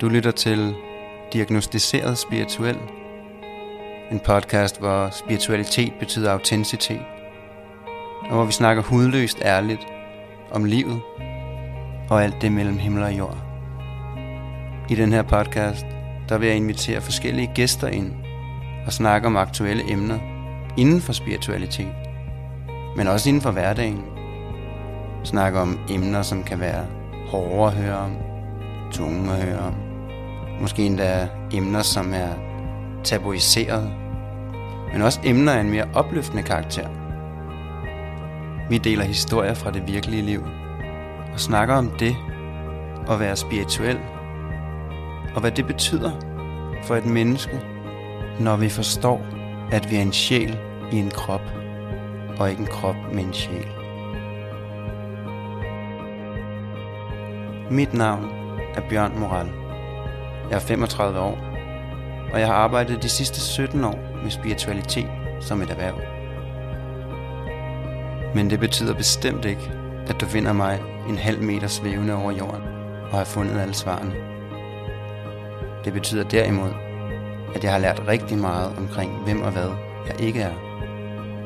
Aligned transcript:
Du 0.00 0.08
lytter 0.08 0.30
til 0.30 0.74
Diagnostiseret 1.32 2.18
Spirituel. 2.18 2.78
En 4.10 4.20
podcast, 4.20 4.78
hvor 4.78 5.10
spiritualitet 5.10 5.92
betyder 6.00 6.32
autenticitet. 6.32 7.00
Og 8.22 8.34
hvor 8.34 8.44
vi 8.44 8.52
snakker 8.52 8.82
hudløst 8.82 9.38
ærligt 9.42 9.86
om 10.52 10.64
livet 10.64 11.00
og 12.10 12.24
alt 12.24 12.42
det 12.42 12.52
mellem 12.52 12.78
himmel 12.78 13.02
og 13.02 13.18
jord. 13.18 13.36
I 14.90 14.94
den 14.94 15.12
her 15.12 15.22
podcast, 15.22 15.86
der 16.28 16.38
vil 16.38 16.48
jeg 16.48 16.56
invitere 16.56 17.00
forskellige 17.00 17.50
gæster 17.54 17.88
ind 17.88 18.12
og 18.86 18.92
snakke 18.92 19.26
om 19.26 19.36
aktuelle 19.36 19.92
emner 19.92 20.18
inden 20.76 21.00
for 21.00 21.12
spiritualitet, 21.12 21.94
men 22.96 23.06
også 23.06 23.28
inden 23.28 23.42
for 23.42 23.50
hverdagen. 23.50 24.04
Snakke 25.24 25.60
om 25.60 25.78
emner, 25.90 26.22
som 26.22 26.44
kan 26.44 26.60
være 26.60 26.86
hårde 27.28 27.72
at 27.72 27.82
høre 27.82 27.96
om, 27.96 28.16
tunge 28.92 29.32
at 29.32 29.42
høre 29.42 29.58
om. 29.58 29.85
Måske 30.60 30.86
endda 30.86 31.28
emner, 31.52 31.82
som 31.82 32.12
er 32.14 32.28
tabuiseret, 33.04 33.92
men 34.92 35.02
også 35.02 35.20
emner 35.24 35.52
af 35.52 35.60
en 35.60 35.70
mere 35.70 35.88
opløftende 35.94 36.42
karakter. 36.42 36.88
Vi 38.68 38.78
deler 38.78 39.04
historier 39.04 39.54
fra 39.54 39.70
det 39.70 39.86
virkelige 39.86 40.22
liv 40.22 40.44
og 41.32 41.40
snakker 41.40 41.74
om 41.74 41.90
det 41.98 42.16
at 43.10 43.20
være 43.20 43.36
spirituel 43.36 43.98
og 45.34 45.40
hvad 45.40 45.50
det 45.50 45.66
betyder 45.66 46.12
for 46.82 46.96
et 46.96 47.06
menneske, 47.06 47.60
når 48.40 48.56
vi 48.56 48.68
forstår, 48.68 49.26
at 49.72 49.90
vi 49.90 49.96
er 49.96 50.02
en 50.02 50.12
sjæl 50.12 50.58
i 50.92 50.96
en 50.96 51.10
krop 51.10 51.42
og 52.38 52.50
ikke 52.50 52.60
en 52.60 52.66
krop 52.66 52.96
med 53.12 53.24
en 53.24 53.32
sjæl. 53.32 53.68
Mit 57.70 57.94
navn 57.94 58.24
er 58.74 58.88
Bjørn 58.88 59.18
Moral. 59.18 59.65
Jeg 60.50 60.56
er 60.56 60.60
35 60.60 61.20
år, 61.20 61.38
og 62.32 62.40
jeg 62.40 62.46
har 62.46 62.54
arbejdet 62.54 63.02
de 63.02 63.08
sidste 63.08 63.40
17 63.40 63.84
år 63.84 63.98
med 64.22 64.30
spiritualitet 64.30 65.10
som 65.40 65.62
et 65.62 65.70
erhverv. 65.70 66.00
Men 68.34 68.50
det 68.50 68.60
betyder 68.60 68.94
bestemt 68.94 69.44
ikke, 69.44 69.72
at 70.06 70.20
du 70.20 70.26
finder 70.26 70.52
mig 70.52 70.82
en 71.08 71.18
halv 71.18 71.42
meter 71.42 71.68
svævende 71.68 72.14
over 72.14 72.32
jorden 72.32 72.62
og 73.12 73.18
har 73.18 73.24
fundet 73.24 73.60
alle 73.60 73.74
svarene. 73.74 74.14
Det 75.84 75.92
betyder 75.92 76.24
derimod, 76.24 76.70
at 77.54 77.64
jeg 77.64 77.72
har 77.72 77.78
lært 77.78 78.02
rigtig 78.08 78.38
meget 78.38 78.76
omkring 78.78 79.24
hvem 79.24 79.42
og 79.42 79.52
hvad 79.52 79.70
jeg 80.06 80.20
ikke 80.20 80.40
er, 80.40 80.54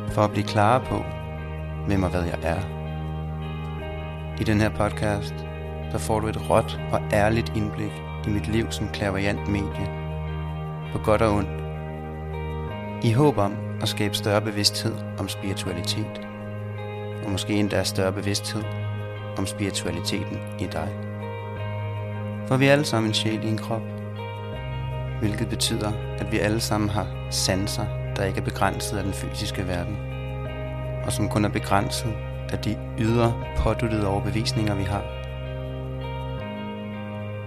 for 0.09 0.23
at 0.23 0.31
blive 0.31 0.47
klar 0.47 0.79
på, 0.79 1.05
hvem 1.87 2.03
og 2.03 2.11
hvad 2.11 2.23
jeg 2.23 2.39
er. 2.43 2.61
I 4.41 4.45
den 4.45 4.61
her 4.61 4.69
podcast, 4.69 5.35
der 5.93 5.99
får 5.99 6.21
du 6.21 6.27
et 6.27 6.51
råt 6.51 6.81
og 6.93 7.01
ærligt 7.13 7.53
indblik 7.57 7.93
i 8.27 8.31
mit 8.31 8.49
liv 8.49 8.71
som 8.71 8.89
klaverjant 8.89 9.49
medie, 9.49 9.89
på 10.93 10.99
godt 10.99 11.23
og 11.23 11.35
ondt, 11.35 11.61
i 13.05 13.13
håb 13.13 13.39
om 13.39 13.57
at 13.83 13.89
skabe 13.89 14.15
større 14.15 14.41
bevidsthed 14.41 14.95
om 15.19 15.29
spiritualitet, 15.29 16.21
og 17.25 17.31
måske 17.31 17.53
endda 17.53 17.85
større 17.85 18.13
bevidsthed 18.13 18.63
om 19.39 19.47
spiritualiteten 19.47 20.39
i 20.59 20.67
dig. 20.73 20.89
For 22.47 22.57
vi 22.57 22.67
er 22.67 22.73
alle 22.73 22.85
sammen 22.85 23.11
en 23.11 23.15
sjæl 23.15 23.45
i 23.45 23.49
en 23.49 23.59
krop, 23.59 23.83
hvilket 25.21 25.49
betyder, 25.49 25.93
at 26.19 26.33
vi 26.33 26.39
alle 26.39 26.61
sammen 26.61 26.91
har 26.91 27.07
sanser, 27.31 27.87
der 28.17 28.25
ikke 28.25 28.41
er 28.41 28.45
begrænset 28.45 28.97
af 28.97 29.05
den 29.05 29.13
fysiske 29.13 29.67
verden, 29.69 29.97
og 31.05 31.13
som 31.13 31.29
kun 31.29 31.45
er 31.45 31.49
begrænset 31.49 32.13
af 32.53 32.59
de 32.59 32.79
ydre 32.99 33.35
påduttede 33.57 34.07
overbevisninger, 34.07 34.75
vi 34.75 34.83
har. 34.83 35.20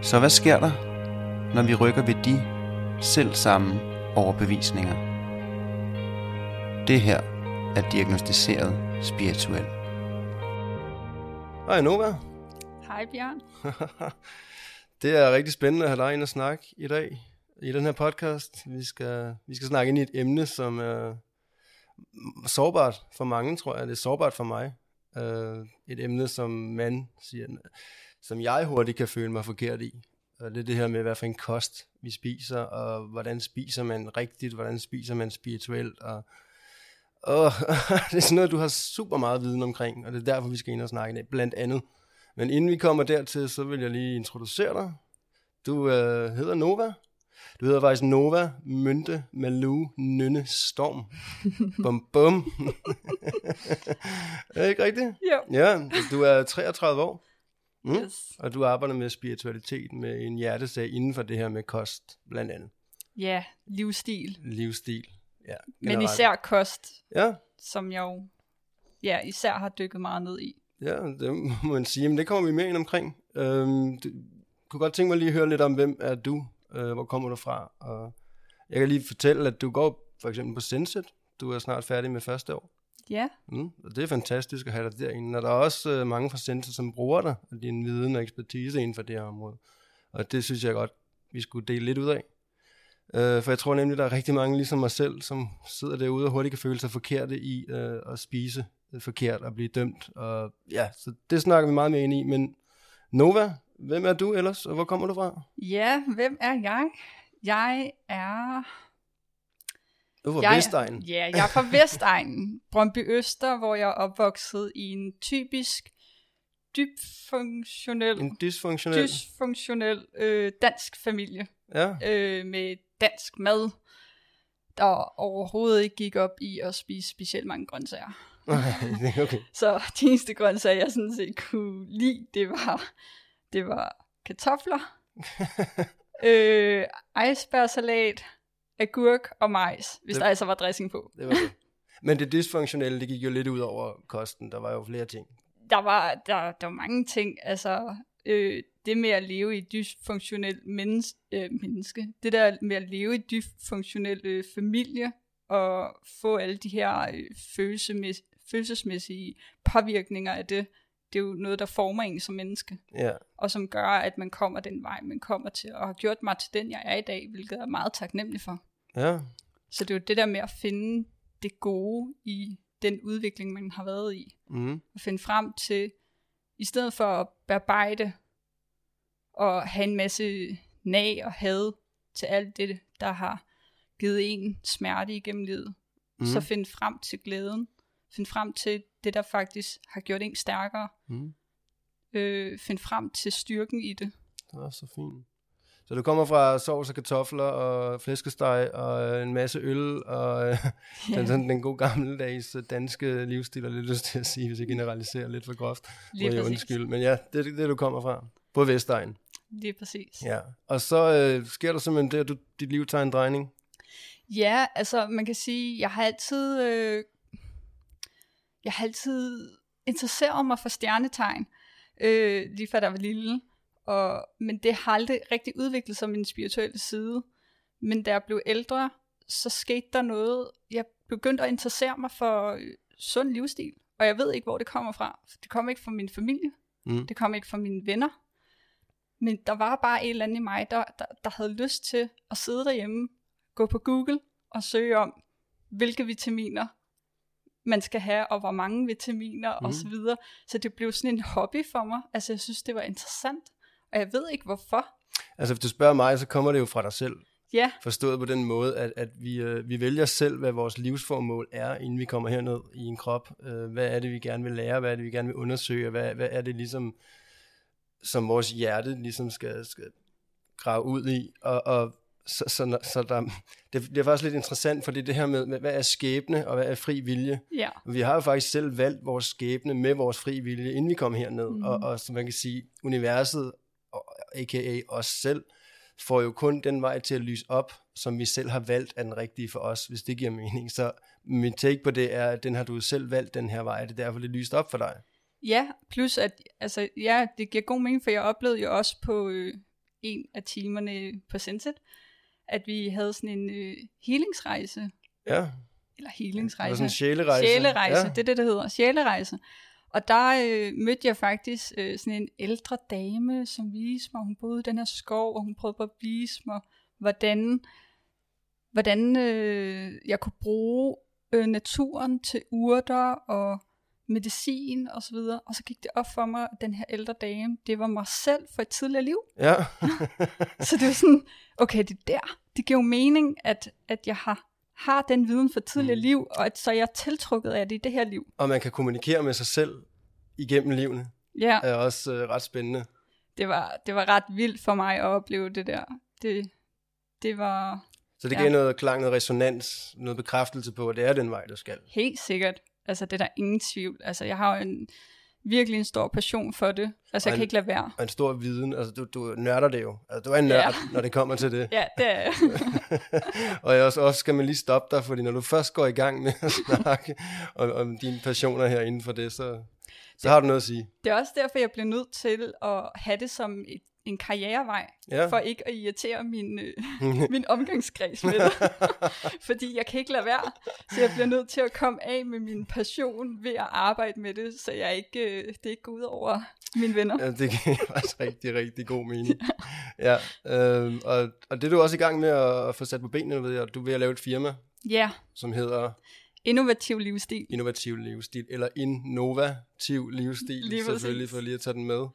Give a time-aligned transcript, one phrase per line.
[0.04, 0.72] Så hvad sker der,
[1.56, 2.36] når vi rykker ved de
[3.04, 3.82] selv samme
[4.16, 4.96] overbevisninger?
[6.88, 7.22] Det her
[7.76, 9.66] er diagnostiseret spirituel.
[11.66, 12.16] Hej Nova.
[12.88, 13.42] Hej Bjørn.
[15.02, 17.22] det er rigtig spændende at have dig ind og snakke i dag
[17.62, 18.58] i den her podcast.
[18.66, 21.16] Vi skal, vi skal snakke ind i et emne, som er
[22.48, 23.88] sårbart for mange, tror jeg.
[23.88, 24.74] Det er sårbart for mig.
[25.16, 27.48] Uh, et emne, som man siger,
[28.24, 30.04] som jeg hurtigt kan føle mig forkert i.
[30.40, 33.84] Og det er det her med, hvad for en kost vi spiser, og hvordan spiser
[33.84, 36.24] man rigtigt, hvordan spiser man spirituelt, og
[37.24, 37.52] og
[38.12, 40.58] det er sådan noget, du har super meget viden omkring, og det er derfor, vi
[40.58, 41.82] skal ind og snakke det, blandt andet.
[42.38, 44.94] Men inden vi kommer dertil, så vil jeg lige introducere dig.
[45.66, 46.94] Du øh, hedder Nova.
[47.60, 51.04] Du hedder faktisk Nova Mynte Malu Nynne Storm.
[51.84, 52.52] bum bum.
[54.56, 55.08] er det ikke rigtigt?
[55.32, 55.40] Jo.
[55.52, 57.26] Ja, du er 33 år.
[57.84, 57.96] Mm?
[57.96, 58.32] Yes.
[58.40, 62.52] Og du arbejder med spiritualitet med en hjertesag inden for det her med kost, blandt
[62.52, 62.70] andet.
[63.16, 64.38] Ja, livsstil.
[64.44, 65.08] Livsstil,
[65.48, 65.56] ja.
[65.82, 67.34] Men især kost, ja.
[67.58, 68.28] som jeg jo
[69.04, 70.62] ja, især har dykket meget ned i.
[70.82, 71.34] Ja, det
[71.64, 72.10] må man sige.
[72.10, 73.18] Men det kommer vi mere ind omkring.
[73.36, 74.10] Øhm, du
[74.70, 76.46] kunne godt tænke mig lige at høre lidt om, hvem er du?
[76.74, 77.72] Øh, hvor kommer du fra?
[77.80, 78.14] Og
[78.70, 81.06] jeg kan lige fortælle, at du går for eksempel på Senset.
[81.42, 82.73] Du er snart færdig med første år.
[83.10, 83.28] Ja.
[83.48, 85.38] Mm, og det er fantastisk at have dig derinde.
[85.38, 88.22] Og der er også øh, mange fra Senset, som bruger dig og din viden og
[88.22, 89.58] ekspertise inden for det her område.
[90.14, 90.92] Og det synes jeg godt,
[91.32, 92.24] vi skulle dele lidt ud af.
[93.14, 96.26] Øh, for jeg tror nemlig, der er rigtig mange ligesom mig selv, som sidder derude
[96.26, 98.66] og hurtigt kan føle sig forkerte i øh, at spise
[99.00, 100.10] forkert og blive dømt.
[100.16, 102.24] Og ja, så det snakker vi meget mere ind i.
[102.24, 102.56] Men
[103.12, 105.42] Nova, hvem er du ellers, og hvor kommer du fra?
[105.58, 106.90] Ja, hvem er jeg?
[107.44, 108.64] Jeg er...
[110.26, 111.02] Du fra jeg, Vestegnen.
[111.02, 115.90] Ja, jeg er fra Vestegnen, Brøndby Øster, hvor jeg er opvokset i en typisk
[116.78, 121.48] dysfunktionel, en dysfunktionel, dysfunktionel øh, dansk familie.
[121.76, 121.96] Ja.
[122.06, 123.70] Øh, med dansk mad,
[124.78, 128.40] der overhovedet ikke gik op i at spise specielt mange grøntsager.
[129.24, 129.40] okay.
[129.54, 132.94] Så de eneste grøntsager, jeg sådan set kunne lide, det var,
[133.54, 134.98] det var kartofler,
[136.30, 136.86] øh,
[137.32, 138.26] icebergsalat,
[138.80, 141.12] agurk og majs, hvis det, der altså var dressing på.
[141.18, 141.54] Det var det.
[142.06, 144.52] Men det dysfunktionelle, det gik jo lidt ud over kosten.
[144.52, 145.28] Der var jo flere ting.
[145.70, 147.38] Der var, der, der var mange ting.
[147.44, 152.76] Altså, øh, det med at leve i et dysfunktionelt menneske, øh, menneske, det der med
[152.76, 155.12] at leve i et dysfunktionelt øh, familie,
[155.48, 157.24] og få alle de her øh,
[157.56, 159.36] følelsesmæssige, følelsesmæssige
[159.74, 160.68] påvirkninger af det,
[161.14, 162.78] det er jo noget, der former en som menneske.
[162.94, 163.12] Ja.
[163.38, 166.38] Og som gør, at man kommer den vej, man kommer til, og har gjort mig
[166.38, 168.64] til den, jeg er i dag, hvilket jeg er meget taknemmelig for.
[168.96, 169.20] Ja.
[169.70, 171.08] Så det er jo det der med at finde
[171.44, 174.36] det gode i den udvikling, man har været i.
[174.50, 174.82] Mm.
[174.96, 175.92] At finde frem til,
[176.58, 178.14] i stedet for at bearbejde
[179.34, 181.72] og have en masse nag og had
[182.14, 183.46] til alt det, der har
[184.00, 185.74] givet en smerte igennem livet.
[186.20, 186.26] Mm.
[186.26, 187.68] Så find frem til glæden.
[188.16, 190.90] Find frem til det, der faktisk har gjort en stærkere.
[191.08, 191.34] Mm.
[192.14, 194.12] Øh, find frem til styrken i det.
[194.52, 195.26] Det er så fint.
[195.86, 200.58] Så du kommer fra sovs og kartofler og flæskesteg og en masse øl og øh,
[201.10, 201.16] Ja.
[201.18, 204.60] den, den, den gode gammeldags øh, danske livsstil, er lidt lyst til at sige, hvis
[204.60, 205.86] jeg generaliserer lidt for groft.
[206.14, 206.46] Lige præcis.
[206.46, 206.88] Undskyld.
[206.88, 208.26] Men ja, det er det, det, du kommer fra.
[208.54, 209.18] På Vestegn.
[209.50, 210.22] Lige præcis.
[210.26, 210.40] Ja.
[210.68, 213.52] Og så øh, sker der simpelthen det, at du, dit liv tager en drejning.
[214.30, 217.04] Ja, altså man kan sige, jeg har altid, øh,
[218.64, 219.50] jeg har altid
[219.86, 221.48] interesseret mig for stjernetegn,
[222.02, 223.42] øh, lige da jeg var lille.
[223.86, 227.24] Og, men det har aldrig rigtig udviklet sig min spirituelle side.
[227.80, 228.90] Men da jeg blev ældre,
[229.28, 230.52] så skete der noget.
[230.72, 232.62] Jeg begyndte at interessere mig for øh,
[233.00, 233.74] sund livsstil.
[234.00, 235.20] Og jeg ved ikke, hvor det kommer fra.
[235.44, 236.52] Det kommer ikke fra min familie.
[236.86, 237.08] Mm.
[237.08, 238.10] Det kom ikke fra mine venner.
[239.20, 242.10] Men der var bare et eller andet i mig, der, der, der havde lyst til
[242.32, 243.08] at sidde derhjemme,
[243.56, 244.20] gå på Google
[244.50, 245.14] og søge om,
[245.70, 246.68] hvilke vitaminer
[247.66, 249.66] man skal have, og hvor mange vitaminer mm.
[249.66, 250.18] og så videre.
[250.48, 252.02] Så det blev sådan en hobby for mig.
[252.14, 253.44] Altså jeg synes, det var interessant.
[253.94, 254.86] Og jeg ved ikke hvorfor.
[255.38, 257.16] Altså hvis du spørger mig, så kommer det jo fra dig selv.
[257.54, 261.48] Ja, Forstået på den måde, at, at vi, øh, vi vælger selv, hvad vores livsformål
[261.52, 263.30] er, inden vi kommer herned i en krop.
[263.44, 264.80] Øh, hvad er det, vi gerne vil lære?
[264.80, 265.90] Hvad er det, vi gerne vil undersøge?
[265.90, 266.96] Hvad, hvad er det ligesom,
[268.04, 269.92] som vores hjerte ligesom skal, skal
[270.58, 271.32] grave ud i?
[271.42, 273.22] Og, og så, så, så der,
[273.74, 276.66] det bliver faktisk lidt interessant, fordi det her med, med, hvad er skæbne, og hvad
[276.66, 277.40] er fri vilje?
[277.56, 280.94] ja, Vi har jo faktisk selv valgt vores skæbne med vores fri vilje, inden vi
[280.96, 281.50] kom herned.
[281.50, 281.64] Mm.
[281.64, 283.52] Og, og som man kan sige, universet,
[283.94, 284.80] og- a.k.a.
[284.90, 285.44] os selv,
[286.02, 289.04] får jo kun den vej til at lyse op, som vi selv har valgt er
[289.04, 290.72] den rigtige for os, hvis det giver mening.
[290.72, 290.92] Så
[291.26, 293.86] min take på det er, at den har du selv valgt, den her vej.
[293.86, 294.96] Det er derfor, det er lyst op for dig.
[295.44, 295.68] ja.
[295.92, 299.54] Plus at, altså ja, det giver god mening, for jeg oplevede jo også på øh,
[300.02, 301.74] en af timerne på Senset,
[302.54, 304.90] at vi havde sådan en øh, healingsrejse,
[305.28, 305.50] Ja, eller
[305.98, 306.76] det var healingsrejse.
[306.78, 307.48] sådan en sjælerejse.
[307.48, 308.10] Sjælerejse, Ja.
[308.10, 308.68] det er det, der hedder.
[308.68, 309.40] Sjælerejse.
[309.94, 314.36] Og der øh, mødte jeg faktisk øh, sådan en ældre dame, som viste mig, hun
[314.36, 316.60] boede i den her skov, og hun prøvede at vise mig,
[317.00, 317.60] hvordan,
[318.72, 320.96] hvordan øh, jeg kunne bruge
[321.34, 323.60] øh, naturen til urter og
[324.14, 325.40] medicin og så videre.
[325.46, 328.08] Og så gik det op for mig, at den her ældre dame, det var mig
[328.08, 329.18] selv for et tidligere liv.
[329.40, 329.56] ja.
[330.68, 331.26] Så det var sådan,
[331.58, 332.38] okay, det er der.
[332.58, 334.46] Det giver jo mening, at, at jeg har,
[334.76, 336.02] har den viden for tidligere Mm.
[336.02, 338.26] liv, og at så er jeg tiltrukket af det i det her liv.
[338.38, 339.84] og man kan kommunikere med sig selv
[340.38, 341.08] igennem livene,
[341.40, 342.86] Ja, er også øh, ret spændende.
[343.38, 345.84] det var, det var ret vildt for mig at opleve det der.
[346.22, 346.50] Det,
[347.22, 347.86] det var
[348.20, 348.40] Så det Ja.
[348.40, 351.78] giver noget klang, noget resonans, noget bekræftelse på, at det er den vej, du skal.
[351.88, 353.98] helt sikkert, altså det er der ingen tvivl.
[354.04, 354.88] Altså jeg har jo en,
[355.46, 356.94] virkelig en stor passion for det.
[357.14, 357.92] Altså Og jeg kan en- ikke lade være.
[357.98, 359.98] Og en stor viden, altså du, du nørder det jo.
[360.10, 360.94] Altså, du er en nørd, Ja.
[360.94, 361.70] når det kommer til det.
[361.72, 362.34] Ja, det er jeg.
[363.64, 365.92] og jeg også, også skal man lige stoppe dig, fordi når du først går i
[365.92, 366.52] gang med at
[366.82, 367.16] snakke
[367.56, 369.60] om, om dine passioner her inden for det, så,
[370.18, 370.88] så har du noget at sige.
[371.04, 374.90] Det er også derfor, jeg bliver nødt til at have det som et, en karrierevej,
[375.12, 375.26] Ja.
[375.26, 376.74] for ikke at irritere min, øh,
[377.34, 378.52] min omgangskreds med det.
[379.48, 380.52] Fordi jeg kan ikke lade være,
[380.94, 384.34] så jeg bliver nødt til at komme af med min passion ved at arbejde med
[384.34, 386.42] det, så jeg ikke, øh, det ikke går ud over
[386.76, 387.24] mine venner.
[387.26, 389.40] Ja, det giver faktisk rigtig, rigtig god mening.
[390.00, 390.18] Ja,
[390.48, 392.30] øhm, og, og det er du også i gang med
[392.70, 393.74] at, få sat på benene, ved jeg.
[393.74, 394.54] Du er ved at lave et firma,
[394.90, 395.92] Ja, som hedder
[396.46, 397.46] innovativ livsstil.
[397.50, 402.06] Innovativ Livsstil, eller Innovativ Livsstil, Lige selvfølgelig, for lige at tage den med.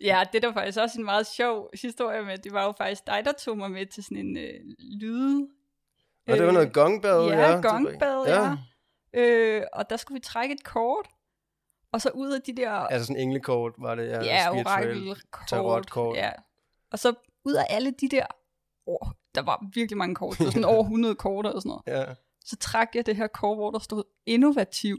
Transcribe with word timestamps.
Ja, 0.00 0.24
det 0.32 0.44
er 0.44 0.48
der 0.48 0.54
faktisk 0.54 0.78
også 0.78 0.98
en 0.98 1.04
meget 1.04 1.26
sjov 1.26 1.70
historie 1.80 2.22
med. 2.22 2.38
Det 2.38 2.52
var 2.52 2.64
jo 2.64 2.72
faktisk 2.78 3.06
dig, 3.06 3.22
der 3.24 3.32
tog 3.32 3.58
mig 3.58 3.70
med 3.70 3.86
til 3.86 4.04
sådan 4.04 4.16
en 4.16 4.36
øh, 4.36 4.60
lyde... 4.78 5.48
Og 6.28 6.36
det 6.36 6.46
var 6.46 6.52
noget 6.52 6.72
gongbad, 6.72 7.26
ja, 7.26 7.50
ja. 7.50 7.60
gongbad, 7.60 8.26
ja. 8.26 8.56
Øh, 9.14 9.62
og 9.72 9.90
der 9.90 9.96
skulle 9.96 10.16
vi 10.16 10.20
trække 10.20 10.54
et 10.54 10.64
kort, 10.64 11.08
og 11.92 12.00
så 12.00 12.10
ud 12.14 12.32
af 12.32 12.42
de 12.42 12.56
der 12.56 12.70
Altså 12.70 13.06
sådan 13.06 13.22
englekort 13.22 13.72
var 13.78 13.94
det, 13.94 14.06
ja. 14.06 14.22
ja, 14.22 14.50
orakelkort. 14.50 15.48
tarotkort. 15.48 16.16
Ja. 16.16 16.30
Og 16.92 16.98
så 16.98 17.14
ud 17.44 17.52
af 17.52 17.66
alle 17.70 17.90
de 17.90 18.08
der, 18.08 18.26
oh, 18.86 19.08
der 19.34 19.42
var 19.42 19.66
virkelig 19.74 19.98
mange 19.98 20.14
kort, 20.14 20.38
det 20.38 20.44
var 20.44 20.50
sådan 20.50 20.64
over 20.74 20.82
100 20.82 21.14
kort 21.14 21.46
og 21.46 21.62
sådan 21.62 21.68
noget. 21.86 22.06
Ja, 22.08 22.14
Så 22.44 22.56
trak 22.56 22.88
jeg 22.94 23.06
det 23.06 23.16
her 23.16 23.26
kort, 23.26 23.56
hvor 23.56 23.70
der 23.70 23.78
stod 23.78 24.02
innovativ. 24.26 24.98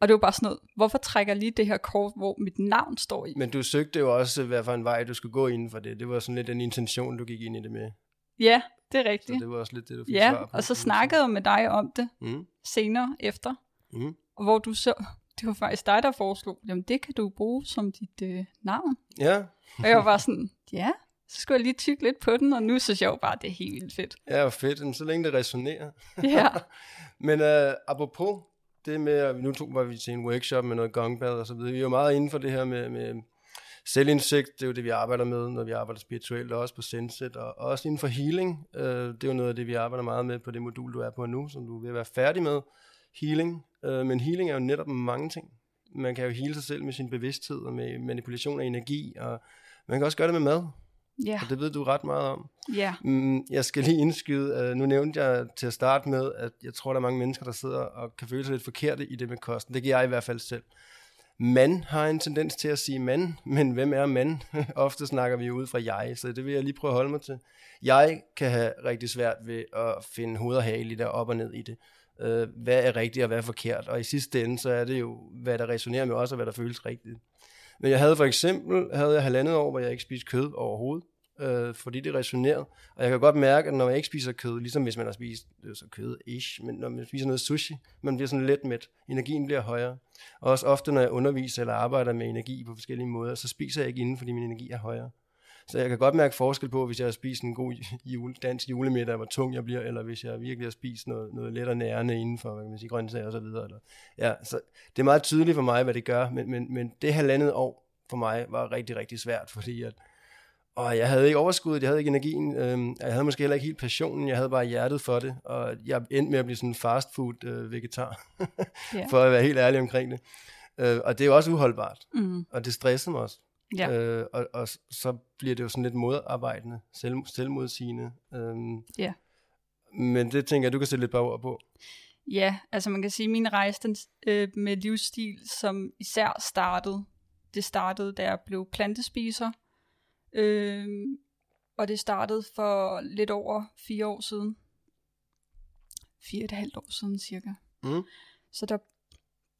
Og 0.00 0.08
det 0.08 0.14
var 0.14 0.18
bare 0.20 0.32
sådan 0.32 0.46
noget, 0.46 0.58
hvorfor 0.76 0.98
trækker 0.98 1.34
lige 1.34 1.50
det 1.50 1.66
her 1.66 1.76
kort, 1.76 2.12
hvor 2.16 2.36
mit 2.38 2.58
navn 2.58 2.96
står 2.96 3.26
i? 3.26 3.34
men 3.36 3.50
du 3.50 3.62
søgte 3.62 3.98
jo 3.98 4.18
også, 4.18 4.44
hvad 4.44 4.64
for 4.64 4.74
en 4.74 4.84
vej 4.84 5.04
du 5.04 5.14
skulle 5.14 5.32
gå 5.32 5.46
inden 5.46 5.70
for 5.70 5.78
det. 5.78 6.00
Det 6.00 6.08
var 6.08 6.18
sådan 6.20 6.34
lidt 6.34 6.46
den 6.46 6.60
intention, 6.60 7.16
du 7.18 7.24
gik 7.24 7.40
ind 7.40 7.56
i 7.56 7.60
det 7.62 7.70
med. 7.70 7.90
Ja, 8.38 8.62
det 8.92 8.98
er 8.98 9.02
Så 9.04 9.08
rigtigt. 9.10 9.40
det 9.40 9.50
var 9.50 9.56
også 9.56 9.74
lidt 9.74 9.88
det, 9.88 9.98
du 9.98 10.04
fik 10.04 10.14
Ja, 10.14 10.30
svar 10.30 10.46
på. 10.46 10.56
og 10.56 10.64
så 10.64 10.74
snakkede 10.74 11.20
jeg 11.22 11.30
med 11.30 11.42
dig 11.42 11.70
om 11.70 11.92
det 11.96 12.08
Mm. 12.20 12.46
senere 12.64 13.16
efter, 13.20 13.54
Mm. 13.92 14.14
og 14.36 14.44
hvor 14.44 14.58
du 14.58 14.74
så, 14.74 14.94
det 15.40 15.46
var 15.46 15.52
faktisk 15.54 15.86
dig, 15.86 16.02
der 16.02 16.12
foreslog, 16.12 16.58
jamen 16.68 16.82
det 16.82 17.00
kan 17.02 17.14
du 17.14 17.28
bruge 17.28 17.64
som 17.66 17.92
dit 17.92 18.22
øh, 18.22 18.44
navn. 18.62 18.96
Ja, 19.18 19.36
Og 19.78 19.88
jeg 19.88 19.96
var 19.96 20.04
bare 20.04 20.18
sådan, 20.18 20.50
ja, 20.72 20.90
så 21.28 21.40
skulle 21.40 21.56
jeg 21.56 21.62
lige 21.64 21.74
tykke 21.74 22.02
lidt 22.02 22.20
på 22.20 22.36
den, 22.36 22.52
og 22.52 22.62
nu 22.62 22.78
synes 22.78 23.02
jeg 23.02 23.08
jo 23.08 23.18
bare, 23.22 23.36
det 23.42 23.48
er 23.50 23.54
helt 23.54 23.74
vildt 23.74 23.94
fedt. 23.94 24.16
ja, 24.30 24.48
fedt. 24.48 24.80
Men 24.80 24.94
så 24.94 25.04
længe 25.04 25.24
det 25.24 25.34
resonerer. 25.34 25.90
Ja, 26.22 26.48
Men 27.26 27.40
uh, 27.40 27.74
apropos 27.88 28.42
det 28.86 29.00
med, 29.00 29.12
at 29.12 29.36
nu 29.36 29.52
tog 29.52 29.74
var 29.74 29.84
vi 29.84 29.96
til 29.96 30.12
en 30.12 30.26
workshop 30.26 30.64
med 30.64 30.76
noget 30.76 30.92
gongbad 30.92 31.32
og 31.32 31.46
så 31.46 31.54
videre. 31.54 31.72
Vi 31.72 31.78
er 31.78 31.82
jo 31.82 31.88
meget 31.88 32.14
inden 32.14 32.30
for 32.30 32.38
det 32.38 32.50
her 32.50 32.64
med, 32.64 32.88
med 32.88 33.14
selvindsigt. 33.86 34.48
Det 34.58 34.62
er 34.62 34.66
jo 34.66 34.72
det, 34.72 34.84
vi 34.84 34.88
arbejder 34.88 35.24
med, 35.24 35.48
når 35.48 35.64
vi 35.64 35.72
arbejder 35.72 36.00
spirituelt, 36.00 36.52
og 36.52 36.60
også 36.60 36.74
på 36.74 36.82
Senset, 36.82 37.36
og 37.36 37.58
også 37.58 37.88
inden 37.88 37.98
for 37.98 38.06
healing. 38.06 38.66
Øh, 38.74 38.84
det 38.84 39.24
er 39.24 39.28
jo 39.28 39.34
noget 39.34 39.48
af 39.48 39.56
det, 39.56 39.66
vi 39.66 39.74
arbejder 39.74 40.02
meget 40.02 40.26
med 40.26 40.38
på 40.38 40.50
det 40.50 40.62
modul, 40.62 40.92
du 40.92 41.00
er 41.00 41.10
på 41.10 41.26
nu, 41.26 41.48
som 41.48 41.66
du 41.66 41.76
er 41.76 41.80
ved 41.80 41.88
at 41.88 41.94
være 41.94 42.04
færdig 42.04 42.42
med. 42.42 42.60
Healing. 43.20 43.64
Øh, 43.84 44.06
men 44.06 44.20
healing 44.20 44.50
er 44.50 44.54
jo 44.54 44.60
netop 44.60 44.86
mange 44.86 45.28
ting. 45.28 45.50
Man 45.94 46.14
kan 46.14 46.24
jo 46.24 46.30
hele 46.30 46.54
sig 46.54 46.62
selv 46.62 46.84
med 46.84 46.92
sin 46.92 47.10
bevidsthed 47.10 47.58
og 47.58 47.72
med 47.72 47.98
manipulation 47.98 48.60
af 48.60 48.64
energi, 48.64 49.14
og 49.20 49.40
man 49.88 49.98
kan 49.98 50.04
også 50.04 50.16
gøre 50.16 50.26
det 50.26 50.42
med 50.42 50.52
mad. 50.52 50.62
Ja, 51.26 51.40
og 51.42 51.50
det 51.50 51.60
ved 51.60 51.70
du 51.70 51.84
ret 51.84 52.04
meget 52.04 52.28
om. 52.28 52.48
ja, 52.74 52.94
Mm, 53.04 53.44
jeg 53.50 53.64
skal 53.64 53.84
lige 53.84 53.98
indskyde, 53.98 54.70
uh, 54.70 54.76
nu 54.76 54.86
nævnte 54.86 55.22
jeg 55.22 55.46
til 55.56 55.66
at 55.66 55.72
starte 55.72 56.08
med, 56.08 56.32
at 56.36 56.52
jeg 56.62 56.74
tror, 56.74 56.92
der 56.92 56.96
er 56.98 57.02
mange 57.02 57.18
mennesker, 57.18 57.44
der 57.44 57.52
sidder 57.52 57.78
og 57.78 58.16
kan 58.16 58.28
føle 58.28 58.44
sig 58.44 58.52
lidt 58.52 58.64
forkerte 58.64 59.06
i 59.06 59.16
det 59.16 59.28
med 59.28 59.36
kosten. 59.36 59.74
Det 59.74 59.82
giver 59.82 59.96
jeg 59.96 60.04
i 60.04 60.08
hvert 60.08 60.24
fald 60.24 60.38
selv. 60.38 60.62
Man 61.38 61.82
har 61.82 62.06
en 62.06 62.18
tendens 62.18 62.56
til 62.56 62.68
at 62.68 62.78
sige 62.78 62.98
man, 62.98 63.38
men 63.46 63.70
hvem 63.70 63.92
er 63.92 64.06
man? 64.06 64.42
Ofte 64.76 65.06
snakker 65.06 65.36
vi 65.36 65.50
ud 65.50 65.66
fra 65.66 65.82
jeg, 65.82 66.18
så 66.18 66.32
det 66.32 66.44
vil 66.44 66.54
jeg 66.54 66.62
lige 66.64 66.74
prøve 66.74 66.90
at 66.90 66.94
holde 66.96 67.10
mig 67.10 67.20
til. 67.20 67.38
Jeg 67.82 68.22
kan 68.36 68.50
have 68.50 68.72
rigtig 68.84 69.10
svært 69.10 69.36
ved 69.44 69.64
at 69.76 69.94
finde 70.14 70.36
hoved 70.38 70.56
og 70.56 70.62
hale 70.62 70.90
i 70.90 70.94
der 70.94 71.06
op 71.06 71.28
og 71.28 71.36
ned 71.36 71.52
i 71.54 71.62
det. 71.62 71.76
Uh, 72.20 72.62
hvad 72.64 72.84
er 72.84 72.96
rigtigt 72.96 73.24
og 73.24 73.28
hvad 73.28 73.38
er 73.38 73.42
forkert? 73.42 73.88
Og 73.88 74.00
i 74.00 74.02
sidste 74.02 74.44
ende, 74.44 74.58
så 74.58 74.70
er 74.70 74.84
det 74.84 75.00
jo, 75.00 75.18
hvad 75.42 75.58
der 75.58 75.68
resonerer 75.68 76.04
med 76.04 76.14
os, 76.14 76.32
og 76.32 76.36
hvad 76.36 76.46
der 76.46 76.52
føles 76.52 76.86
rigtigt. 76.86 77.18
Men 77.80 77.90
jeg 77.90 77.98
havde 77.98 78.16
for 78.16 78.24
eksempel, 78.24 78.88
havde 78.94 79.14
jeg 79.14 79.22
halvandet 79.22 79.54
år, 79.54 79.70
hvor 79.70 79.78
jeg 79.80 79.90
ikke 79.90 80.02
spiste 80.02 80.26
kød 80.26 80.52
overhovedet 80.54 81.04
øh, 81.40 81.74
fordi 81.74 82.00
det 82.00 82.14
resonerede. 82.14 82.66
Og 82.96 83.02
jeg 83.02 83.10
kan 83.10 83.20
godt 83.20 83.36
mærke, 83.36 83.68
at 83.68 83.74
når 83.74 83.88
jeg 83.88 83.96
ikke 83.96 84.06
spiser 84.06 84.32
kød, 84.32 84.60
ligesom 84.60 84.82
hvis 84.82 84.96
man 84.96 85.06
har 85.06 85.12
spist 85.12 85.46
det 85.62 85.70
er 85.70 85.74
så 85.74 85.86
kød-ish, 85.90 86.64
men 86.64 86.74
når 86.74 86.88
man 86.88 87.06
spiser 87.06 87.26
noget 87.26 87.40
sushi, 87.40 87.76
man 88.02 88.16
bliver 88.16 88.28
sådan 88.28 88.46
lidt 88.46 88.64
mæt. 88.64 88.88
Energien 89.08 89.46
bliver 89.46 89.60
højere. 89.60 89.96
Og 90.40 90.50
også 90.50 90.66
ofte, 90.66 90.92
når 90.92 91.00
jeg 91.00 91.10
underviser 91.10 91.62
eller 91.62 91.74
arbejder 91.74 92.12
med 92.12 92.26
energi 92.26 92.64
på 92.64 92.74
forskellige 92.74 93.08
måder, 93.08 93.34
så 93.34 93.48
spiser 93.48 93.80
jeg 93.80 93.88
ikke 93.88 94.00
inden, 94.00 94.18
fordi 94.18 94.32
min 94.32 94.42
energi 94.42 94.70
er 94.70 94.78
højere. 94.78 95.10
Så 95.68 95.78
jeg 95.78 95.88
kan 95.88 95.98
godt 95.98 96.14
mærke 96.14 96.34
forskel 96.34 96.68
på, 96.68 96.86
hvis 96.86 96.98
jeg 96.98 97.06
har 97.06 97.12
spist 97.12 97.42
en 97.42 97.54
god 97.54 97.74
jule, 98.04 98.34
dansk 98.42 98.68
julemiddag, 98.68 99.16
hvor 99.16 99.24
tung 99.24 99.54
jeg 99.54 99.64
bliver, 99.64 99.80
eller 99.80 100.02
hvis 100.02 100.24
jeg 100.24 100.40
virkelig 100.40 100.66
har 100.66 100.70
spist 100.70 101.06
noget, 101.06 101.34
noget 101.34 101.52
let 101.52 101.68
og 101.68 101.76
nærende 101.76 102.20
indenfor, 102.20 102.54
hvad 102.54 102.64
kan 102.64 102.70
man 102.70 102.78
sige, 102.78 102.88
grøntsager 102.88 103.26
og 103.26 103.32
så 103.32 103.40
videre. 103.40 103.64
Eller, 103.64 103.78
ja, 104.18 104.34
så 104.42 104.60
det 104.96 105.02
er 105.02 105.04
meget 105.04 105.22
tydeligt 105.22 105.54
for 105.54 105.62
mig, 105.62 105.84
hvad 105.84 105.94
det 105.94 106.04
gør, 106.04 106.30
men, 106.30 106.50
men, 106.50 106.74
men 106.74 106.92
det 107.02 107.14
halvandet 107.14 107.52
år 107.52 107.86
for 108.10 108.16
mig 108.16 108.46
var 108.48 108.72
rigtig, 108.72 108.96
rigtig 108.96 109.20
svært, 109.20 109.50
fordi 109.50 109.82
at 109.82 109.94
og 110.76 110.96
jeg 110.98 111.08
havde 111.08 111.26
ikke 111.26 111.38
overskuddet, 111.38 111.82
jeg 111.82 111.88
havde 111.88 111.98
ikke 112.00 112.08
energien, 112.08 112.56
øhm, 112.56 112.96
jeg 113.00 113.12
havde 113.12 113.24
måske 113.24 113.42
heller 113.42 113.54
ikke 113.54 113.66
helt 113.66 113.78
passionen, 113.78 114.28
jeg 114.28 114.36
havde 114.36 114.50
bare 114.50 114.64
hjertet 114.64 115.00
for 115.00 115.18
det, 115.18 115.36
og 115.44 115.76
jeg 115.86 116.02
endte 116.10 116.30
med 116.30 116.38
at 116.38 116.44
blive 116.44 116.56
sådan 116.56 116.68
en 116.70 116.74
fast 116.74 117.14
food 117.14 117.44
øh, 117.44 117.70
vegetar, 117.72 118.26
Ja. 118.94 119.06
for 119.10 119.18
at 119.22 119.32
være 119.32 119.42
helt 119.42 119.58
ærlig 119.58 119.80
omkring 119.80 120.10
det. 120.10 120.20
Øh, 120.78 121.00
og 121.04 121.18
det 121.18 121.24
er 121.24 121.28
jo 121.28 121.36
også 121.36 121.50
uholdbart, 121.50 121.98
mm, 122.14 122.46
og 122.52 122.64
det 122.64 122.74
stressede 122.74 123.10
mig 123.12 123.20
også. 123.22 123.38
ja, 123.76 123.90
Øh, 123.90 124.26
og, 124.32 124.46
og 124.54 124.68
så 124.90 125.16
bliver 125.38 125.54
det 125.54 125.62
jo 125.62 125.68
sådan 125.68 125.82
lidt 125.82 125.94
modarbejdende, 125.94 126.80
selv, 126.94 127.14
selvmodsigende. 127.26 128.10
Øhm, 128.34 128.78
Ja. 128.98 129.12
Men 129.98 130.32
det 130.32 130.46
tænker 130.46 130.66
jeg, 130.66 130.72
du 130.72 130.78
kan 130.78 130.86
sætte 130.86 131.00
lidt 131.02 131.10
bare 131.12 131.22
ord 131.22 131.40
på. 131.40 131.58
ja, 132.32 132.56
altså 132.72 132.90
man 132.90 133.02
kan 133.02 133.10
sige, 133.10 133.24
at 133.24 133.30
min 133.30 133.52
rejse 133.52 133.80
den, 133.82 133.96
øh, 134.26 134.48
med 134.56 134.76
livsstil, 134.76 135.38
som 135.60 135.90
især 136.00 136.36
startede, 136.40 137.04
det 137.54 137.64
startede, 137.64 138.12
da 138.12 138.22
jeg 138.24 138.38
blev 138.46 138.68
plantespiser, 138.72 139.50
øh, 140.32 140.86
og 141.76 141.88
det 141.88 141.98
startede 141.98 142.42
for 142.54 143.00
lidt 143.00 143.30
over 143.30 143.64
fire 143.86 144.06
år 144.06 144.20
siden. 144.20 144.56
Fire 146.30 146.40
og 146.40 146.44
et 146.44 146.50
halvt 146.50 146.76
år 146.76 146.92
siden 147.00 147.18
cirka. 147.18 147.50
Mm. 147.82 148.02
Så 148.52 148.66
der 148.66 148.78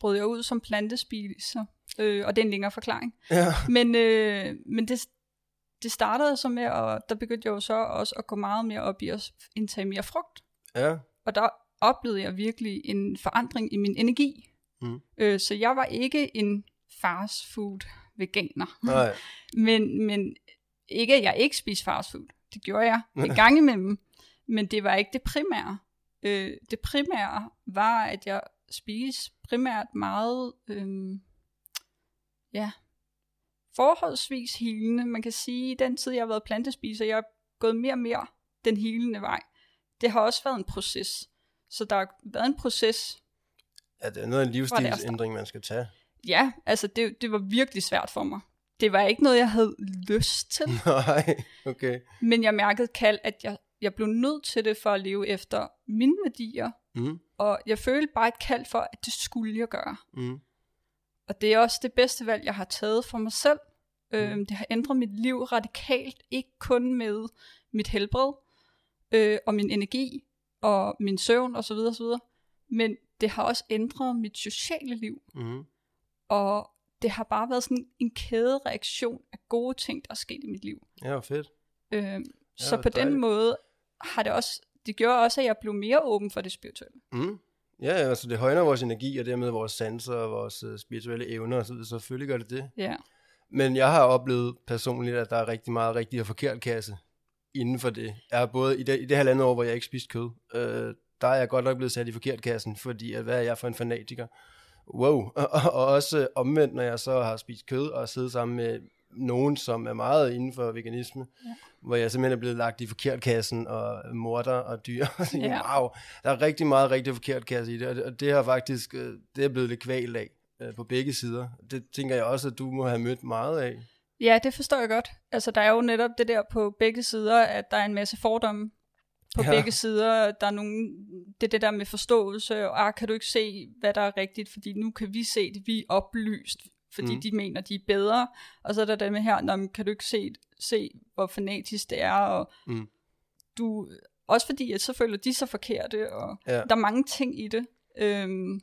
brød 0.00 0.16
jeg 0.16 0.26
ud 0.26 0.42
som 0.42 0.60
plantespiser, 0.60 1.64
øh, 1.98 2.26
og 2.26 2.36
det 2.36 2.42
er 2.42 2.46
en 2.46 2.50
længere 2.50 2.70
forklaring. 2.70 3.14
Ja. 3.30 3.46
Men, 3.68 3.94
øh, 3.94 4.54
men 4.66 4.88
det, 4.88 5.06
det 5.82 5.92
startede 5.92 6.36
så 6.36 6.48
med, 6.48 6.66
og 6.66 7.00
der 7.08 7.14
begyndte 7.14 7.46
jeg 7.46 7.52
jo 7.52 7.60
så 7.60 7.74
også 7.74 8.14
at 8.18 8.26
gå 8.26 8.36
meget 8.36 8.64
mere 8.64 8.80
op 8.80 9.02
i 9.02 9.08
at 9.08 9.32
indtage 9.56 9.84
mere 9.84 10.02
frugt. 10.02 10.40
ja. 10.74 10.96
Og 11.26 11.34
der 11.34 11.48
oplevede 11.80 12.22
jeg 12.22 12.36
virkelig 12.36 12.80
en 12.84 13.16
forandring 13.16 13.72
i 13.72 13.76
min 13.76 13.96
energi. 13.96 14.50
Mm. 14.82 15.00
Øh, 15.18 15.40
så 15.40 15.54
jeg 15.54 15.76
var 15.76 15.84
ikke 15.84 16.36
en 16.36 16.64
fast 17.00 17.52
food 17.54 17.80
veganer. 18.16 18.78
Nej. 18.84 19.14
Men, 19.66 20.06
men 20.06 20.36
ikke, 20.90 21.14
at 21.14 21.22
jeg 21.22 21.36
ikke 21.36 21.56
spiste 21.56 21.84
fast 21.84 22.10
food. 22.10 22.26
Det 22.54 22.62
gjorde 22.62 22.86
jeg 22.86 23.02
en 23.16 23.34
gang 23.34 23.58
imellem. 23.58 23.98
Men 24.46 24.66
det 24.66 24.84
var 24.84 24.94
ikke 24.94 25.10
det 25.12 25.22
primære. 25.22 25.78
Øh, 26.22 26.56
det 26.70 26.80
primære 26.80 27.50
var, 27.66 28.04
at 28.04 28.26
jeg 28.26 28.40
spiste 28.70 29.30
primært 29.48 29.86
meget, 29.94 30.52
øh, 30.68 31.18
ja, 32.52 32.70
forholdsvis 33.76 34.54
hilende. 34.54 35.06
Man 35.06 35.22
kan 35.22 35.32
sige, 35.32 35.72
at 35.72 35.78
den 35.78 35.96
tid, 35.96 36.12
jeg 36.12 36.22
har 36.22 36.26
været 36.26 36.42
plantespiser, 36.42 37.04
jeg 37.04 37.18
er 37.18 37.22
gået 37.58 37.76
mere 37.76 37.92
og 37.92 37.98
mere 37.98 38.26
den 38.64 38.76
hilende 38.76 39.20
vej. 39.20 39.40
Det 40.00 40.10
har 40.10 40.20
også 40.20 40.40
været 40.44 40.56
en 40.56 40.64
proces. 40.64 41.28
Så 41.70 41.84
der 41.84 41.96
har 41.96 42.14
været 42.24 42.46
en 42.46 42.56
proces. 42.56 43.22
Ja, 44.02 44.10
det 44.10 44.22
er 44.22 44.26
noget 44.26 44.42
af 44.42 44.46
en 44.46 44.48
er 44.48 44.52
livsstilsændring, 44.52 45.34
man 45.34 45.46
skal 45.46 45.62
tage. 45.62 45.86
Ja, 46.26 46.52
altså 46.66 46.86
det, 46.86 47.22
det 47.22 47.32
var 47.32 47.38
virkelig 47.38 47.82
svært 47.82 48.10
for 48.10 48.22
mig. 48.22 48.40
Det 48.80 48.92
var 48.92 49.02
ikke 49.02 49.22
noget, 49.22 49.38
jeg 49.38 49.50
havde 49.50 49.74
lyst 50.08 50.50
til. 50.52 50.66
Nej, 50.86 51.36
okay. 51.66 52.00
Men 52.22 52.42
jeg 52.42 52.54
mærkede 52.54 52.88
kald, 52.88 53.18
at 53.24 53.34
jeg, 53.44 53.56
jeg 53.80 53.94
blev 53.94 54.06
nødt 54.06 54.44
til 54.44 54.64
det 54.64 54.76
for 54.76 54.90
at 54.90 55.00
leve 55.00 55.28
efter 55.28 55.68
mine 55.88 56.16
værdier. 56.24 56.70
Mm. 56.94 57.20
Og 57.38 57.58
jeg 57.66 57.78
følte 57.78 58.12
bare 58.14 58.28
et 58.28 58.38
kald 58.38 58.64
for, 58.64 58.78
at 58.92 59.04
det 59.04 59.12
skulle 59.12 59.58
jeg 59.58 59.68
gøre. 59.68 59.96
Mm. 60.14 60.40
Og 61.28 61.40
det 61.40 61.54
er 61.54 61.58
også 61.58 61.78
det 61.82 61.92
bedste 61.92 62.26
valg, 62.26 62.44
jeg 62.44 62.54
har 62.54 62.64
taget 62.64 63.04
for 63.04 63.18
mig 63.18 63.32
selv. 63.32 63.58
Øhm, 64.12 64.46
det 64.46 64.56
har 64.56 64.66
ændret 64.70 64.96
mit 64.96 65.20
liv 65.20 65.42
radikalt, 65.42 66.22
ikke 66.30 66.58
kun 66.58 66.94
med 66.94 67.28
mit 67.72 67.88
helbred 67.88 68.32
øh, 69.12 69.38
og 69.46 69.54
min 69.54 69.70
energi 69.70 70.24
og 70.60 70.96
min 71.00 71.18
søvn 71.18 71.56
osv. 71.56 71.76
osv. 71.76 72.06
Men 72.68 72.96
det 73.20 73.30
har 73.30 73.42
også 73.42 73.64
ændret 73.70 74.16
mit 74.16 74.38
sociale 74.38 74.94
liv. 74.94 75.22
Mm. 75.34 75.64
Og 76.28 76.70
det 77.02 77.10
har 77.10 77.24
bare 77.24 77.50
været 77.50 77.62
sådan 77.62 77.86
en 77.98 78.10
kædereaktion 78.10 79.22
af 79.32 79.38
gode 79.48 79.78
ting, 79.78 80.02
der 80.04 80.10
er 80.10 80.14
sket 80.14 80.40
i 80.44 80.46
mit 80.46 80.64
liv. 80.64 80.86
Ja, 81.04 81.18
fedt. 81.18 81.50
Øh, 81.92 82.20
så 82.56 82.76
hvor 82.76 82.82
på 82.82 82.88
den 82.88 82.96
dejligt. 82.96 83.20
måde 83.20 83.58
har 84.00 84.22
det 84.22 84.32
også, 84.32 84.60
det 84.86 84.96
gjorde 84.96 85.18
også, 85.22 85.40
at 85.40 85.46
jeg 85.46 85.56
blev 85.60 85.74
mere 85.74 86.00
åben 86.02 86.30
for 86.30 86.40
det 86.40 86.52
spirituelle. 86.52 87.00
Mm. 87.12 87.38
Ja, 87.82 88.00
ja, 88.00 88.08
altså 88.08 88.28
det 88.28 88.38
højner 88.38 88.60
vores 88.60 88.82
energi, 88.82 89.18
og 89.18 89.26
dermed 89.26 89.50
vores 89.50 89.72
sanser 89.72 90.14
og 90.14 90.30
vores 90.30 90.64
uh, 90.64 90.76
spirituelle 90.78 91.28
evner, 91.28 91.56
og 91.56 91.66
så 91.66 91.84
selvfølgelig 91.84 92.28
gør 92.28 92.36
det 92.36 92.50
det. 92.50 92.70
Ja, 92.76 92.96
Men 93.50 93.76
jeg 93.76 93.90
har 93.92 94.02
oplevet 94.02 94.56
personligt, 94.66 95.16
at 95.16 95.30
der 95.30 95.36
er 95.36 95.48
rigtig 95.48 95.72
meget 95.72 95.96
rigtig 95.96 96.20
og 96.20 96.26
forkert 96.26 96.60
kasse 96.60 96.96
inden 97.54 97.78
for 97.78 97.90
det. 97.90 98.14
Jeg 98.30 98.42
er 98.42 98.46
både 98.46 98.80
i 98.80 98.82
det, 98.82 99.00
i 99.00 99.04
det 99.04 99.16
halvandet 99.16 99.44
år, 99.44 99.54
hvor 99.54 99.62
jeg 99.62 99.74
ikke 99.74 99.86
spiste 99.86 100.08
kød, 100.08 100.30
øh, 100.54 100.94
der 101.20 101.28
er 101.28 101.34
jeg 101.34 101.48
godt 101.48 101.64
nok 101.64 101.76
blevet 101.76 101.92
sat 101.92 102.08
i 102.08 102.12
forkert 102.12 102.42
kassen, 102.42 102.76
fordi 102.76 103.12
at, 103.12 103.24
hvad 103.24 103.38
er 103.38 103.42
jeg 103.42 103.58
for 103.58 103.68
en 103.68 103.74
fanatiker? 103.74 104.26
Wow. 104.94 105.30
Og, 105.36 105.48
og, 105.52 105.72
og 105.72 105.86
også 105.86 106.28
omvendt, 106.34 106.74
når 106.74 106.82
jeg 106.82 106.98
så 106.98 107.22
har 107.22 107.36
spist 107.36 107.66
kød 107.66 107.88
og 107.88 108.08
siddet 108.08 108.32
sammen 108.32 108.56
med 108.56 108.80
nogen, 109.16 109.56
som 109.56 109.86
er 109.86 109.92
meget 109.92 110.32
inden 110.32 110.52
for 110.52 110.72
veganisme, 110.72 111.26
ja. 111.44 111.54
hvor 111.82 111.96
jeg 111.96 112.10
simpelthen 112.10 112.36
er 112.36 112.40
blevet 112.40 112.56
lagt 112.56 112.80
i 112.80 112.86
forkert 112.86 113.20
kassen 113.20 113.66
og 113.66 114.02
morder 114.16 114.52
og 114.52 114.86
dyr. 114.86 115.06
Ja. 115.34 115.78
Wow, 115.78 115.88
der 116.22 116.30
er 116.30 116.40
rigtig 116.40 116.66
meget 116.66 116.90
rigtig 116.90 117.14
forkert 117.14 117.46
kasse 117.46 117.72
i 117.74 117.78
det, 117.78 117.88
og 117.88 117.94
det, 117.94 118.04
og 118.04 118.20
det 118.20 118.32
har 118.32 118.42
faktisk, 118.42 118.94
øh, 118.94 119.14
det 119.36 119.44
er 119.44 119.48
blevet 119.48 119.68
lidt 119.68 119.80
kvalt 119.80 120.16
af 120.16 120.30
øh, 120.62 120.74
på 120.74 120.84
begge 120.84 121.12
sider. 121.12 121.48
Det 121.70 121.84
tænker 121.94 122.14
jeg 122.14 122.24
også, 122.24 122.48
at 122.48 122.58
du 122.58 122.70
må 122.70 122.86
have 122.86 122.98
mødt 122.98 123.24
meget 123.24 123.60
af. 123.60 123.76
ja 124.20 124.38
det 124.42 124.54
forstår 124.54 124.80
jeg 124.80 124.88
godt. 124.88 125.08
Altså 125.32 125.50
der 125.50 125.60
er 125.60 125.70
jo 125.70 125.80
netop 125.80 126.10
det 126.18 126.28
der 126.28 126.42
på 126.52 126.74
begge 126.78 127.02
sider, 127.02 127.42
at 127.42 127.64
der 127.70 127.76
er 127.76 127.84
en 127.84 127.94
masse 127.94 128.16
fordomme 128.16 128.70
på 129.36 129.42
Ja. 129.42 129.50
begge 129.50 129.72
sider. 129.72 130.32
Der 130.40 130.46
er 130.46 130.50
nogle, 130.50 130.88
det 131.40 131.46
er 131.46 131.50
det 131.50 131.60
der 131.60 131.70
med 131.70 131.86
forståelse, 131.86 132.68
og 132.70 132.86
ah, 132.86 132.94
kan 132.94 133.08
du 133.08 133.14
ikke 133.14 133.26
se, 133.26 133.68
hvad 133.80 133.94
der 133.94 134.00
er 134.00 134.16
rigtigt, 134.16 134.52
fordi 134.52 134.72
nu 134.72 134.90
kan 134.90 135.14
vi 135.14 135.24
se 135.24 135.52
det, 135.54 135.62
vi 135.66 135.78
er 135.78 135.82
oplyst, 135.88 136.58
fordi 136.94 137.14
Mm. 137.14 137.20
de 137.20 137.30
mener, 137.36 137.60
de 137.60 137.74
er 137.74 137.78
bedre. 137.86 138.28
Og 138.64 138.74
så 138.74 138.80
er 138.80 138.84
der 138.84 138.96
det 138.96 139.12
med 139.12 139.20
her, 139.20 139.40
Nå, 139.40 139.66
kan 139.74 139.84
du 139.84 139.90
ikke 139.90 140.04
se, 140.04 140.32
se 140.60 140.90
hvor 141.14 141.26
fanatisk 141.26 141.90
det 141.90 142.02
er, 142.02 142.12
og 142.12 142.50
Mm. 142.66 142.88
du, 143.58 143.88
også 144.28 144.46
fordi, 144.46 144.72
at 144.72 144.80
så 144.80 144.92
føler 144.92 145.16
de 145.16 145.34
sig 145.34 145.48
forkerte, 145.48 146.12
og 146.12 146.38
Ja. 146.46 146.52
der 146.54 146.62
er 146.70 146.74
mange 146.74 147.04
ting 147.04 147.40
i 147.44 147.48
det. 147.48 147.66
Øhm, 147.98 148.60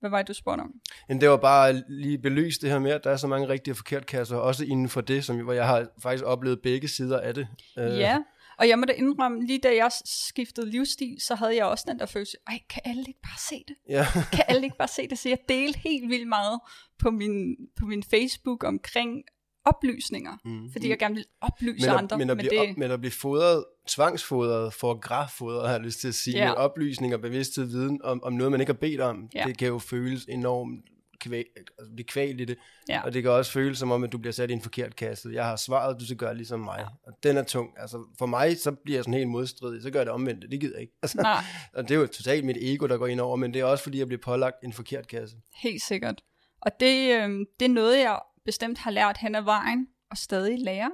hvad 0.00 0.10
var 0.10 0.18
det, 0.18 0.28
du 0.28 0.32
spurgte 0.34 0.60
om? 0.60 0.72
Men 1.08 1.20
det 1.20 1.28
var 1.30 1.36
bare 1.36 1.82
lige 1.88 2.18
belyst 2.18 2.62
det 2.62 2.70
her 2.70 2.78
med, 2.78 2.90
at 2.90 3.04
der 3.04 3.10
er 3.10 3.16
så 3.16 3.26
mange 3.26 3.48
rigtige 3.48 3.72
og 3.72 3.76
forkert 3.76 4.06
kasser, 4.06 4.36
også 4.36 4.64
inden 4.64 4.88
for 4.88 5.00
det, 5.00 5.24
som, 5.24 5.40
hvor 5.40 5.52
jeg 5.52 5.66
har 5.66 5.86
faktisk 6.02 6.24
oplevet 6.24 6.60
begge 6.62 6.88
sider 6.88 7.20
af 7.20 7.34
det. 7.34 7.48
Øh, 7.78 7.98
Ja, 7.98 8.18
og 8.58 8.68
jeg 8.68 8.78
må 8.78 8.84
da 8.84 8.92
indrømme, 8.92 9.46
lige 9.46 9.58
da 9.58 9.74
jeg 9.76 9.90
skiftede 10.04 10.70
livsstil, 10.70 11.16
så 11.20 11.34
havde 11.34 11.56
jeg 11.56 11.64
også 11.64 11.84
den 11.88 11.98
der 11.98 12.06
følelse, 12.06 12.36
ej, 12.46 12.58
kan 12.70 12.82
alle 12.84 13.04
ikke 13.08 13.20
bare 13.22 13.38
se 13.50 13.64
det? 13.68 13.76
Ja, 13.88 14.06
Kan 14.36 14.44
alle 14.48 14.64
ikke 14.64 14.76
bare 14.78 14.88
se 14.88 15.08
det? 15.08 15.18
Så 15.18 15.28
jeg 15.28 15.38
delte 15.48 15.78
helt 15.78 16.08
vildt 16.10 16.28
meget 16.28 16.60
på 16.98 17.10
min, 17.10 17.56
på 17.78 17.86
min 17.86 18.02
Facebook 18.02 18.64
omkring 18.64 19.22
oplysninger, 19.66 20.32
Mm. 20.44 20.72
fordi 20.72 20.88
jeg 20.88 20.98
gerne 20.98 21.14
vil 21.14 21.24
oplyse 21.40 21.86
men, 21.86 21.94
at, 21.94 21.98
andre. 22.02 22.18
men, 22.18 22.30
at 22.30 22.36
men 22.36 22.46
blive, 22.48 22.66
det, 22.66 22.78
men 22.78 22.90
at 22.90 23.00
blive 23.00 23.12
fodret, 23.12 23.64
tvangsfodret, 23.88 24.72
for 24.74 25.00
graffodret, 25.00 25.66
har 25.68 25.74
jeg 25.74 25.80
lyst 25.84 26.00
til 26.00 26.08
at 26.08 26.14
sige, 26.14 26.36
Ja. 26.36 26.44
med 26.48 26.54
oplysning 26.54 27.14
og 27.14 27.20
bevidsthed 27.20 27.64
viden 27.64 28.00
om, 28.04 28.22
om 28.24 28.32
noget, 28.32 28.50
man 28.50 28.60
ikke 28.60 28.72
har 28.72 28.78
bedt 28.78 29.00
om, 29.00 29.28
Ja. 29.34 29.44
det 29.46 29.58
kan 29.58 29.68
jo 29.68 29.78
føles 29.78 30.24
enormt 30.28 30.80
kvæl, 31.28 31.44
altså 31.56 31.92
blive 31.94 32.06
kvalt 32.06 32.40
i 32.40 32.44
det. 32.44 32.58
Ja. 32.88 33.02
Og 33.02 33.14
det 33.14 33.22
kan 33.22 33.32
også 33.32 33.52
føles 33.52 33.78
som 33.78 33.90
om, 33.90 34.04
at 34.04 34.12
du 34.12 34.18
bliver 34.18 34.32
sat 34.32 34.50
i 34.50 34.52
en 34.52 34.60
forkert 34.60 34.96
kasse. 34.96 35.28
Jeg 35.32 35.44
har 35.44 35.56
svaret, 35.56 36.00
du 36.00 36.04
skal 36.04 36.16
gøre 36.16 36.36
ligesom 36.36 36.60
mig. 36.60 36.86
Og 37.06 37.12
den 37.22 37.36
er 37.36 37.42
tung. 37.42 37.70
Altså 37.76 38.04
for 38.18 38.26
mig, 38.26 38.58
så 38.58 38.72
bliver 38.72 38.96
jeg 38.96 39.04
sådan 39.04 39.14
helt 39.14 39.28
modstridig. 39.28 39.82
Så 39.82 39.90
gør 39.90 39.98
jeg 39.98 40.06
det 40.06 40.12
omvendt. 40.12 40.50
Det 40.50 40.60
gider 40.60 40.74
jeg 40.74 40.80
ikke. 40.80 40.94
Altså, 41.02 41.22
nej, 41.22 41.44
og 41.74 41.82
det 41.82 41.94
er 41.94 41.98
jo 41.98 42.06
totalt 42.06 42.44
mit 42.44 42.56
ego, 42.60 42.86
der 42.86 42.96
går 42.96 43.06
ind 43.06 43.20
over, 43.20 43.36
men 43.36 43.54
det 43.54 43.60
er 43.60 43.64
også 43.64 43.84
fordi, 43.84 43.98
jeg 43.98 44.06
bliver 44.06 44.22
pålagt 44.22 44.56
en 44.64 44.72
forkert 44.72 45.08
kasse. 45.08 45.36
helt 45.62 45.82
sikkert. 45.82 46.22
Og 46.60 46.80
det, 46.80 47.12
øh, 47.14 47.46
det 47.60 47.64
er 47.64 47.72
noget, 47.72 47.98
jeg 47.98 48.20
bestemt 48.44 48.78
har 48.78 48.90
lært 48.90 49.16
hen 49.16 49.34
ad 49.34 49.42
vejen, 49.42 49.88
og 50.10 50.16
stadig 50.16 50.58
lærer. 50.58 50.90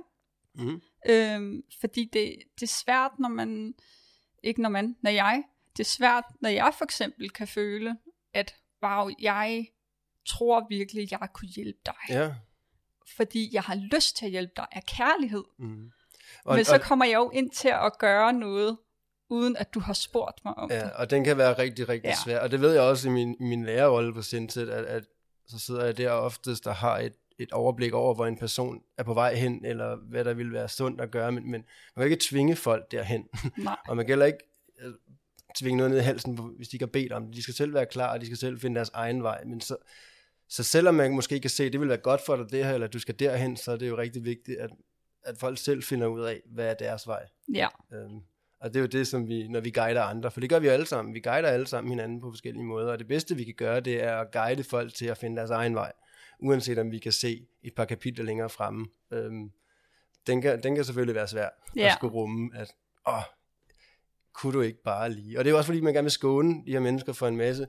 Mm. 0.55 0.81
Øhm, 1.09 1.63
fordi 1.81 2.05
det, 2.13 2.37
det 2.55 2.63
er 2.63 2.75
svært, 2.85 3.11
når 3.19 3.29
man, 3.29 3.75
ikke 4.43 4.63
når 4.63 4.69
man, 4.69 4.97
når 5.03 5.11
jeg, 5.11 5.43
det 5.77 5.81
er 5.81 5.89
svært, 5.89 6.25
når 6.41 6.49
jeg 6.49 6.75
for 6.79 6.85
eksempel 6.85 7.31
kan 7.31 7.49
føle, 7.49 7.97
at 8.35 8.55
wow, 8.85 9.11
jeg 9.21 9.67
tror 10.27 10.67
virkelig, 10.69 11.13
jeg 11.13 11.29
kunne 11.33 11.49
hjælpe 11.49 11.79
dig. 11.87 11.95
Ja. 12.09 12.35
Fordi 13.17 13.51
jeg 13.53 13.63
har 13.63 13.75
lyst 13.75 14.17
til 14.17 14.25
at 14.25 14.31
hjælpe 14.31 14.53
dig 14.57 14.67
af 14.73 14.85
kærlighed. 14.87 15.45
Mm. 15.59 15.91
Og, 16.45 16.57
Men 16.57 16.65
så 16.65 16.79
kommer 16.79 17.05
jeg 17.05 17.15
jo 17.15 17.31
ind 17.31 17.51
til 17.51 17.69
at 17.69 17.99
gøre 17.99 18.33
noget, 18.33 18.77
uden 19.29 19.57
at 19.57 19.75
du 19.75 19.81
har 19.81 19.93
spurgt 19.93 20.45
mig 20.45 20.55
om 20.55 20.71
ja, 20.71 20.85
det. 20.85 20.93
og 20.93 21.11
den 21.11 21.25
kan 21.25 21.37
være 21.37 21.59
rigtig, 21.59 21.89
rigtig 21.89 22.09
Ja. 22.09 22.15
svær. 22.25 22.39
Og 22.41 22.51
det 22.51 22.61
ved 22.61 22.73
jeg 22.73 22.83
også 22.83 23.09
i 23.09 23.13
min, 23.13 23.37
min 23.41 23.65
lærerrolle 23.65 24.15
på 24.15 24.23
Sinset, 24.23 24.69
at, 24.71 24.85
at 24.85 25.05
så 25.47 25.59
sidder 25.59 25.85
jeg 25.85 25.97
der 25.97 26.11
oftest, 26.11 26.65
der 26.65 26.73
har 26.73 26.99
et, 26.99 27.13
et 27.39 27.53
overblik 27.53 27.93
over, 27.93 28.15
hvor 28.15 28.27
en 28.27 28.37
person 28.39 28.83
er 28.99 29.03
på 29.03 29.15
vej 29.15 29.35
hen, 29.35 29.65
eller 29.65 29.97
hvad 29.97 30.25
der 30.25 30.35
vil 30.35 30.53
være 30.53 30.69
sundt 30.69 31.01
at 31.01 31.11
gøre, 31.11 31.33
men, 31.33 31.51
men 31.51 31.65
man 31.97 32.05
kan 32.05 32.11
ikke 32.13 32.25
tvinge 32.31 32.57
folk 32.57 32.91
derhen. 32.91 33.29
Nej. 33.57 33.77
og 33.89 33.97
man 33.97 34.07
kan 34.07 34.11
heller 34.13 34.27
ikke 34.27 34.39
øh, 34.81 34.93
tvinge 35.57 35.77
noget 35.77 35.91
ned 35.91 35.99
i 35.99 36.03
halsen, 36.03 36.39
hvis 36.57 36.69
de 36.69 36.75
ikke 36.75 36.85
har 36.85 36.91
bedt 36.91 37.13
om 37.13 37.27
det. 37.27 37.35
De 37.37 37.43
skal 37.43 37.55
selv 37.55 37.75
være 37.75 37.87
klar, 37.87 38.13
og 38.13 38.21
de 38.21 38.27
skal 38.27 38.39
selv 38.39 38.61
finde 38.61 38.77
deres 38.77 38.91
egen 38.95 39.23
vej. 39.23 39.45
Men 39.45 39.61
så, 39.61 39.77
så 40.51 40.63
selvom 40.63 40.95
man 40.95 41.13
måske 41.15 41.41
kan 41.41 41.51
se, 41.51 41.65
at 41.65 41.73
det 41.73 41.81
vil 41.81 41.89
være 41.89 41.99
godt 41.99 42.21
for 42.27 42.37
dig 42.37 42.51
det 42.51 42.65
her, 42.65 42.75
eller 42.75 42.87
du 42.87 42.99
skal 42.99 43.19
derhen, 43.19 43.57
så 43.57 43.73
er 43.73 43.77
det 43.77 43.89
jo 43.89 43.97
rigtig 43.99 44.25
vigtigt, 44.25 44.59
at, 44.59 44.71
at 45.25 45.37
folk 45.39 45.59
selv 45.59 45.83
finder 45.83 46.07
ud 46.07 46.21
af, 46.21 46.41
hvad 46.47 46.67
er 46.71 46.75
deres 46.75 47.07
vej. 47.07 47.27
Ja, 47.55 47.69
Øhm, 47.93 48.21
og 48.61 48.69
det 48.69 48.77
er 48.77 48.81
jo 48.81 48.87
det, 48.87 49.07
som 49.07 49.29
vi, 49.29 49.49
når 49.49 49.61
vi 49.61 49.71
guider 49.71 50.03
andre, 50.03 50.31
for 50.31 50.41
det 50.41 50.51
gør 50.51 50.59
vi 50.59 50.67
jo 50.67 50.73
alle 50.73 50.87
sammen. 50.87 51.15
Vi 51.15 51.21
guider 51.21 51.49
alle 51.49 51.67
sammen 51.67 51.91
hinanden 51.91 52.21
på 52.21 52.31
forskellige 52.31 52.65
måder, 52.65 52.93
og 52.93 52.99
det 52.99 53.07
bedste, 53.09 53.37
vi 53.37 53.45
kan 53.45 53.55
gøre, 53.55 53.81
det 53.81 54.03
er 54.03 54.17
at 54.17 54.33
guide 54.33 54.65
folk 54.65 54.95
til 54.95 55.07
at 55.07 55.19
finde 55.19 55.37
deres 55.37 55.51
egen 55.51 55.75
vej, 55.75 55.93
uanset 56.41 56.79
om 56.79 56.91
vi 56.91 56.99
kan 56.99 57.13
se 57.13 57.47
et 57.63 57.75
par 57.75 57.85
kapitler 57.85 58.25
længere 58.25 58.51
fremme. 58.51 58.87
Øhm, 59.13 59.51
den, 60.27 60.43
kan, 60.43 60.63
den 60.63 60.75
kan 60.75 60.85
selvfølgelig 60.85 61.15
være 61.15 61.29
svær 61.29 61.49
Ja. 61.77 61.87
at 61.87 61.93
skulle 61.93 62.13
rumme, 62.15 62.51
at 62.55 62.73
åh, 63.09 63.15
kunne 64.33 64.53
du 64.53 64.61
ikke 64.61 64.83
bare 64.83 65.11
lige? 65.11 65.39
Og 65.39 65.45
det 65.45 65.51
er 65.51 65.53
jo 65.53 65.57
også, 65.59 65.67
fordi 65.69 65.81
man 65.81 65.93
gerne 65.95 66.05
vil 66.05 66.11
skåne 66.13 66.55
de 66.67 66.73
her 66.73 66.81
mennesker 66.81 67.13
for 67.13 67.29
en 67.29 67.37
masse, 67.37 67.67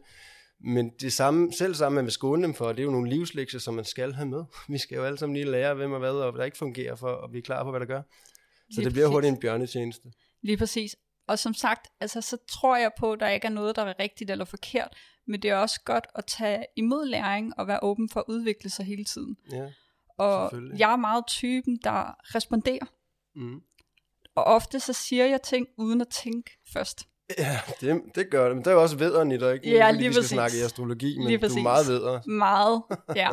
men 0.63 0.89
det 0.89 1.13
samme, 1.13 1.53
selv 1.53 1.75
samme, 1.75 1.95
man 1.95 2.05
vil 2.05 2.11
skåne 2.11 2.43
dem 2.43 2.53
for, 2.53 2.67
det 2.67 2.79
er 2.79 2.83
jo 2.83 2.91
nogle 2.91 3.09
livslektier, 3.09 3.59
som 3.59 3.73
man 3.73 3.85
skal 3.85 4.13
have 4.13 4.27
med. 4.27 4.43
Vi 4.69 4.77
skal 4.77 4.95
jo 4.95 5.03
alle 5.03 5.17
sammen 5.17 5.35
lige 5.35 5.51
lære, 5.51 5.73
hvem 5.73 5.91
og 5.91 5.99
hvad, 5.99 6.11
og 6.11 6.31
hvad 6.31 6.39
der 6.39 6.45
ikke 6.45 6.57
fungerer 6.57 6.95
for 6.95 7.15
at 7.23 7.29
blive 7.29 7.41
klar 7.43 7.63
på, 7.63 7.69
hvad 7.69 7.79
der 7.79 7.85
gør. 7.85 8.01
Så 8.01 8.65
Lige 8.69 8.85
det 8.85 8.93
bliver 8.93 9.07
præcis. 9.07 9.13
hurtigt 9.13 9.33
en 9.33 9.39
bjørnetjeneste. 9.39 10.11
lige 10.41 10.57
præcis. 10.57 10.95
Og 11.27 11.39
som 11.39 11.53
sagt, 11.53 11.87
altså, 11.99 12.21
så 12.21 12.37
tror 12.49 12.75
jeg 12.77 12.91
på, 12.99 13.13
at 13.13 13.19
der 13.19 13.29
ikke 13.29 13.47
er 13.47 13.51
noget, 13.51 13.75
der 13.75 13.81
er 13.81 13.93
rigtigt 13.99 14.31
eller 14.31 14.45
forkert, 14.45 14.95
men 15.27 15.41
det 15.41 15.49
er 15.49 15.55
også 15.55 15.81
godt 15.85 16.07
at 16.15 16.25
tage 16.25 16.65
imod 16.75 17.05
læring 17.05 17.59
og 17.59 17.67
være 17.67 17.79
åben 17.81 18.09
for 18.09 18.19
at 18.19 18.25
udvikle 18.27 18.69
sig 18.69 18.85
hele 18.85 19.05
tiden. 19.05 19.37
Ja. 19.51 19.69
Og 20.17 20.51
jeg 20.77 20.91
er 20.91 20.95
meget 20.95 21.23
typen, 21.27 21.79
der 21.83 22.15
responderer. 22.35 22.85
Mm. 23.35 23.61
Og 24.35 24.43
ofte 24.43 24.79
så 24.79 24.93
siger 24.93 25.25
jeg 25.25 25.41
ting 25.41 25.67
uden 25.77 26.01
at 26.01 26.07
tænke 26.07 26.51
først. 26.73 27.07
Ja, 27.37 27.59
det, 27.81 28.01
det 28.15 28.29
gør 28.29 28.47
det. 28.47 28.55
Men 28.55 28.65
der 28.65 28.71
er 28.71 28.75
jo 28.75 28.81
også 28.81 28.97
vederen 28.97 29.31
i 29.31 29.37
dig, 29.37 29.53
ikke? 29.53 29.63
Det 29.65 29.71
Ja, 29.77 29.91
lige 29.91 30.07
vi 30.07 30.13
skal 30.13 30.21
præcis. 30.21 30.29
snakke 30.31 30.57
i 30.57 30.61
astrologi, 30.61 31.17
men 31.17 31.27
Lige 31.27 31.37
du 31.37 31.45
er 31.45 31.61
meget 31.63 31.87
vedere. 31.87 32.21
Meget, 32.25 32.81
ja. 33.15 33.29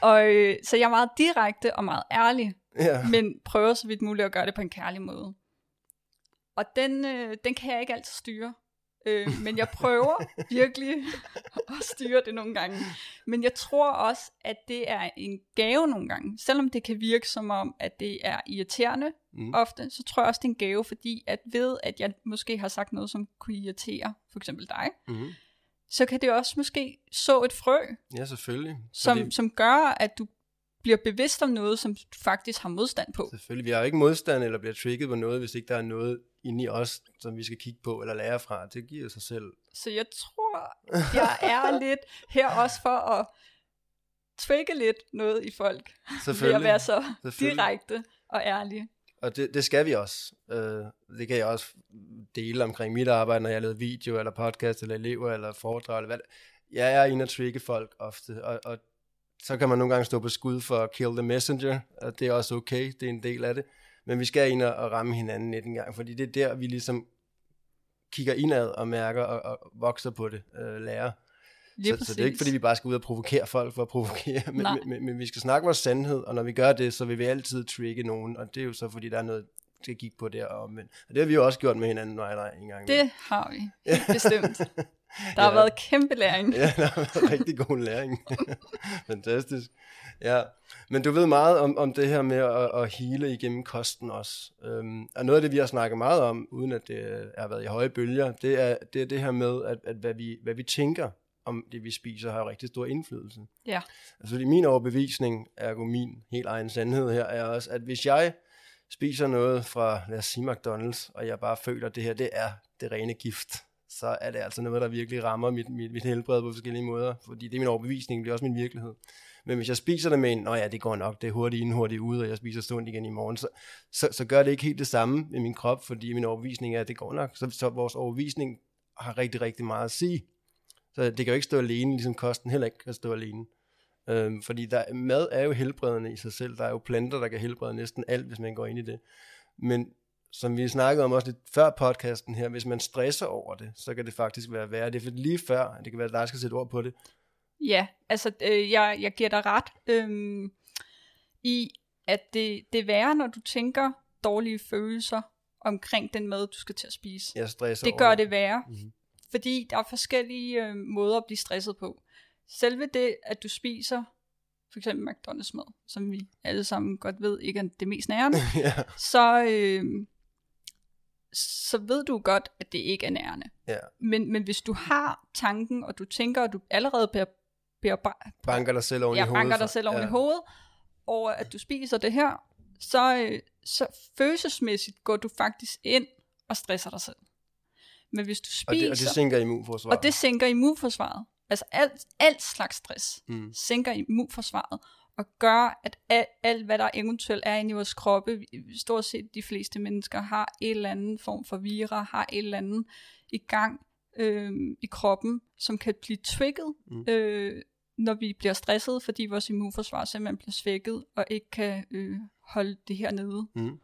Og, 0.00 0.26
øh, 0.26 0.56
så 0.64 0.76
jeg 0.76 0.84
er 0.84 0.88
meget 0.90 1.08
direkte 1.18 1.76
og 1.76 1.84
meget 1.84 2.02
ærlig, 2.12 2.54
Ja. 2.78 3.02
men 3.08 3.34
prøver 3.44 3.74
så 3.74 3.86
vidt 3.86 4.02
muligt 4.02 4.26
at 4.26 4.32
gøre 4.32 4.46
det 4.46 4.54
på 4.54 4.60
en 4.60 4.70
kærlig 4.70 5.02
måde. 5.02 5.34
Og 6.56 6.64
den, 6.76 7.04
øh, 7.04 7.36
den 7.44 7.54
kan 7.54 7.72
jeg 7.72 7.80
ikke 7.80 7.92
altid 7.92 8.12
styre. 8.12 8.54
Øh, 9.06 9.28
men 9.42 9.58
jeg 9.58 9.68
prøver 9.68 10.24
virkelig 10.48 10.94
at 11.68 11.74
styre 11.80 12.22
det 12.26 12.34
nogle 12.34 12.54
gange. 12.54 12.78
Men 13.26 13.42
jeg 13.42 13.54
tror 13.54 13.90
også, 13.90 14.30
at 14.44 14.56
det 14.68 14.90
er 14.90 15.10
en 15.16 15.40
gave 15.54 15.86
nogle 15.88 16.08
gange. 16.08 16.38
Selvom 16.38 16.70
det 16.70 16.82
kan 16.82 17.00
virke 17.00 17.28
som 17.28 17.50
om, 17.50 17.74
at 17.78 18.00
det 18.00 18.18
er 18.26 18.40
irriterende 18.46 19.12
Mm. 19.32 19.54
ofte, 19.54 19.90
så 19.90 20.02
tror 20.02 20.22
jeg 20.22 20.28
også, 20.28 20.38
det 20.42 20.48
er 20.48 20.52
en 20.52 20.54
gave, 20.54 20.84
fordi 20.84 21.24
at 21.26 21.38
ved, 21.52 21.76
at 21.82 22.00
jeg 22.00 22.12
måske 22.24 22.58
har 22.58 22.68
sagt 22.68 22.92
noget, 22.92 23.10
som 23.10 23.28
kunne 23.38 23.56
irritere 23.56 24.14
for 24.32 24.38
eksempel 24.38 24.68
dig, 24.68 24.88
Mm. 25.08 25.28
så 25.90 26.06
kan 26.06 26.20
det 26.20 26.32
også 26.32 26.54
måske 26.56 26.98
så 27.12 27.42
et 27.42 27.52
frø, 27.52 27.78
Ja, 28.16 28.24
selvfølgelig. 28.24 28.76
som, 28.92 29.18
Fordi, 29.18 29.30
som 29.30 29.50
gør, 29.50 29.94
at 30.00 30.18
du 30.18 30.26
bliver 30.82 30.96
bevidst 31.04 31.42
om 31.42 31.50
noget, 31.50 31.78
som 31.78 31.94
du 31.94 32.00
faktisk 32.22 32.60
har 32.60 32.68
modstand 32.68 33.12
på. 33.12 33.28
selvfølgelig. 33.30 33.64
Vi 33.64 33.70
har 33.70 33.78
jo 33.78 33.84
ikke 33.84 33.96
modstand 33.96 34.44
eller 34.44 34.58
bliver 34.58 34.74
trigget 34.74 35.08
på 35.08 35.14
noget, 35.14 35.38
hvis 35.38 35.54
ikke 35.54 35.68
der 35.68 35.76
er 35.76 35.82
noget 35.82 36.20
inde 36.44 36.64
i 36.64 36.68
os, 36.68 37.00
som 37.20 37.36
vi 37.36 37.44
skal 37.44 37.58
kigge 37.58 37.80
på 37.82 38.00
eller 38.00 38.14
lære 38.14 38.40
fra. 38.40 38.66
Det 38.66 38.86
giver 38.86 39.08
sig 39.08 39.22
selv. 39.22 39.44
Så 39.74 39.90
jeg 39.90 40.06
tror, 40.12 40.76
jeg 41.14 41.38
er 41.42 41.78
lidt 41.86 42.00
her 42.28 42.48
også 42.48 42.76
for 42.82 42.98
at 42.98 43.26
trigge 44.38 44.78
lidt 44.78 44.96
noget 45.12 45.44
i 45.44 45.50
folk, 45.50 45.92
ved 46.08 46.16
at 46.16 46.24
Selvfølgelig. 46.24 46.64
være 46.64 46.78
så 46.78 47.04
Selvfølgelig. 47.22 47.56
direkte 47.56 48.04
og 48.28 48.42
ærlig. 48.44 48.88
Og 49.22 49.36
det, 49.36 49.54
det 49.54 49.64
skal 49.64 49.86
vi 49.86 49.92
også. 49.92 50.32
Øh, 50.50 51.18
det 51.18 51.28
kan 51.28 51.36
jeg 51.36 51.46
også 51.46 51.66
dele 52.34 52.64
omkring 52.64 52.94
mit 52.94 53.08
arbejde, 53.08 53.42
når 53.42 53.50
jeg 53.50 53.62
laver 53.62 53.74
video, 53.74 54.18
eller 54.18 54.32
podcast, 54.32 54.82
eller 54.82 54.94
elever, 54.94 55.32
eller 55.32 55.52
foredrag, 55.52 55.98
eller 55.98 56.06
hvad 56.06 56.18
Jeg 56.72 56.94
er 56.94 57.04
inde 57.04 57.22
og 57.22 57.28
trigge 57.28 57.60
folk 57.60 57.94
ofte, 57.98 58.44
og, 58.44 58.60
og 58.64 58.78
så 59.42 59.56
kan 59.56 59.68
man 59.68 59.78
nogle 59.78 59.94
gange 59.94 60.04
stå 60.04 60.18
på 60.18 60.28
skud 60.28 60.60
for 60.60 60.76
at 60.76 60.92
kill 60.92 61.10
the 61.10 61.22
messenger, 61.22 61.80
og 62.02 62.18
det 62.18 62.28
er 62.28 62.32
også 62.32 62.54
okay, 62.54 62.92
det 63.00 63.02
er 63.02 63.10
en 63.10 63.22
del 63.22 63.44
af 63.44 63.54
det. 63.54 63.64
Men 64.04 64.20
vi 64.20 64.24
skal 64.24 64.50
ind 64.50 64.62
og 64.62 64.92
ramme 64.92 65.14
hinanden 65.14 65.50
lidt 65.50 65.64
en 65.64 65.74
gang, 65.74 65.94
fordi 65.94 66.14
det 66.14 66.28
er 66.28 66.32
der, 66.32 66.54
vi 66.54 66.66
ligesom 66.66 67.06
kigger 68.12 68.34
indad 68.34 68.68
og 68.68 68.88
mærker 68.88 69.22
og, 69.22 69.58
og 69.58 69.70
vokser 69.74 70.10
på 70.10 70.28
det, 70.28 70.42
øh, 70.60 70.80
lærer. 70.80 71.10
Lige 71.76 71.98
Så, 71.98 72.04
så 72.04 72.14
det 72.14 72.20
er 72.20 72.26
ikke 72.26 72.38
fordi, 72.38 72.50
vi 72.50 72.58
bare 72.58 72.76
skal 72.76 72.88
ud 72.88 72.94
og 72.94 73.02
provokere 73.02 73.46
folk 73.46 73.74
for 73.74 73.82
at 73.82 73.88
provokere, 73.88 74.42
men, 74.46 74.56
men, 74.62 74.88
men, 74.88 75.06
men 75.06 75.18
vi 75.18 75.26
skal 75.26 75.42
snakke 75.42 75.64
vores 75.64 75.78
sandhed, 75.78 76.18
og 76.18 76.34
når 76.34 76.42
vi 76.42 76.52
gør 76.52 76.72
det, 76.72 76.94
så 76.94 77.04
vil 77.04 77.18
vi 77.18 77.24
altid 77.24 77.64
trigge 77.64 78.02
nogen, 78.02 78.36
og 78.36 78.54
det 78.54 78.60
er 78.60 78.64
jo 78.64 78.72
så 78.72 78.88
fordi, 78.88 79.08
der 79.08 79.18
er 79.18 79.22
noget, 79.22 79.46
skal 79.82 79.96
kigge 79.96 80.16
på 80.18 80.28
der 80.28 80.46
og 80.46 80.72
men, 80.72 80.88
Og 81.08 81.14
det 81.14 81.18
har 81.18 81.26
vi 81.26 81.34
jo 81.34 81.46
også 81.46 81.58
gjort 81.58 81.76
med 81.76 81.88
hinanden, 81.88 82.16
nej, 82.16 82.34
nej, 82.34 82.50
en 82.60 82.68
gang. 82.68 82.88
Det 82.88 83.10
har 83.28 83.52
vi, 83.52 83.60
helt 83.90 84.06
bestemt. 84.12 84.58
Der 85.36 85.42
har 85.42 85.48
Ja. 85.48 85.54
været 85.54 85.74
kæmpe 85.76 86.14
læring. 86.14 86.54
Ja, 86.54 86.72
der 86.76 86.86
har 86.86 87.20
været 87.20 87.30
rigtig 87.32 87.58
god 87.58 87.78
læring. 87.78 88.18
Fantastisk. 89.06 89.70
Ja, 90.20 90.42
men 90.90 91.02
du 91.02 91.10
ved 91.10 91.26
meget 91.26 91.58
om, 91.58 91.78
om 91.78 91.94
det 91.94 92.08
her 92.08 92.22
med 92.22 92.36
at, 92.36 92.70
at 92.82 92.94
hele 92.94 93.32
igennem 93.32 93.62
kosten 93.64 94.10
også. 94.10 94.52
Øhm, 94.64 95.02
og 95.16 95.26
noget 95.26 95.36
af 95.38 95.42
det, 95.42 95.52
vi 95.52 95.56
har 95.58 95.66
snakket 95.66 95.98
meget 95.98 96.20
om, 96.22 96.48
uden 96.50 96.72
at 96.72 96.88
det 96.88 97.30
har 97.38 97.48
været 97.48 97.62
i 97.62 97.66
høje 97.66 97.88
bølger, 97.88 98.32
det 98.32 98.60
er 98.60 98.76
det, 98.92 99.02
er 99.02 99.06
det 99.06 99.20
her 99.20 99.30
med, 99.30 99.64
at, 99.64 99.78
at 99.84 99.96
hvad, 99.96 100.14
vi, 100.14 100.38
hvad 100.42 100.54
vi 100.54 100.62
tænker 100.62 101.10
om 101.44 101.64
det, 101.72 101.84
vi 101.84 101.90
spiser, 101.90 102.32
har 102.32 102.48
rigtig 102.48 102.68
stor 102.68 102.86
indflydelse. 102.86 103.40
Ja. 103.66 103.80
Altså 104.20 104.34
fordi 104.34 104.44
min 104.44 104.64
overbevisning, 104.64 105.46
ergo 105.56 105.84
min 105.84 106.22
helt 106.32 106.46
egen 106.46 106.70
sandhed 106.70 107.12
her, 107.12 107.24
er 107.24 107.44
også, 107.44 107.70
at 107.70 107.80
hvis 107.80 108.06
jeg 108.06 108.32
spiser 108.90 109.26
noget 109.26 109.66
fra, 109.66 110.00
lad 110.08 110.18
os 110.18 110.26
sige 110.26 110.52
McDonald's, 110.52 111.10
og 111.14 111.26
jeg 111.26 111.40
bare 111.40 111.56
føler, 111.64 111.86
at 111.86 111.94
det 111.94 112.02
her, 112.02 112.12
det 112.12 112.28
er 112.32 112.50
det 112.80 112.92
rene 112.92 113.14
gift, 113.14 113.54
så 113.88 114.18
er 114.20 114.30
det 114.30 114.38
altså 114.38 114.62
noget, 114.62 114.82
der 114.82 114.88
virkelig 114.88 115.24
rammer 115.24 115.50
mit, 115.50 115.68
mit, 115.68 115.92
mit 115.92 116.04
helbred 116.04 116.40
på 116.40 116.52
forskellige 116.52 116.84
måder, 116.84 117.14
fordi 117.26 117.48
det 117.48 117.54
er 117.54 117.60
min 117.60 117.68
overbevisning, 117.68 118.24
det 118.24 118.30
er 118.30 118.32
også 118.32 118.44
min 118.44 118.56
virkelighed. 118.56 118.94
Men 119.44 119.56
hvis 119.56 119.68
jeg 119.68 119.76
spiser 119.76 120.10
det 120.10 120.18
med 120.18 120.32
en, 120.32 120.38
nå 120.38 120.54
ja, 120.54 120.68
det 120.68 120.80
går 120.80 120.96
nok, 120.96 121.22
det 121.22 121.28
er 121.28 121.32
hurtigt 121.32 121.60
ind, 121.60 121.72
hurtigt 121.72 122.00
ud, 122.00 122.18
og 122.18 122.28
jeg 122.28 122.36
spiser 122.36 122.60
sundt 122.60 122.88
igen 122.88 123.04
i 123.04 123.10
morgen, 123.10 123.36
så, 123.36 123.48
så, 123.92 124.08
så 124.12 124.24
gør 124.24 124.42
det 124.42 124.50
ikke 124.50 124.62
helt 124.62 124.78
det 124.78 124.86
samme 124.86 125.26
med 125.30 125.40
min 125.40 125.54
krop, 125.54 125.84
fordi 125.84 126.12
min 126.12 126.24
overbevisning 126.24 126.76
er, 126.76 126.80
at 126.80 126.88
det 126.88 126.96
går 126.96 127.12
nok. 127.12 127.30
Så, 127.34 127.50
så 127.50 127.68
vores 127.68 127.94
overbevisning 127.94 128.58
har 128.98 129.18
rigtig, 129.18 129.40
rigtig 129.40 129.64
meget 129.64 129.84
at 129.84 129.90
sige. 129.90 130.24
Så 130.94 131.02
det 131.02 131.16
kan 131.16 131.26
jo 131.26 131.32
ikke 131.32 131.44
stå 131.44 131.58
alene, 131.58 131.92
ligesom 131.92 132.14
kosten 132.14 132.50
heller 132.50 132.64
ikke 132.64 132.78
kan 132.78 132.94
stå 132.94 133.12
alene. 133.12 133.44
Øhm, 134.08 134.42
fordi 134.42 134.66
der, 134.66 134.92
mad 134.92 135.28
er 135.32 135.42
jo 135.42 135.52
helbredende 135.52 136.12
i 136.12 136.16
sig 136.16 136.32
selv. 136.32 136.56
Der 136.56 136.64
er 136.64 136.70
jo 136.70 136.78
planter, 136.78 137.18
der 137.20 137.28
kan 137.28 137.38
helbrede 137.40 137.74
næsten 137.74 138.04
alt, 138.08 138.26
hvis 138.26 138.38
man 138.38 138.54
går 138.54 138.66
ind 138.66 138.78
i 138.78 138.82
det. 138.82 139.00
Men 139.58 139.92
som 140.32 140.56
vi 140.56 140.68
snakkede 140.68 141.04
om 141.04 141.12
også 141.12 141.26
lidt 141.26 141.38
før 141.54 141.70
podcasten 141.78 142.34
her, 142.34 142.48
hvis 142.48 142.66
man 142.66 142.80
stresser 142.80 143.26
over 143.26 143.54
det, 143.54 143.72
så 143.76 143.94
kan 143.94 144.06
det 144.06 144.14
faktisk 144.14 144.50
være 144.50 144.70
værre. 144.70 144.90
Det 144.90 144.94
er 144.96 145.00
for 145.04 145.10
lige 145.10 145.38
før, 145.48 145.80
det 145.84 145.92
kan 145.92 145.98
være, 145.98 146.06
at 146.08 146.12
der 146.12 146.26
skal 146.26 146.40
sætte 146.40 146.54
ord 146.54 146.70
på 146.70 146.82
det. 146.82 146.94
Ja, 147.60 147.86
altså 148.08 148.32
øh, 148.42 148.70
jeg, 148.70 148.98
jeg 149.00 149.14
giver 149.14 149.28
dig 149.30 149.46
ret 149.46 149.64
øhm, 149.86 150.52
i, 151.42 151.70
at 152.06 152.34
det, 152.34 152.62
det 152.72 152.80
er 152.80 152.84
værre, 152.84 153.14
når 153.14 153.26
du 153.26 153.40
tænker 153.40 153.92
dårlige 154.24 154.58
følelser 154.58 155.22
omkring 155.60 156.14
den 156.14 156.28
mad, 156.28 156.46
du 156.46 156.58
skal 156.58 156.74
til 156.74 156.86
at 156.86 156.92
spise. 156.92 157.32
Jeg 157.34 157.48
stresser 157.50 157.84
Det 157.84 157.92
over 157.92 157.98
gør 157.98 158.14
det 158.14 158.30
værre, 158.30 158.62
Mhm. 158.68 158.92
fordi 159.30 159.66
der 159.70 159.76
er 159.76 159.82
forskellige 159.90 160.66
øh, 160.66 160.76
måder 160.76 161.16
at 161.16 161.24
blive 161.26 161.38
stresset 161.38 161.76
på. 161.76 162.02
Selve 162.50 162.86
det, 162.94 163.16
at 163.22 163.42
du 163.42 163.48
spiser 163.48 164.04
for 164.72 164.78
eksempel 164.78 165.08
McDonald's 165.08 165.50
mad, 165.54 165.72
som 165.86 166.10
vi 166.10 166.28
alle 166.44 166.64
sammen 166.64 166.98
godt 166.98 167.16
ved 167.20 167.40
ikke 167.40 167.60
er 167.60 167.64
det 167.80 167.88
mest 167.88 168.08
nærende, 168.08 168.38
ja, 168.56 168.72
så, 168.96 169.44
øh, 169.48 170.06
så 171.32 171.78
ved 171.78 172.04
du 172.04 172.18
godt, 172.18 172.48
at 172.60 172.72
det 172.72 172.78
ikke 172.78 173.06
er 173.06 173.10
nærende. 173.10 173.46
ja. 173.68 173.78
Men, 174.00 174.32
men 174.32 174.42
hvis 174.42 174.60
du 174.60 174.72
har 174.72 175.28
tanken, 175.34 175.84
og 175.84 175.98
du 175.98 176.04
tænker, 176.04 176.42
at 176.44 176.52
du 176.52 176.60
allerede 176.70 177.08
bliver, 177.08 177.24
bliver 177.80 177.96
Banker 178.46 178.72
dig 178.72 178.84
selv 178.84 179.04
oven 179.04 179.16
i 179.16 179.18
jeg 179.18 179.26
hovedet. 179.26 179.40
banker 179.40 179.56
dig 179.56 179.70
selv 179.70 179.88
oven 179.88 180.00
ja. 180.00 180.06
i 180.06 180.10
hovedet, 180.10 180.40
over 181.06 181.30
at 181.30 181.52
du 181.52 181.58
spiser 181.58 181.98
det 181.98 182.12
her, 182.12 182.42
så, 182.80 183.16
øh, 183.16 183.40
så 183.64 183.86
følelsesmæssigt 184.16 185.04
går 185.04 185.16
du 185.16 185.28
faktisk 185.36 185.80
ind 185.84 186.06
og 186.48 186.56
stresser 186.56 186.90
dig 186.90 187.00
selv. 187.00 187.16
Men 188.12 188.24
hvis 188.24 188.40
du 188.40 188.48
Og 188.66 188.74
det, 188.74 188.80
spiser, 188.80 188.90
og 188.90 188.98
det 188.98 189.14
sænker 189.14 189.38
immunforsvaret. 189.38 189.96
og 189.96 190.02
det 190.02 190.14
sænker 190.14 190.46
immunforsvaret, 190.46 191.26
altså 191.50 191.64
alt, 191.72 192.06
alt 192.18 192.42
slags 192.42 192.76
stress, 192.76 193.22
Mm. 193.26 193.52
sænker 193.54 193.92
immunforsvaret, 193.92 194.80
og 195.16 195.26
gør, 195.38 195.80
at 195.84 195.98
alt, 196.08 196.26
alt, 196.42 196.64
hvad 196.64 196.78
der 196.78 196.90
eventuelt 196.94 197.42
er 197.46 197.56
inde 197.56 197.70
i 197.70 197.74
vores 197.74 197.94
kroppe, 197.94 198.44
stort 198.78 199.04
set 199.04 199.34
de 199.34 199.42
fleste 199.42 199.78
mennesker 199.78 200.20
har 200.20 200.56
en 200.60 200.70
eller 200.76 200.90
anden 200.90 201.18
form 201.18 201.44
for 201.44 201.56
vira, 201.56 202.02
har 202.02 202.26
en 202.32 202.44
eller 202.44 202.58
anden 202.58 202.84
i 203.32 203.38
gang 203.38 203.80
øh, 204.16 204.52
i 204.82 204.86
kroppen, 204.86 205.40
som 205.58 205.78
kan 205.78 205.94
blive 206.02 206.16
trigget, 206.16 206.74
Mm. 206.86 207.04
øh, 207.08 207.62
når 207.98 208.14
vi 208.14 208.32
bliver 208.38 208.52
stresset, 208.52 209.02
fordi 209.02 209.26
vores 209.26 209.50
immunforsvar 209.50 210.04
simpelthen 210.04 210.36
bliver 210.36 210.52
svækket, 210.52 211.04
og 211.16 211.24
ikke 211.30 211.50
kan 211.50 211.84
øh, 211.90 212.16
holde 212.42 212.76
det 212.88 212.96
her 212.96 213.10
nede. 213.10 213.48
Mm. 213.54 213.80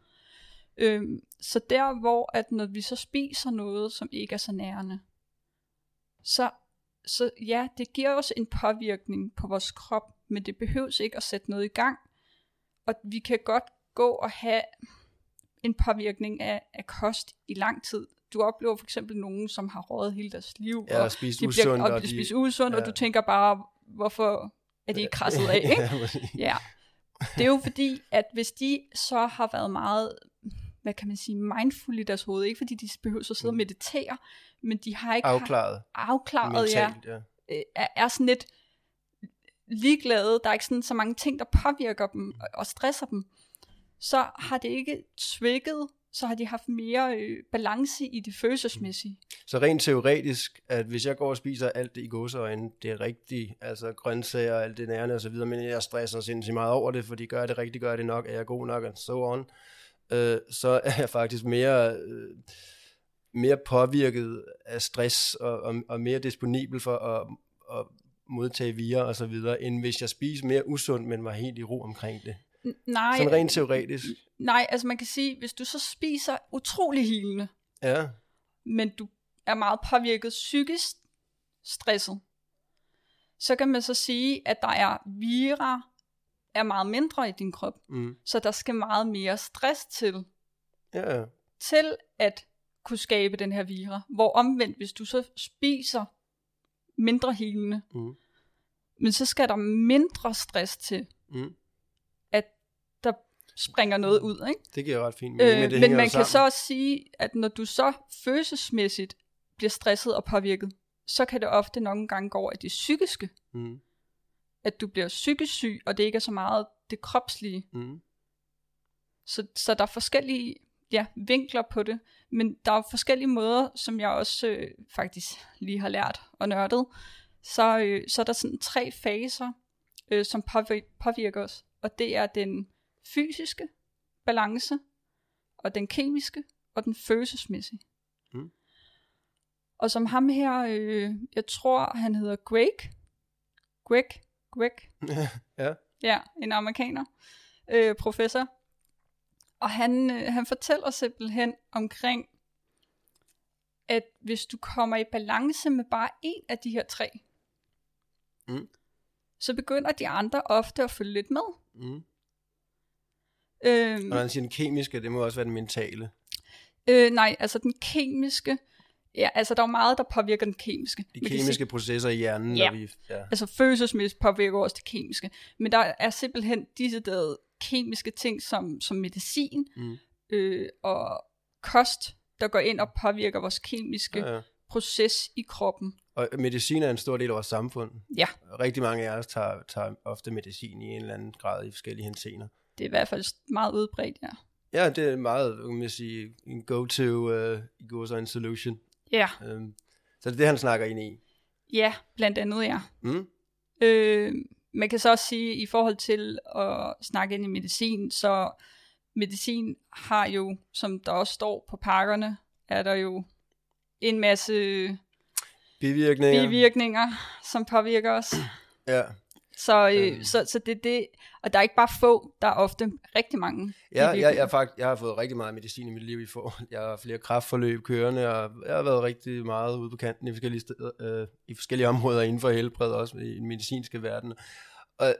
Øhm, 0.77 1.19
så 1.41 1.59
der 1.69 1.99
hvor, 1.99 2.29
at 2.33 2.51
når 2.51 2.65
vi 2.65 2.81
så 2.81 2.95
spiser 2.95 3.51
noget, 3.51 3.91
som 3.91 4.09
ikke 4.11 4.33
er 4.33 4.37
så 4.37 4.51
nærende, 4.51 4.99
så, 6.23 6.49
så 7.07 7.29
ja, 7.47 7.67
det 7.77 7.93
giver 7.93 8.15
os 8.15 8.33
en 8.37 8.45
påvirkning 8.45 9.35
på 9.35 9.47
vores 9.47 9.71
krop, 9.71 10.03
men 10.27 10.43
det 10.43 10.57
behøves 10.57 10.99
ikke 10.99 11.17
at 11.17 11.23
sætte 11.23 11.49
noget 11.49 11.65
i 11.65 11.67
gang. 11.67 11.97
Og 12.87 12.93
vi 13.03 13.19
kan 13.19 13.39
godt 13.45 13.63
gå 13.95 14.09
og 14.09 14.31
have 14.31 14.61
en 15.63 15.73
påvirkning 15.85 16.41
af, 16.41 16.61
af 16.73 16.87
kost 16.87 17.35
i 17.47 17.53
lang 17.53 17.83
tid. 17.83 18.07
Du 18.33 18.41
oplever 18.41 18.75
for 18.75 18.85
eksempel 18.85 19.17
nogen, 19.17 19.49
som 19.49 19.69
har 19.69 19.81
rådet 19.81 20.13
hele 20.13 20.29
deres 20.29 20.53
liv, 20.59 20.85
Ja, 20.89 21.03
og 21.03 21.11
spist 21.11 21.39
de 21.39 21.47
bliver 21.47 21.67
usundt, 21.67 21.85
og 21.85 21.93
og 21.93 22.01
de 22.01 22.09
spiser 22.09 22.35
usundt, 22.35 22.75
ja. 22.75 22.79
og 22.79 22.85
du 22.85 22.91
tænker 22.91 23.21
bare, 23.21 23.63
hvorfor 23.87 24.53
er 24.87 24.93
de 24.93 24.99
ikke 24.99 25.11
krasset 25.11 25.49
af, 25.55 25.61
ikke? 25.63 26.29
ja, 26.37 26.55
det 27.35 27.43
er 27.43 27.47
jo 27.47 27.59
fordi, 27.63 28.01
at 28.11 28.25
hvis 28.33 28.51
de 28.51 28.81
så 28.95 29.25
har 29.25 29.49
været 29.53 29.71
meget, 29.71 30.15
hvad 30.81 30.93
kan 30.93 31.07
man 31.07 31.17
sige, 31.17 31.37
mindful 31.37 31.99
i 31.99 32.03
deres 32.03 32.23
hoved, 32.23 32.45
ikke 32.45 32.57
fordi 32.57 32.75
de 32.75 32.87
behøver 33.03 33.23
så 33.23 33.33
sidde 33.33 33.51
og 33.51 33.55
meditere, 33.55 34.17
men 34.63 34.77
de 34.77 34.95
har 34.95 35.15
ikke 35.15 35.25
Afklaret. 35.27 35.81
afklaret, 35.95 36.73
ja, 36.73 36.87
Mentalt, 36.93 37.05
ja. 37.49 37.55
øh, 37.57 37.61
er, 37.75 37.87
er 37.95 38.07
sådan 38.07 38.25
lidt 38.25 38.45
ligeglade, 39.67 40.39
der 40.43 40.49
er 40.49 40.53
ikke 40.53 40.65
sådan 40.65 40.83
så 40.83 40.93
mange 40.93 41.13
ting, 41.15 41.39
der 41.39 41.45
påvirker 41.63 42.07
dem 42.07 42.33
og- 42.41 42.47
og 42.53 42.65
stresser 42.65 43.05
dem, 43.05 43.23
så 43.99 44.25
har 44.39 44.57
det 44.57 44.69
ikke 44.69 45.03
trigget, 45.17 45.87
så 46.11 46.27
har 46.27 46.35
de 46.35 46.47
haft 46.47 46.69
mere 46.69 47.17
øh, 47.17 47.37
balance 47.51 48.05
i 48.05 48.19
det 48.19 48.33
følelsesmæssige. 48.41 49.19
Så 49.47 49.57
rent 49.57 49.81
teoretisk, 49.81 50.59
at 50.69 50.85
hvis 50.85 51.05
jeg 51.05 51.17
går 51.17 51.29
og 51.29 51.37
spiser 51.37 51.69
alt 51.69 51.95
det 51.95 52.01
i 52.03 52.07
gåseøjne, 52.07 52.69
det 52.81 52.91
er 52.91 52.99
rigtigt, 52.99 53.53
altså 53.61 53.93
grøntsager 53.93 54.53
og 54.53 54.63
alt 54.63 54.77
det 54.77 54.87
nærende 54.87 55.15
og 55.15 55.21
så 55.21 55.29
videre, 55.29 55.45
men 55.45 55.63
jeg 55.63 55.83
stresser 55.83 56.21
sindssygt 56.21 56.53
meget 56.53 56.71
over 56.71 56.91
det, 56.91 57.05
fordi 57.05 57.25
gør 57.25 57.39
jeg 57.39 57.47
det 57.47 57.57
rigtigt, 57.57 57.81
gør 57.81 57.89
jeg 57.89 57.97
det 57.97 58.05
nok, 58.05 58.25
er 58.27 58.33
jeg 58.33 58.45
god 58.45 58.67
nok, 58.67 58.83
og 58.83 58.93
so 58.97 59.23
on, 59.23 59.45
øh, 60.11 60.37
så 60.51 60.81
er 60.83 60.91
jeg 60.97 61.09
faktisk 61.09 61.43
mere, 61.45 61.93
øh, 61.95 62.29
mere 63.33 63.57
påvirket 63.65 64.45
af 64.65 64.81
stress 64.81 65.35
og, 65.35 65.59
og, 65.59 65.75
og 65.89 66.01
mere 66.01 66.19
disponibel 66.19 66.79
for 66.79 66.97
at, 66.97 67.27
at 67.79 67.85
modtage 68.29 68.73
vira 68.73 69.01
og 69.01 69.15
så 69.15 69.25
videre, 69.25 69.61
end 69.61 69.79
hvis 69.79 70.01
jeg 70.01 70.09
spiser 70.09 70.47
mere 70.47 70.67
usundt, 70.67 71.07
men 71.07 71.23
var 71.23 71.31
helt 71.31 71.59
i 71.59 71.63
ro 71.63 71.81
omkring 71.81 72.23
det. 72.23 72.35
Nej, 72.85 73.17
Sådan 73.17 73.31
rent 73.31 73.51
teoretisk. 73.51 74.05
nej, 74.39 74.65
altså 74.69 74.87
man 74.87 74.97
kan 74.97 75.07
sige, 75.07 75.39
hvis 75.39 75.53
du 75.53 75.65
så 75.65 75.79
spiser 75.79 76.37
utrolig 76.51 77.07
hilende, 77.07 77.47
Ja, 77.83 78.07
men 78.65 78.95
du 78.95 79.07
er 79.45 79.53
meget 79.53 79.79
påvirket 79.89 80.29
psykisk 80.29 80.95
stresset, 81.63 82.19
så 83.39 83.55
kan 83.55 83.67
man 83.67 83.81
så 83.81 83.93
sige, 83.93 84.47
at 84.47 84.57
der 84.61 84.67
er 84.67 84.97
vira, 85.05 85.81
er 86.53 86.63
meget 86.63 86.87
mindre 86.87 87.29
i 87.29 87.31
din 87.39 87.51
krop, 87.51 87.73
mm. 87.89 88.15
så 88.25 88.39
der 88.39 88.51
skal 88.51 88.75
meget 88.75 89.07
mere 89.07 89.37
stress 89.37 89.85
til, 89.85 90.25
ja. 90.93 91.23
til 91.59 91.95
at 92.19 92.45
kunne 92.87 92.97
skabe 92.97 93.37
den 93.37 93.51
her 93.51 93.63
vira. 93.63 94.01
Hvor 94.09 94.31
omvendt, 94.31 94.77
hvis 94.77 94.93
du 94.93 95.05
så 95.05 95.23
spiser 95.35 96.05
mindre 96.97 97.33
helende, 97.33 97.81
Mm. 97.93 98.15
men 98.99 99.11
så 99.11 99.25
skal 99.25 99.47
der 99.49 99.55
mindre 99.55 100.33
stress 100.33 100.77
til, 100.77 101.07
Mm. 101.29 101.55
at 102.31 102.45
der 103.03 103.13
springer 103.55 103.97
noget 103.97 104.19
ud, 104.19 104.47
ikke? 104.49 104.61
Det 104.75 104.85
giver 104.85 104.99
ret 105.07 105.15
fint 105.15 105.35
mening, 105.35 105.53
Øh, 105.55 105.61
men 105.61 105.71
det 105.71 105.79
men 105.81 105.91
man 105.97 106.09
kan 106.09 106.25
så 106.25 106.43
også 106.45 106.57
sige, 106.65 107.05
at 107.19 107.35
når 107.35 107.47
du 107.47 107.65
så 107.65 107.93
følelsesmæssigt 108.23 109.17
bliver 109.57 109.69
stresset 109.69 110.15
og 110.15 110.23
påvirket, 110.25 110.73
så 111.05 111.25
kan 111.25 111.41
det 111.41 111.49
ofte 111.49 111.79
nogle 111.79 112.07
gange 112.07 112.29
gå 112.29 112.37
over 112.37 112.51
i 112.51 112.57
det 112.61 112.67
psykiske, 112.67 113.29
Mm. 113.51 113.79
at 114.63 114.81
du 114.81 114.87
bliver 114.87 115.07
psykisk 115.07 115.53
syg, 115.53 115.81
og 115.85 115.97
det 115.97 116.03
ikke 116.03 116.15
er 116.15 116.19
så 116.19 116.31
meget 116.31 116.65
det 116.89 117.01
kropslige. 117.01 117.67
Mm. 117.73 118.01
Så, 119.25 119.47
så 119.55 119.73
der 119.73 119.81
er 119.81 119.85
forskellige 119.87 120.55
ja, 120.91 121.05
vinkler 121.15 121.61
på 121.71 121.83
det, 121.83 121.99
men 122.31 122.57
der 122.65 122.71
er 122.71 122.81
forskellige 122.89 123.27
måder, 123.27 123.69
som 123.75 123.99
jeg 123.99 124.09
også 124.09 124.47
øh, 124.47 124.71
faktisk 124.95 125.25
lige 125.59 125.79
har 125.79 125.89
lært 125.89 126.21
og 126.33 126.49
nørdet. 126.49 126.85
Så, 127.43 127.79
øh, 127.79 128.03
så 128.07 128.21
er 128.21 128.23
der 128.23 128.33
sådan 128.33 128.59
tre 128.59 128.91
faser, 128.91 129.51
øh, 130.11 130.25
som 130.25 130.41
påvirker, 130.41 130.87
påvirker 130.99 131.43
os, 131.43 131.65
og 131.81 131.99
det 131.99 132.15
er 132.15 132.25
den 132.25 132.67
fysiske 133.13 133.67
balance, 134.25 134.79
og 135.57 135.75
den 135.75 135.87
kemiske, 135.87 136.43
og 136.75 136.85
den 136.85 136.95
følelsesmæssige. 136.95 137.79
Mm. 138.33 138.51
Og 139.77 139.91
som 139.91 140.05
ham 140.05 140.29
her, 140.29 140.65
øh, 140.69 141.11
jeg 141.35 141.47
tror 141.47 141.97
han 141.97 142.15
hedder 142.15 142.35
Greg, 142.35 142.91
Greg, 143.85 144.05
Greg, 144.51 144.71
ja. 145.57 145.73
Ja, 146.03 146.19
en 146.41 146.51
amerikaner, 146.51 147.05
øh, 147.71 147.95
professor. 147.95 148.56
Og 149.59 149.69
han, 149.69 150.09
øh, 150.09 150.33
han 150.33 150.45
fortæller 150.45 150.89
simpelthen 150.91 151.53
omkring, 151.71 152.25
at 153.87 154.03
hvis 154.21 154.45
du 154.45 154.57
kommer 154.57 154.97
i 154.97 155.03
balance 155.11 155.69
med 155.69 155.85
bare 155.91 156.09
en 156.21 156.41
af 156.49 156.57
de 156.57 156.69
her 156.69 156.83
tre, 156.89 157.09
Mm. 158.47 158.67
så 159.39 159.53
begynder 159.55 159.91
de 159.91 160.07
andre 160.07 160.41
ofte 160.41 160.83
at 160.83 160.91
følge 160.91 161.13
lidt 161.13 161.31
med. 161.31 161.41
Mm. 161.73 162.03
Øhm, 163.65 164.11
Og 164.11 164.17
han 164.19 164.29
siger 164.29 164.41
den 164.41 164.49
kemiske, 164.49 165.01
det 165.01 165.11
må 165.11 165.23
også 165.25 165.35
være 165.35 165.45
den 165.45 165.53
mentale. 165.53 166.09
øh, 166.89 167.11
nej, 167.11 167.35
altså 167.39 167.59
den 167.59 167.73
kemiske, 167.81 168.57
ja, 169.15 169.29
altså 169.35 169.53
der 169.53 169.63
er 169.63 169.67
meget, 169.67 169.97
der 169.97 170.03
påvirker 170.13 170.45
den 170.45 170.53
kemiske. 170.53 171.05
De 171.15 171.19
kemiske 171.19 171.65
processer 171.65 172.09
i 172.09 172.15
hjernen, 172.15 172.57
Ja. 172.57 172.69
når 172.69 172.77
vi... 172.77 172.89
Ja. 173.09 173.21
altså 173.23 173.45
følelsesmæssigt 173.45 174.21
påvirker 174.21 174.59
også 174.59 174.75
det 174.79 174.85
kemiske. 174.85 175.31
Men 175.59 175.71
der 175.71 175.93
er 175.99 176.09
simpelthen 176.09 176.67
disse 176.77 176.99
der 176.99 177.35
kemiske 177.61 178.11
ting 178.11 178.41
som, 178.41 178.81
som 178.81 178.97
medicin 178.97 179.65
Mm. 179.75 179.97
øh, 180.29 180.69
og 180.83 181.23
kost, 181.63 182.01
der 182.41 182.47
går 182.47 182.59
ind 182.59 182.79
og 182.79 182.89
påvirker 183.01 183.39
vores 183.39 183.59
kemiske 183.59 184.19
Ja, 184.19 184.33
ja. 184.35 184.41
proces 184.69 185.29
i 185.35 185.41
kroppen. 185.41 185.93
Og 186.15 186.29
medicin 186.39 186.83
er 186.83 186.89
en 186.91 186.97
stor 186.97 187.17
del 187.17 187.29
af 187.29 187.33
vores 187.33 187.45
samfund. 187.47 187.91
Ja, 188.17 188.27
Rigtig 188.59 188.83
mange 188.83 189.09
af 189.09 189.17
os 189.17 189.27
tager, 189.27 189.61
tager 189.67 189.95
ofte 190.05 190.31
medicin 190.31 190.81
i 190.81 190.85
en 190.85 191.01
eller 191.01 191.13
anden 191.13 191.31
grad 191.31 191.65
i 191.67 191.71
forskellige 191.71 192.03
henseender. 192.05 192.47
det 192.77 192.83
er 192.83 192.87
i 192.87 192.89
hvert 192.89 193.07
fald 193.07 193.23
meget 193.49 193.71
udbredt, 193.73 194.17
ja. 194.23 194.29
Ja, 194.73 194.89
det 194.89 195.03
er 195.09 195.15
meget, 195.17 195.57
kan 195.65 195.73
man 195.75 195.89
sige, 195.89 196.35
en 196.47 196.63
go-to 196.63 197.03
uh, 197.03 197.59
går 197.89 198.05
så 198.05 198.15
en 198.17 198.27
solution. 198.27 198.79
Ja, 199.11 199.29
Um, 199.55 199.73
så 200.21 200.29
det 200.29 200.35
er 200.35 200.37
det, 200.37 200.47
han 200.47 200.57
snakker 200.57 200.85
ind 200.85 200.99
i. 200.99 201.19
ja 201.73 201.93
blandt 202.15 202.37
andet, 202.37 202.63
ja. 202.63 202.79
Mm? 203.01 203.27
Øh, 203.81 204.33
man 204.77 204.89
kan 204.89 204.99
så 204.99 205.11
også 205.11 205.25
sige, 205.25 205.53
i 205.53 205.65
forhold 205.65 205.95
til 205.95 206.39
at 206.55 206.93
snakke 207.01 207.35
ind 207.35 207.43
i 207.43 207.47
medicin, 207.47 208.11
så 208.11 208.51
medicin 209.15 209.75
har 209.93 210.27
jo, 210.27 210.57
som 210.73 210.99
der 210.99 211.11
også 211.11 211.33
står 211.33 211.65
på 211.69 211.77
pakkerne, 211.77 212.37
er 212.67 212.83
der 212.83 212.93
jo 212.93 213.23
en 214.01 214.19
masse 214.19 214.53
Bivirkninger. 215.79 216.43
bivirkninger, 216.43 217.07
som 217.51 217.65
påvirker 217.65 218.11
os. 218.11 218.33
Ja. 218.87 219.03
Så, 219.57 219.89
øh, 219.89 220.17
Øh. 220.17 220.23
så, 220.23 220.45
så 220.51 220.59
det 220.65 220.71
er 220.71 220.81
det, 220.83 221.07
og 221.47 221.53
der 221.53 221.59
er 221.59 221.63
ikke 221.63 221.75
bare 221.75 221.87
få, 221.99 222.33
der 222.41 222.47
er 222.47 222.53
ofte 222.53 222.91
rigtig 223.15 223.39
mange 223.39 223.73
Ja, 223.95 224.07
jeg, 224.07 224.35
jeg, 224.35 224.49
fakt, 224.49 224.71
jeg 224.77 224.87
har 224.87 224.95
fået 224.95 225.17
rigtig 225.17 225.37
meget 225.37 225.53
medicin 225.53 225.87
i 225.87 225.91
mit 225.91 226.03
liv. 226.03 226.19
I 226.21 226.25
for, 226.25 226.55
jeg 226.71 226.79
har 226.79 226.97
flere 226.97 227.17
kraftforløb 227.17 227.83
kørende, 227.83 228.27
og 228.27 228.51
jeg 228.65 228.75
har 228.75 228.83
været 228.83 229.03
rigtig 229.03 229.45
meget 229.45 229.77
ude 229.77 229.89
på 229.89 229.95
kanten 229.95 230.27
i 230.27 230.31
forskellige, 230.31 230.59
steder, 230.59 230.91
øh, 230.99 231.27
i 231.47 231.55
forskellige 231.55 231.87
områder 231.93 232.21
inden 232.21 232.41
for 232.41 232.49
helbred, 232.49 232.91
også 232.91 233.17
i 233.17 233.35
den 233.35 233.47
medicinske 233.47 234.03
verden. 234.03 234.33
Og 234.97 235.15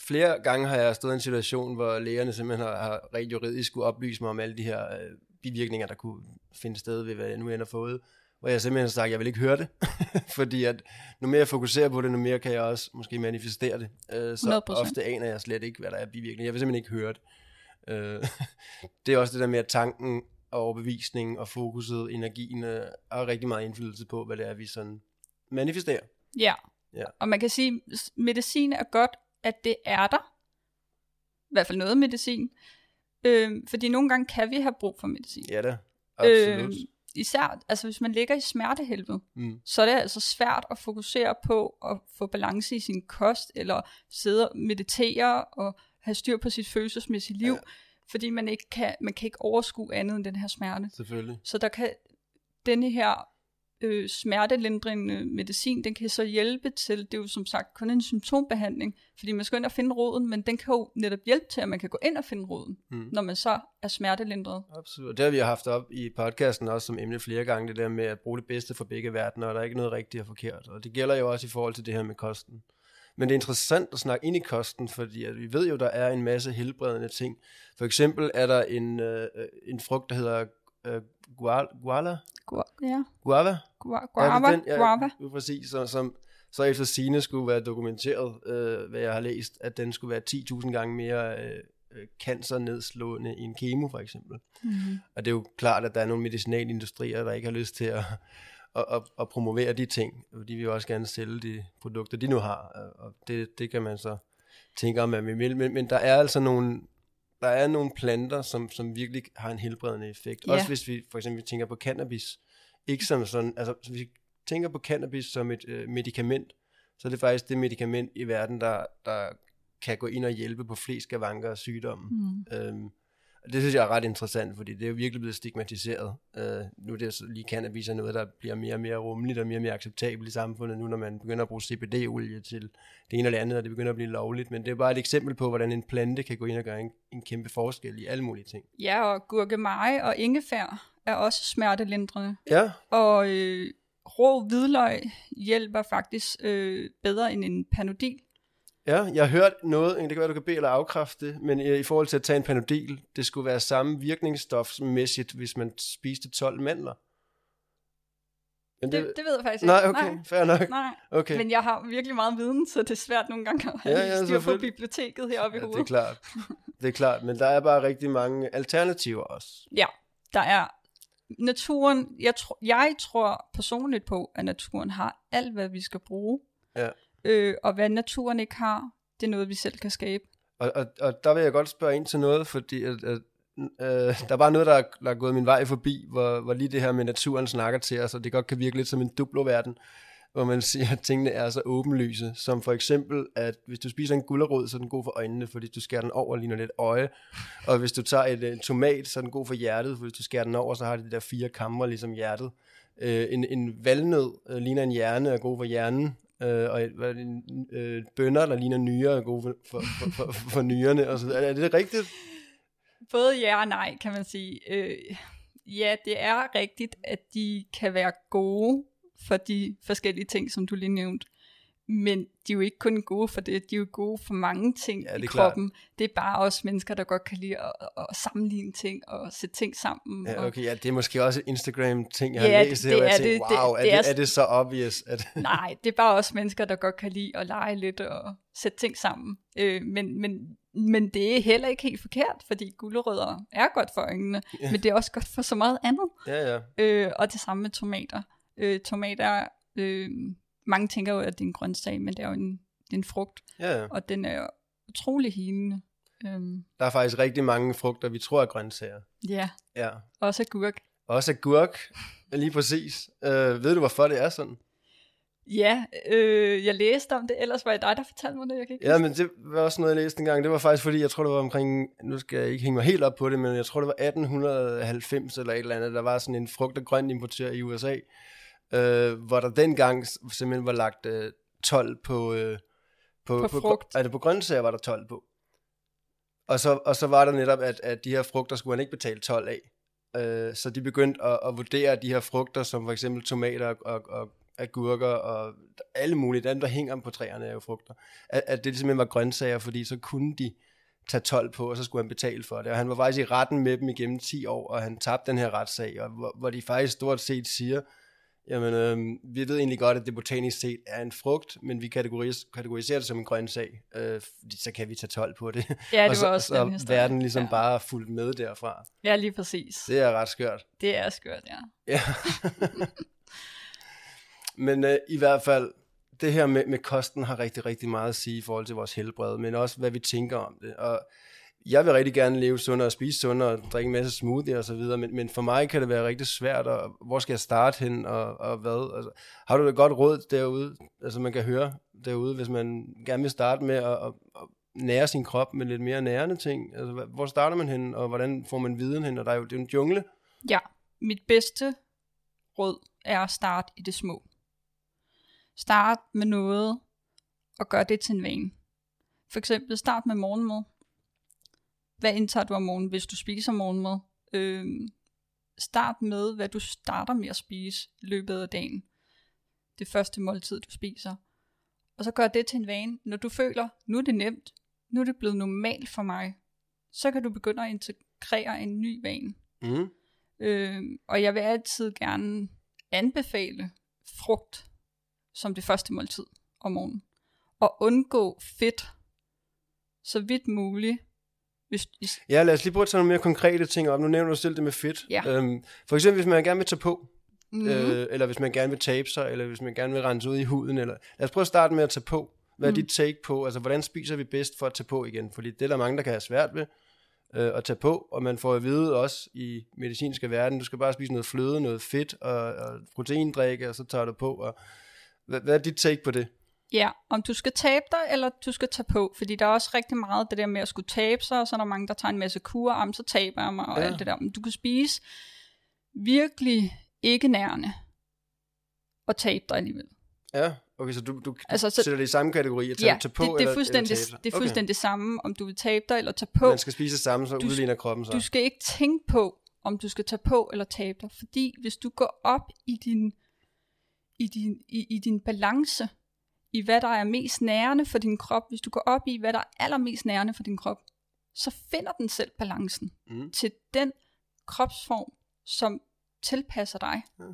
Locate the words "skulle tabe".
420.68-421.24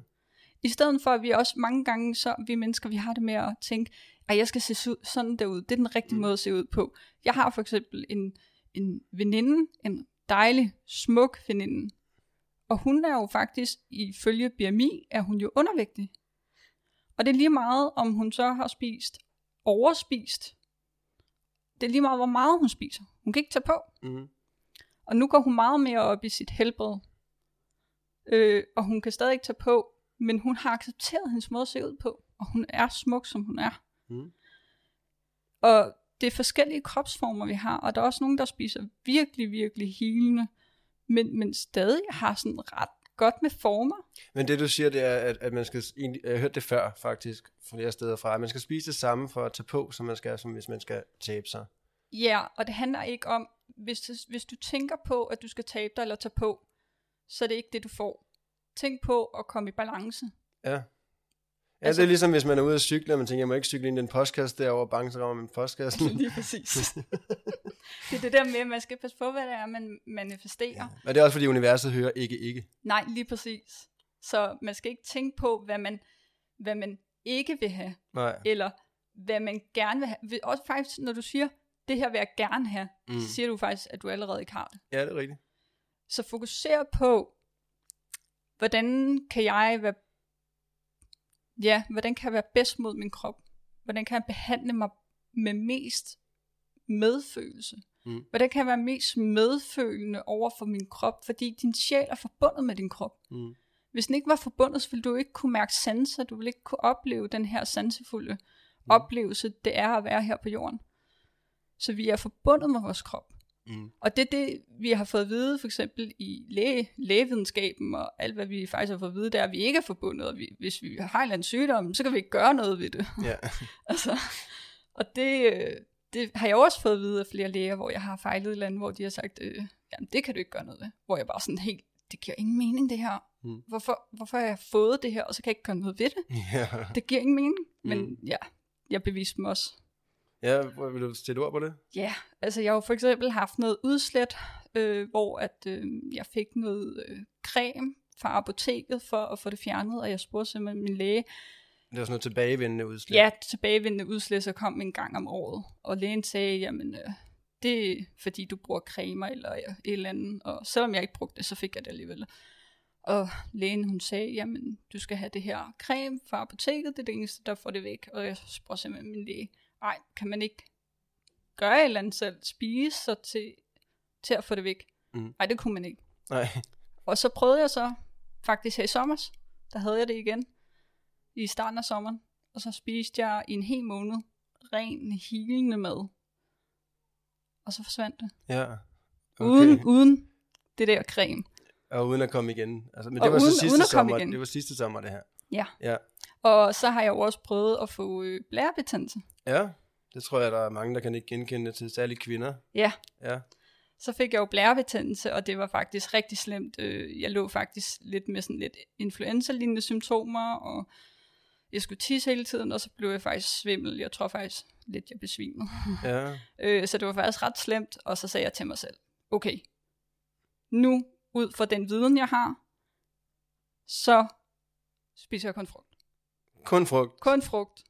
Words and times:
I 0.62 0.68
stedet 0.68 1.02
for, 1.02 1.10
at 1.10 1.22
vi 1.22 1.30
også 1.30 1.54
mange 1.56 1.84
gange, 1.84 2.14
så 2.14 2.34
vi 2.46 2.54
mennesker, 2.54 2.88
vi 2.88 2.96
har 2.96 3.12
det 3.12 3.22
med 3.22 3.34
at 3.34 3.54
tænke, 3.62 3.92
at 4.28 4.36
jeg 4.36 4.48
skal 4.48 4.60
se 4.60 4.74
sådan 5.04 5.36
derud. 5.36 5.62
Det 5.62 5.72
er 5.72 5.76
den 5.76 5.94
rigtige 5.96 6.14
Mm. 6.14 6.18
mm. 6.18 6.20
måde 6.20 6.32
at 6.32 6.38
se 6.38 6.54
ud 6.54 6.64
på. 6.72 6.94
Jeg 7.24 7.34
har 7.34 7.50
for 7.50 7.60
eksempel 7.60 8.04
en, 8.10 8.32
en 8.74 9.00
veninde, 9.12 9.66
en 9.84 10.06
dejlig, 10.28 10.72
smuk 10.86 11.38
veninde. 11.48 11.94
Og 12.68 12.78
hun 12.78 13.04
er 13.04 13.14
jo 13.14 13.26
faktisk, 13.32 13.78
ifølge 13.90 14.50
BMI, 14.50 15.06
er 15.10 15.20
hun 15.22 15.40
jo 15.40 15.50
undervægtig. 15.56 16.10
Og 17.16 17.26
det 17.26 17.32
er 17.32 17.36
lige 17.36 17.50
meget, 17.50 17.90
om 17.96 18.12
hun 18.12 18.32
så 18.32 18.52
har 18.52 18.66
spist 18.66 19.18
overspist. 19.64 20.56
Det 21.80 21.86
er 21.86 21.90
lige 21.90 22.00
meget, 22.00 22.18
hvor 22.18 22.26
meget 22.26 22.58
hun 22.58 22.68
spiser. 22.68 23.02
Hun 23.24 23.32
kan 23.32 23.40
ikke 23.40 23.52
tage 23.52 23.62
på. 23.66 23.82
Mm. 24.02 24.28
Og 25.06 25.16
nu 25.16 25.26
går 25.26 25.40
hun 25.40 25.54
meget 25.54 25.80
mere 25.80 26.00
op 26.00 26.24
i 26.24 26.28
sit 26.28 26.50
helbred. 26.50 26.98
Øh, 28.26 28.64
og 28.76 28.84
hun 28.84 29.00
kan 29.00 29.12
stadig 29.12 29.32
ikke 29.32 29.44
tage 29.44 29.56
på, 29.60 29.92
men 30.18 30.38
hun 30.38 30.56
har 30.56 30.70
accepteret 30.70 31.30
hendes 31.30 31.50
måde 31.50 31.62
at 31.62 31.68
se 31.68 31.86
ud 31.86 31.96
på. 32.00 32.24
Og 32.38 32.52
hun 32.52 32.66
er 32.68 32.88
smuk, 32.88 33.26
som 33.26 33.44
hun 33.44 33.58
er. 33.58 33.82
Mm. 34.08 34.32
Og 35.60 35.94
det 36.20 36.26
er 36.26 36.30
forskellige 36.30 36.80
kropsformer, 36.80 37.46
vi 37.46 37.52
har. 37.52 37.76
Og 37.76 37.94
der 37.94 38.00
er 38.00 38.06
også 38.06 38.24
nogen, 38.24 38.38
der 38.38 38.44
spiser 38.44 38.86
virkelig, 39.04 39.50
virkelig 39.50 39.94
helende. 39.94 40.46
Men, 41.06 41.38
men 41.38 41.54
stadig 41.54 42.02
har 42.10 42.34
sådan 42.34 42.72
ret 42.72 43.01
godt 43.24 43.42
med 43.42 43.50
former. 43.50 43.96
Men 44.34 44.48
det 44.48 44.58
du 44.58 44.68
siger, 44.68 44.90
det 44.90 45.02
er, 45.04 45.16
at, 45.16 45.36
at 45.40 45.52
man 45.52 45.64
skal, 45.64 45.82
jeg 45.96 46.32
har 46.32 46.38
hørt 46.38 46.54
det 46.54 46.62
før 46.62 46.90
faktisk, 46.96 47.52
flere 47.70 47.92
steder 47.92 48.16
fra, 48.16 48.34
at 48.34 48.40
man 48.40 48.48
skal 48.48 48.60
spise 48.60 48.86
det 48.86 48.94
samme 48.94 49.28
for 49.28 49.44
at 49.44 49.52
tage 49.52 49.64
på, 49.64 49.90
som 49.90 50.06
man 50.06 50.16
skal, 50.16 50.38
som 50.38 50.52
hvis 50.52 50.68
man 50.68 50.80
skal 50.80 51.04
tabe 51.20 51.48
sig. 51.48 51.64
Ja, 52.12 52.40
og 52.56 52.66
det 52.66 52.74
handler 52.74 53.02
ikke 53.02 53.26
om, 53.26 53.48
hvis, 53.76 54.00
det, 54.00 54.16
hvis 54.28 54.44
du 54.44 54.56
tænker 54.56 54.96
på, 55.06 55.24
at 55.24 55.42
du 55.42 55.48
skal 55.48 55.64
tabe 55.64 55.92
dig 55.96 56.02
eller 56.02 56.16
tage 56.16 56.32
på, 56.36 56.66
så 57.28 57.44
er 57.44 57.48
det 57.48 57.54
ikke 57.54 57.68
det, 57.72 57.84
du 57.84 57.88
får. 57.88 58.26
Tænk 58.76 59.02
på 59.02 59.24
at 59.24 59.46
komme 59.46 59.68
i 59.68 59.72
balance. 59.72 60.26
Ja. 60.64 60.82
Ja, 61.82 61.86
Altså- 61.86 61.88
altså, 61.88 62.00
det 62.02 62.06
er 62.06 62.08
ligesom, 62.08 62.30
hvis 62.30 62.44
man 62.44 62.58
er 62.58 62.62
ude 62.62 62.74
at 62.74 62.80
cykle, 62.80 63.14
og 63.14 63.18
man 63.18 63.26
tænker, 63.26 63.40
jeg 63.40 63.48
må 63.48 63.54
ikke 63.54 63.66
cykle 63.66 63.88
ind 63.88 63.98
i 63.98 64.00
den 64.00 64.08
postkasse 64.08 64.56
derovre, 64.56 64.88
bange, 64.88 65.12
så 65.12 65.18
rammer 65.20 65.34
man 65.34 65.48
postkassen. 65.54 66.08
Lige 66.18 66.30
præcis. 66.34 66.92
det 68.10 68.16
er 68.16 68.20
det 68.20 68.32
der 68.32 68.44
med, 68.44 68.56
at 68.56 68.66
man 68.66 68.80
skal 68.80 68.96
passe 68.98 69.16
på, 69.16 69.32
hvad 69.32 69.42
det 69.42 69.52
er, 69.52 69.66
man 69.66 69.98
manifesterer. 70.06 70.88
Men 71.04 71.14
det 71.14 71.20
er 71.20 71.24
også, 71.24 71.32
fordi 71.34 71.46
universet 71.46 71.92
hører 71.92 72.10
ikke 72.16 72.38
ikke. 72.38 72.66
Nej, 72.84 73.04
lige 73.08 73.24
præcis. 73.24 73.88
Så 74.22 74.58
man 74.62 74.74
skal 74.74 74.90
ikke 74.90 75.02
tænke 75.02 75.36
på, 75.36 75.62
hvad 75.64 75.78
man, 75.78 76.00
hvad 76.58 76.74
man 76.74 76.98
ikke 77.24 77.56
vil 77.60 77.68
have, 77.68 77.94
Nej. 78.14 78.38
eller 78.44 78.70
hvad 79.24 79.40
man 79.40 79.60
gerne 79.74 80.00
vil 80.00 80.08
have. 80.08 80.44
Også 80.44 80.62
faktisk, 80.66 80.98
når 80.98 81.12
du 81.12 81.22
siger, 81.22 81.48
det 81.88 81.96
her 81.96 82.10
vil 82.10 82.18
jeg 82.18 82.28
gerne 82.36 82.68
have. 82.68 82.88
Mm. 83.08 83.20
så 83.20 83.28
siger 83.34 83.48
du 83.48 83.56
faktisk, 83.56 83.86
at 83.90 84.02
du 84.02 84.08
allerede 84.08 84.40
ikke 84.40 84.52
har 84.52 84.68
det. 84.72 84.80
Ja, 84.92 85.00
det 85.04 85.12
er 85.12 85.16
rigtigt. 85.16 85.40
Så 86.08 86.22
fokuser 86.22 86.84
på, 86.92 87.34
hvordan 88.58 89.18
kan 89.30 89.44
jeg 89.44 89.78
være, 89.82 89.94
ja, 91.62 91.82
hvordan 91.90 92.14
kan 92.14 92.24
jeg 92.24 92.32
være 92.32 92.42
bedst 92.54 92.78
mod 92.78 92.94
min 92.94 93.10
krop? 93.10 93.42
Hvordan 93.84 94.04
kan 94.04 94.14
jeg 94.14 94.24
behandle 94.26 94.72
mig 94.72 94.88
med 95.32 95.54
mest 95.54 96.18
medfølelse? 96.88 97.76
Mm. 98.06 98.24
Hvordan 98.30 98.48
kan 98.48 98.58
jeg 98.58 98.66
være 98.66 98.76
mest 98.76 99.16
medfølende 99.16 100.22
over 100.26 100.50
for 100.58 100.64
min 100.64 100.86
krop? 100.90 101.24
Fordi 101.26 101.56
din 101.62 101.74
sjæl 101.74 102.06
er 102.10 102.14
forbundet 102.14 102.64
med 102.64 102.76
din 102.76 102.88
krop. 102.88 103.12
Mm. 103.30 103.54
Hvis 103.92 104.06
den 104.06 104.14
ikke 104.14 104.28
var 104.28 104.36
forbundet, 104.36 104.82
så 104.82 104.90
ville 104.90 105.02
du 105.02 105.14
ikke 105.14 105.32
kunne 105.32 105.52
mærke 105.52 105.74
sanser. 105.74 106.24
Du 106.24 106.36
ville 106.36 106.48
ikke 106.48 106.62
kunne 106.64 106.84
opleve 106.84 107.28
den 107.28 107.44
her 107.44 107.64
sansefulde 107.64 108.34
mm. 108.34 108.90
oplevelse, 108.90 109.52
det 109.64 109.78
er 109.78 109.88
at 109.88 110.04
være 110.04 110.22
her 110.22 110.36
på 110.42 110.48
jorden. 110.48 110.80
Så 111.78 111.92
vi 111.92 112.08
er 112.08 112.16
forbundet 112.16 112.70
med 112.70 112.80
vores 112.80 113.02
krop. 113.02 113.32
Mm. 113.66 113.90
Og 114.00 114.16
det 114.16 114.22
er 114.22 114.26
det, 114.38 114.62
vi 114.80 114.90
har 114.90 115.04
fået 115.04 115.22
at 115.22 115.28
vide, 115.28 115.58
for 115.58 115.66
eksempel 115.66 116.12
i 116.18 116.44
læge, 116.50 116.90
lægevidenskaben, 116.96 117.94
og 117.94 118.22
alt 118.22 118.34
hvad 118.34 118.46
vi 118.46 118.66
faktisk 118.66 118.90
har 118.90 118.98
fået 118.98 119.08
at 119.08 119.14
vide, 119.14 119.30
det 119.30 119.40
er, 119.40 119.44
at 119.44 119.50
vi 119.52 119.56
ikke 119.58 119.76
er 119.76 119.82
forbundet, 119.82 120.28
og 120.28 120.36
vi, 120.38 120.56
hvis 120.58 120.82
vi 120.82 120.96
har 121.00 121.18
en 121.18 121.22
eller 121.22 121.32
anden 121.32 121.42
sygdom, 121.42 121.94
så 121.94 122.02
kan 122.02 122.12
vi 122.12 122.16
ikke 122.16 122.30
gøre 122.30 122.54
noget 122.54 122.78
ved 122.78 122.90
det. 122.90 123.06
Ja. 123.24 123.34
altså, 123.90 124.18
og 124.94 125.04
det, 125.16 125.52
øh, 125.52 125.76
det 126.12 126.30
har 126.34 126.46
jeg 126.46 126.56
også 126.56 126.80
fået 126.82 126.92
at 126.94 127.00
vide 127.00 127.20
af 127.20 127.26
flere 127.32 127.48
læger, 127.48 127.74
hvor 127.76 127.90
jeg 127.90 128.02
har 128.02 128.16
fejlet 128.16 128.46
et 128.46 128.52
eller 128.52 128.66
andet, 128.66 128.80
hvor 128.80 128.90
de 128.90 129.02
har 129.02 129.10
sagt, 129.10 129.38
øh, 129.42 129.54
jamen 129.92 130.08
det 130.12 130.24
kan 130.24 130.34
du 130.34 130.38
ikke 130.38 130.50
gøre 130.50 130.64
noget 130.64 130.80
ved. 130.80 130.90
Hvor 131.06 131.16
jeg 131.16 131.26
bare 131.26 131.40
sådan 131.40 131.58
helt, 131.58 131.84
det 132.12 132.20
giver 132.20 132.34
ingen 132.38 132.58
mening 132.58 132.90
det 132.90 132.98
her. 132.98 133.18
Mm. 133.44 133.62
Hvorfor, 133.68 134.08
hvorfor 134.12 134.38
har 134.38 134.46
jeg 134.46 134.58
fået 134.70 134.98
det 135.02 135.12
her, 135.12 135.24
og 135.24 135.34
så 135.34 135.42
kan 135.42 135.50
jeg 135.50 135.56
ikke 135.56 135.62
gøre 135.62 135.76
noget 135.76 135.98
ved 135.98 136.10
det? 136.10 136.36
ja. 136.52 136.66
Det 136.94 137.06
giver 137.06 137.20
ingen 137.20 137.34
mening. 137.36 137.56
Men 137.84 137.98
Mm. 137.98 138.16
ja, 138.26 138.36
jeg 138.90 139.02
beviste 139.02 139.36
dem 139.36 139.44
også. 139.44 139.81
Ja, 140.42 140.62
vil 140.92 141.02
du 141.02 141.14
sætte 141.14 141.38
ord 141.38 141.52
på 141.52 141.58
det? 141.60 141.74
Ja, 141.96 142.14
altså 142.42 142.60
jeg 142.60 142.70
har 142.70 142.74
jo 142.74 142.80
for 142.80 142.92
eksempel 142.94 143.30
haft 143.30 143.58
noget 143.58 143.76
udslæt, 143.84 144.36
øh, 144.74 145.10
hvor 145.10 145.38
at 145.38 145.64
øh, 145.66 145.84
jeg 146.12 146.26
fik 146.26 146.46
noget 146.56 147.04
øh, 147.08 147.18
creme 147.46 147.94
fra 148.20 148.36
apoteket 148.38 149.02
for 149.02 149.24
at 149.24 149.38
få 149.38 149.50
det 149.50 149.58
fjernet, 149.58 150.00
og 150.00 150.10
jeg 150.10 150.20
spurgte 150.20 150.50
simpelthen 150.50 150.82
min 150.82 150.96
læge, 150.96 151.24
Det 151.90 151.98
er 151.98 152.04
sådan 152.04 152.10
noget 152.10 152.22
tilbagevendende 152.22 152.86
udslæt. 152.86 153.16
ja, 153.16 153.30
tilbagevendende 153.50 154.06
udslæt, 154.06 154.44
så 154.44 154.52
kom 154.52 154.80
en 154.80 154.92
gang 154.92 155.16
om 155.16 155.28
året, 155.28 155.64
og 155.82 155.96
lægen 155.96 156.22
sagde, 156.22 156.58
jamen 156.58 156.94
øh, 156.94 157.10
det 157.62 157.92
er 157.92 158.04
fordi 158.22 158.44
du 158.44 158.56
bruger 158.56 158.80
cremer 158.80 159.26
eller 159.26 159.50
et 159.52 159.76
eller 159.84 160.08
andet, 160.08 160.42
og 160.44 160.66
selvom 160.66 160.94
jeg 160.94 161.02
ikke 161.02 161.14
brugte 161.14 161.36
det, 161.36 161.44
så 161.44 161.54
fik 161.54 161.74
jeg 161.76 161.84
det 161.84 161.90
alligevel. 161.90 162.24
Og 163.04 163.28
lægen 163.52 163.84
hun 163.84 164.00
sagde, 164.00 164.32
jamen 164.32 164.78
du 164.92 164.98
skal 164.98 165.16
have 165.16 165.30
det 165.34 165.42
her 165.42 165.72
creme 165.82 166.20
fra 166.30 166.42
apoteket, 166.42 166.92
det 166.96 167.02
er 167.02 167.04
det 167.04 167.14
eneste, 167.14 167.42
der 167.46 167.54
får 167.54 167.70
det 167.70 167.84
væk. 167.84 168.08
Og 168.12 168.26
jeg 168.26 168.36
spurgte 168.36 168.82
simpelthen 168.82 169.12
min 169.12 169.24
læge, 169.24 169.48
nej, 169.82 169.98
kan 170.16 170.28
man 170.28 170.42
ikke 170.42 170.62
gøre 171.56 171.78
et 171.80 171.84
eller 171.84 172.00
andet 172.00 172.14
selv, 172.14 172.36
spise 172.42 172.98
sig 173.04 173.16
til 173.18 173.54
til 174.22 174.34
at 174.34 174.44
få 174.44 174.54
det 174.54 174.64
væk. 174.64 174.84
Mm. 175.14 175.34
Nej, 175.38 175.46
det 175.46 175.58
kunne 175.58 175.74
man 175.74 175.84
ikke. 175.84 176.02
Nej. 176.30 176.46
Og 177.06 177.18
så 177.18 177.28
prøvede 177.28 177.60
jeg 177.60 177.70
så 177.70 177.94
faktisk 178.44 178.76
her 178.76 178.84
i 178.84 178.86
sommer, 178.86 179.16
der 179.72 179.78
havde 179.78 179.98
jeg 179.98 180.08
det 180.08 180.14
igen 180.16 180.44
i 181.34 181.46
starten 181.46 181.78
af 181.78 181.84
sommeren. 181.84 182.20
Og 182.54 182.60
så 182.60 182.72
spiste 182.72 183.26
jeg 183.26 183.44
i 183.48 183.52
en 183.52 183.62
hel 183.62 183.84
måned 183.84 184.16
ren 184.72 185.12
hilende 185.12 185.76
mad. 185.76 186.08
Og 187.66 187.72
så 187.72 187.82
forsvandt 187.82 188.20
det. 188.20 188.30
Ja. 188.48 188.62
Okay. 189.40 189.50
Uden, 189.50 189.84
uden 189.84 190.28
det 190.78 190.88
der 190.88 191.02
creme. 191.02 191.44
Og 191.90 192.08
uden 192.08 192.22
at 192.22 192.30
komme 192.30 192.52
igen. 192.52 192.88
Altså, 192.94 193.10
men 193.10 193.18
Og 193.22 193.24
det 193.24 193.32
var 193.32 193.38
uden- 193.40 193.50
så 193.52 193.58
sidste 193.58 193.74
uden 193.74 193.82
at 193.82 193.88
komme 193.92 194.10
sommer. 194.10 194.16
igen. 194.18 194.30
Det 194.32 194.38
var 194.38 194.44
sidste 194.44 194.76
sommer, 194.76 195.00
det 195.00 195.10
her. 195.10 195.22
Ja. 195.50 195.66
Ja. 195.80 195.96
Og 196.42 196.74
så 196.74 196.90
har 196.90 197.02
jeg 197.02 197.08
jo 197.08 197.18
også 197.18 197.40
prøvet 197.44 197.78
at 197.82 197.90
få 197.90 198.22
øh, 198.22 198.40
blærebetændelse. 198.50 199.18
Ja, 199.46 199.68
det 200.14 200.22
tror 200.22 200.40
jeg, 200.40 200.52
der 200.52 200.58
er 200.58 200.70
mange, 200.70 200.94
der 200.94 201.00
kan 201.00 201.14
ikke 201.14 201.26
genkende 201.26 201.72
til, 201.72 201.90
særligt 201.90 202.20
kvinder. 202.20 202.54
Ja, 202.74 202.92
Ja. 203.20 203.40
så 203.98 204.12
fik 204.12 204.32
jeg 204.32 204.38
jo 204.38 204.44
blærebetændelse, 204.44 205.32
og 205.32 205.46
det 205.46 205.58
var 205.58 205.66
faktisk 205.66 206.14
rigtig 206.14 206.38
slemt. 206.38 206.76
Øh, 206.78 207.20
Jeg 207.20 207.30
lå 207.30 207.48
faktisk 207.48 207.90
lidt 208.00 208.28
med 208.28 208.42
sådan 208.42 208.58
lidt 208.58 208.76
influenza-lignende 208.98 209.80
symptomer, 209.82 210.54
og 210.54 210.88
jeg 211.72 211.82
skulle 211.82 211.98
tisse 211.98 212.30
hele 212.30 212.44
tiden, 212.44 212.72
og 212.72 212.80
så 212.80 212.90
blev 212.96 213.10
jeg 213.10 213.22
faktisk 213.22 213.60
svimmel. 213.60 213.98
Jeg 213.98 214.12
tror 214.12 214.28
faktisk 214.28 214.64
lidt, 214.86 215.10
jeg 215.10 215.20
besvimede. 215.20 215.68
Ja. 216.04 216.38
Øh, 216.60 216.88
så 216.88 216.98
det 216.98 217.08
var 217.08 217.14
faktisk 217.14 217.42
ret 217.42 217.58
slemt, 217.58 217.98
og 218.04 218.18
så 218.18 218.28
sagde 218.28 218.44
jeg 218.44 218.52
til 218.52 218.66
mig 218.66 218.78
selv, 218.78 218.94
okay, 219.30 219.58
nu 220.70 221.04
ud 221.34 221.52
fra 221.56 221.64
den 221.64 221.88
viden, 221.90 222.16
jeg 222.16 222.26
har, 222.26 222.54
så 223.86 224.26
spiser 225.16 225.48
jeg 225.48 225.54
kun 225.54 225.66
frugt. 225.66 225.94
Kun 226.64 226.86
frugt. 226.86 227.20
Kun 227.20 227.42
frugt. 227.42 227.84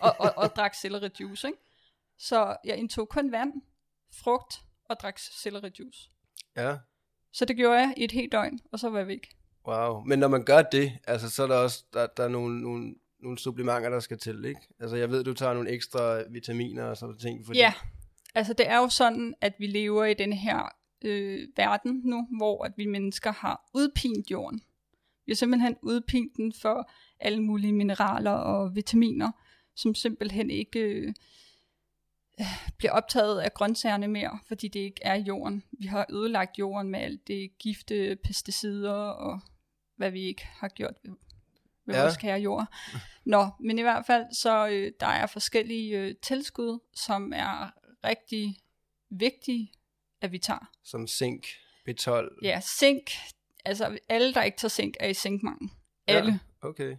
Og, 0.00 0.16
og, 0.18 0.32
og 0.36 0.56
drak 0.56 0.74
juice, 1.20 1.46
ikke? 1.46 1.58
Så 2.18 2.56
jeg 2.64 2.76
indtog 2.76 3.08
kun 3.08 3.32
vand, 3.32 3.52
frugt 4.12 4.54
og 4.84 5.00
drak 5.00 5.18
juice. 5.78 6.10
Ja. 6.56 6.76
Så 7.32 7.44
det 7.44 7.56
gjorde 7.56 7.78
jeg 7.78 7.94
i 7.96 8.04
et 8.04 8.12
helt 8.12 8.32
døgn, 8.32 8.60
og 8.72 8.78
så 8.78 8.90
var 8.90 8.98
jeg 8.98 9.06
væk. 9.06 9.28
Wow. 9.68 10.00
Men 10.04 10.18
når 10.18 10.28
man 10.28 10.44
gør 10.44 10.62
det, 10.62 10.92
altså, 11.06 11.30
så 11.30 11.42
er 11.42 11.46
der 11.46 11.56
også 11.56 11.84
der, 11.92 12.06
der 12.06 12.24
er 12.24 12.28
nogle, 12.28 12.62
nogle, 12.62 12.94
nogle 13.20 13.38
supplementer, 13.38 13.90
der 13.90 14.00
skal 14.00 14.18
til, 14.18 14.44
ikke? 14.44 14.60
Altså, 14.80 14.96
jeg 14.96 15.10
ved, 15.10 15.24
du 15.24 15.34
tager 15.34 15.54
nogle 15.54 15.70
ekstra 15.70 16.22
vitaminer 16.30 16.84
og 16.84 16.96
sådan 16.96 17.18
ting. 17.18 17.46
Fordi... 17.46 17.58
Ja, 17.58 17.72
altså 18.34 18.52
det 18.52 18.68
er 18.68 18.78
jo 18.78 18.88
sådan, 18.88 19.34
at 19.40 19.54
vi 19.58 19.66
lever 19.66 20.04
i 20.04 20.14
den 20.14 20.32
her 20.32 20.68
øh, 21.04 21.48
verden 21.56 22.02
nu, 22.04 22.28
hvor 22.38 22.64
at 22.64 22.72
vi 22.76 22.86
mennesker 22.86 23.32
har 23.32 23.70
udpint 23.74 24.30
jorden. 24.30 24.62
Vi 25.26 25.32
har 25.32 25.36
simpelthen 25.36 25.76
udpint 25.82 26.36
den 26.36 26.52
for 26.62 26.90
alle 27.20 27.42
mulige 27.42 27.72
mineraler 27.72 28.30
og 28.30 28.74
vitaminer, 28.74 29.30
som 29.76 29.94
simpelthen 29.94 30.50
ikke 30.50 30.78
øh, 30.80 31.14
bliver 32.78 32.92
optaget 32.92 33.40
af 33.40 33.54
grøntsagerne 33.54 34.08
mere, 34.08 34.38
fordi 34.48 34.68
det 34.68 34.80
ikke 34.80 35.00
er 35.04 35.14
jorden. 35.14 35.62
Vi 35.72 35.86
har 35.86 36.06
ødelagt 36.10 36.58
jorden 36.58 36.90
med 36.90 37.00
alt 37.00 37.26
det 37.28 37.58
gifte, 37.58 38.16
pesticider 38.24 38.92
og 38.92 39.40
hvad 39.96 40.10
vi 40.10 40.20
ikke 40.22 40.44
har 40.46 40.68
gjort 40.68 40.94
ved, 41.04 41.12
ved 41.86 41.94
Ja. 41.94 42.02
vores 42.02 42.16
kære 42.16 42.38
jord. 42.40 42.66
Nå, 43.24 43.48
men 43.60 43.78
i 43.78 43.82
hvert 43.82 44.06
fald, 44.06 44.24
så 44.34 44.68
øh, 44.68 44.92
der 45.00 45.06
er 45.06 45.26
forskellige 45.26 45.98
øh, 45.98 46.14
tilskud, 46.22 46.78
som 46.94 47.32
er 47.36 47.70
rigtig 48.04 48.56
vigtige, 49.10 49.72
at 50.20 50.32
vi 50.32 50.38
tager. 50.38 50.70
Som 50.84 51.06
zink, 51.06 51.46
B12. 51.88 52.38
Ja, 52.42 52.60
zink. 52.60 53.10
Altså 53.64 53.98
alle, 54.08 54.34
der 54.34 54.42
ikke 54.42 54.58
tager 54.58 54.68
zink, 54.68 54.94
er 55.00 55.08
i 55.08 55.14
zinkmangel. 55.14 55.70
Alle. 56.06 56.40
Ja, 56.62 56.68
okay. 56.68 56.96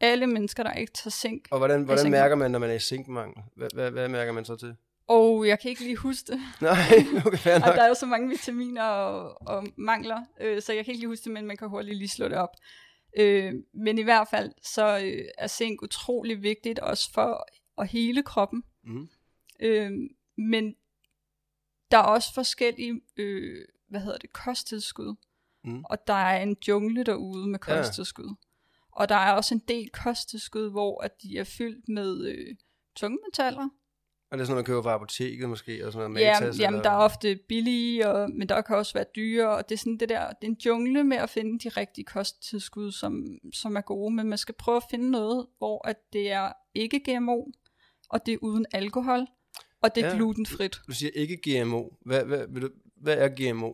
Alle 0.00 0.26
mennesker, 0.26 0.62
der 0.62 0.72
ikke 0.72 0.92
tager 0.92 1.10
zink. 1.10 1.48
Og 1.50 1.58
hvordan, 1.58 1.82
hvordan 1.82 2.10
mærker 2.10 2.36
man, 2.36 2.50
når 2.50 2.58
man 2.58 2.70
er 2.70 2.74
i 2.74 2.78
zinkmangel? 2.78 3.42
Hvad, 3.56 3.68
hvad, 3.74 3.90
hvad 3.90 4.08
mærker 4.08 4.32
man 4.32 4.44
så 4.44 4.56
til? 4.56 4.76
Og 5.08 5.46
jeg 5.48 5.60
kan 5.60 5.70
ikke 5.70 5.82
lige 5.82 5.96
huske 5.96 6.32
det. 6.32 6.40
Nej, 6.60 6.76
okay, 7.26 7.38
fair 7.38 7.54
Og 7.54 7.60
nok. 7.60 7.74
der 7.76 7.82
er 7.82 7.88
jo 7.88 7.94
så 7.94 8.06
mange 8.06 8.28
vitaminer 8.28 8.82
og, 8.82 9.48
og 9.48 9.66
mangler, 9.76 10.20
øh, 10.40 10.62
så 10.62 10.72
jeg 10.72 10.84
kan 10.84 10.92
ikke 10.92 11.02
lige 11.02 11.08
huske 11.08 11.24
det, 11.24 11.32
men 11.32 11.46
man 11.46 11.56
kan 11.56 11.68
hurtigt 11.68 11.96
lige 11.96 12.08
slå 12.08 12.28
det 12.28 12.38
op. 12.38 12.56
Øh, 13.18 13.52
men 13.74 13.98
i 13.98 14.02
hvert 14.02 14.28
fald, 14.28 14.52
så 14.62 14.98
øh, 15.04 15.24
er 15.38 15.46
zink 15.46 15.82
utrolig 15.82 16.42
vigtigt 16.42 16.78
også 16.78 17.12
for 17.12 17.46
at 17.78 17.88
hele 17.88 18.22
kroppen. 18.22 18.62
Mm. 18.84 19.08
Øh, 19.60 19.90
men 20.38 20.74
der 21.90 21.98
er 21.98 22.02
også 22.02 22.34
forskellige, 22.34 23.00
øh, 23.16 23.64
hvad 23.88 24.00
hedder 24.00 24.18
det, 24.18 24.32
kosttilskud. 24.32 25.14
Mm. 25.64 25.84
Og 25.84 26.06
der 26.06 26.14
er 26.14 26.42
en 26.42 26.56
jungle 26.68 27.04
derude 27.04 27.48
med 27.48 27.58
Ja. 27.68 27.74
Og 28.96 29.08
der 29.08 29.14
er 29.14 29.32
også 29.32 29.54
en 29.54 29.62
del 29.68 29.90
kosttilskud, 29.90 30.70
hvor 30.70 31.02
at 31.02 31.22
de 31.22 31.38
er 31.38 31.44
fyldt 31.44 31.88
med 31.88 32.24
øh, 32.26 32.56
tungmetaller. 32.96 33.68
Og 34.30 34.38
det 34.38 34.42
er 34.42 34.46
sådan 34.46 34.54
noget, 34.54 34.68
man 34.68 34.72
køber 34.72 34.82
fra 34.82 34.94
apoteket 34.94 35.48
måske, 35.48 35.86
og 35.86 35.92
sådan 35.92 36.10
noget 36.10 36.24
Ja, 36.24 36.44
jamen, 36.44 36.74
eller... 36.74 36.82
der 36.82 36.90
er 36.90 36.96
ofte 36.96 37.38
billige, 37.48 38.08
og, 38.08 38.30
men 38.30 38.48
der 38.48 38.60
kan 38.60 38.76
også 38.76 38.94
være 38.94 39.04
dyre, 39.16 39.48
og 39.48 39.68
det 39.68 39.74
er 39.74 39.78
sådan 39.78 39.96
det 39.96 40.08
der, 40.08 40.26
det 40.32 40.46
er 40.46 40.50
en 40.50 40.56
jungle 40.66 41.04
med 41.04 41.16
at 41.16 41.30
finde 41.30 41.58
de 41.58 41.68
rigtige 41.68 42.04
kosttilskud, 42.04 42.92
som, 42.92 43.24
som 43.52 43.76
er 43.76 43.80
gode, 43.80 44.14
men 44.14 44.28
man 44.28 44.38
skal 44.38 44.54
prøve 44.58 44.76
at 44.76 44.82
finde 44.90 45.10
noget, 45.10 45.46
hvor 45.58 45.88
at 45.88 45.96
det 46.12 46.32
er 46.32 46.52
ikke 46.74 47.00
GMO, 47.06 47.44
og 48.08 48.26
det 48.26 48.34
er 48.34 48.38
uden 48.42 48.66
alkohol, 48.72 49.26
og 49.82 49.94
det 49.94 50.04
er 50.04 50.08
ja. 50.08 50.14
glutenfrit. 50.14 50.80
Du 50.86 50.92
siger 50.92 51.10
ikke 51.14 51.36
GMO. 51.36 51.88
Hvad, 52.06 52.24
hvad, 52.24 52.46
vil 52.48 52.62
du, 52.62 52.70
hvad 52.96 53.16
er 53.18 53.28
GMO? 53.28 53.72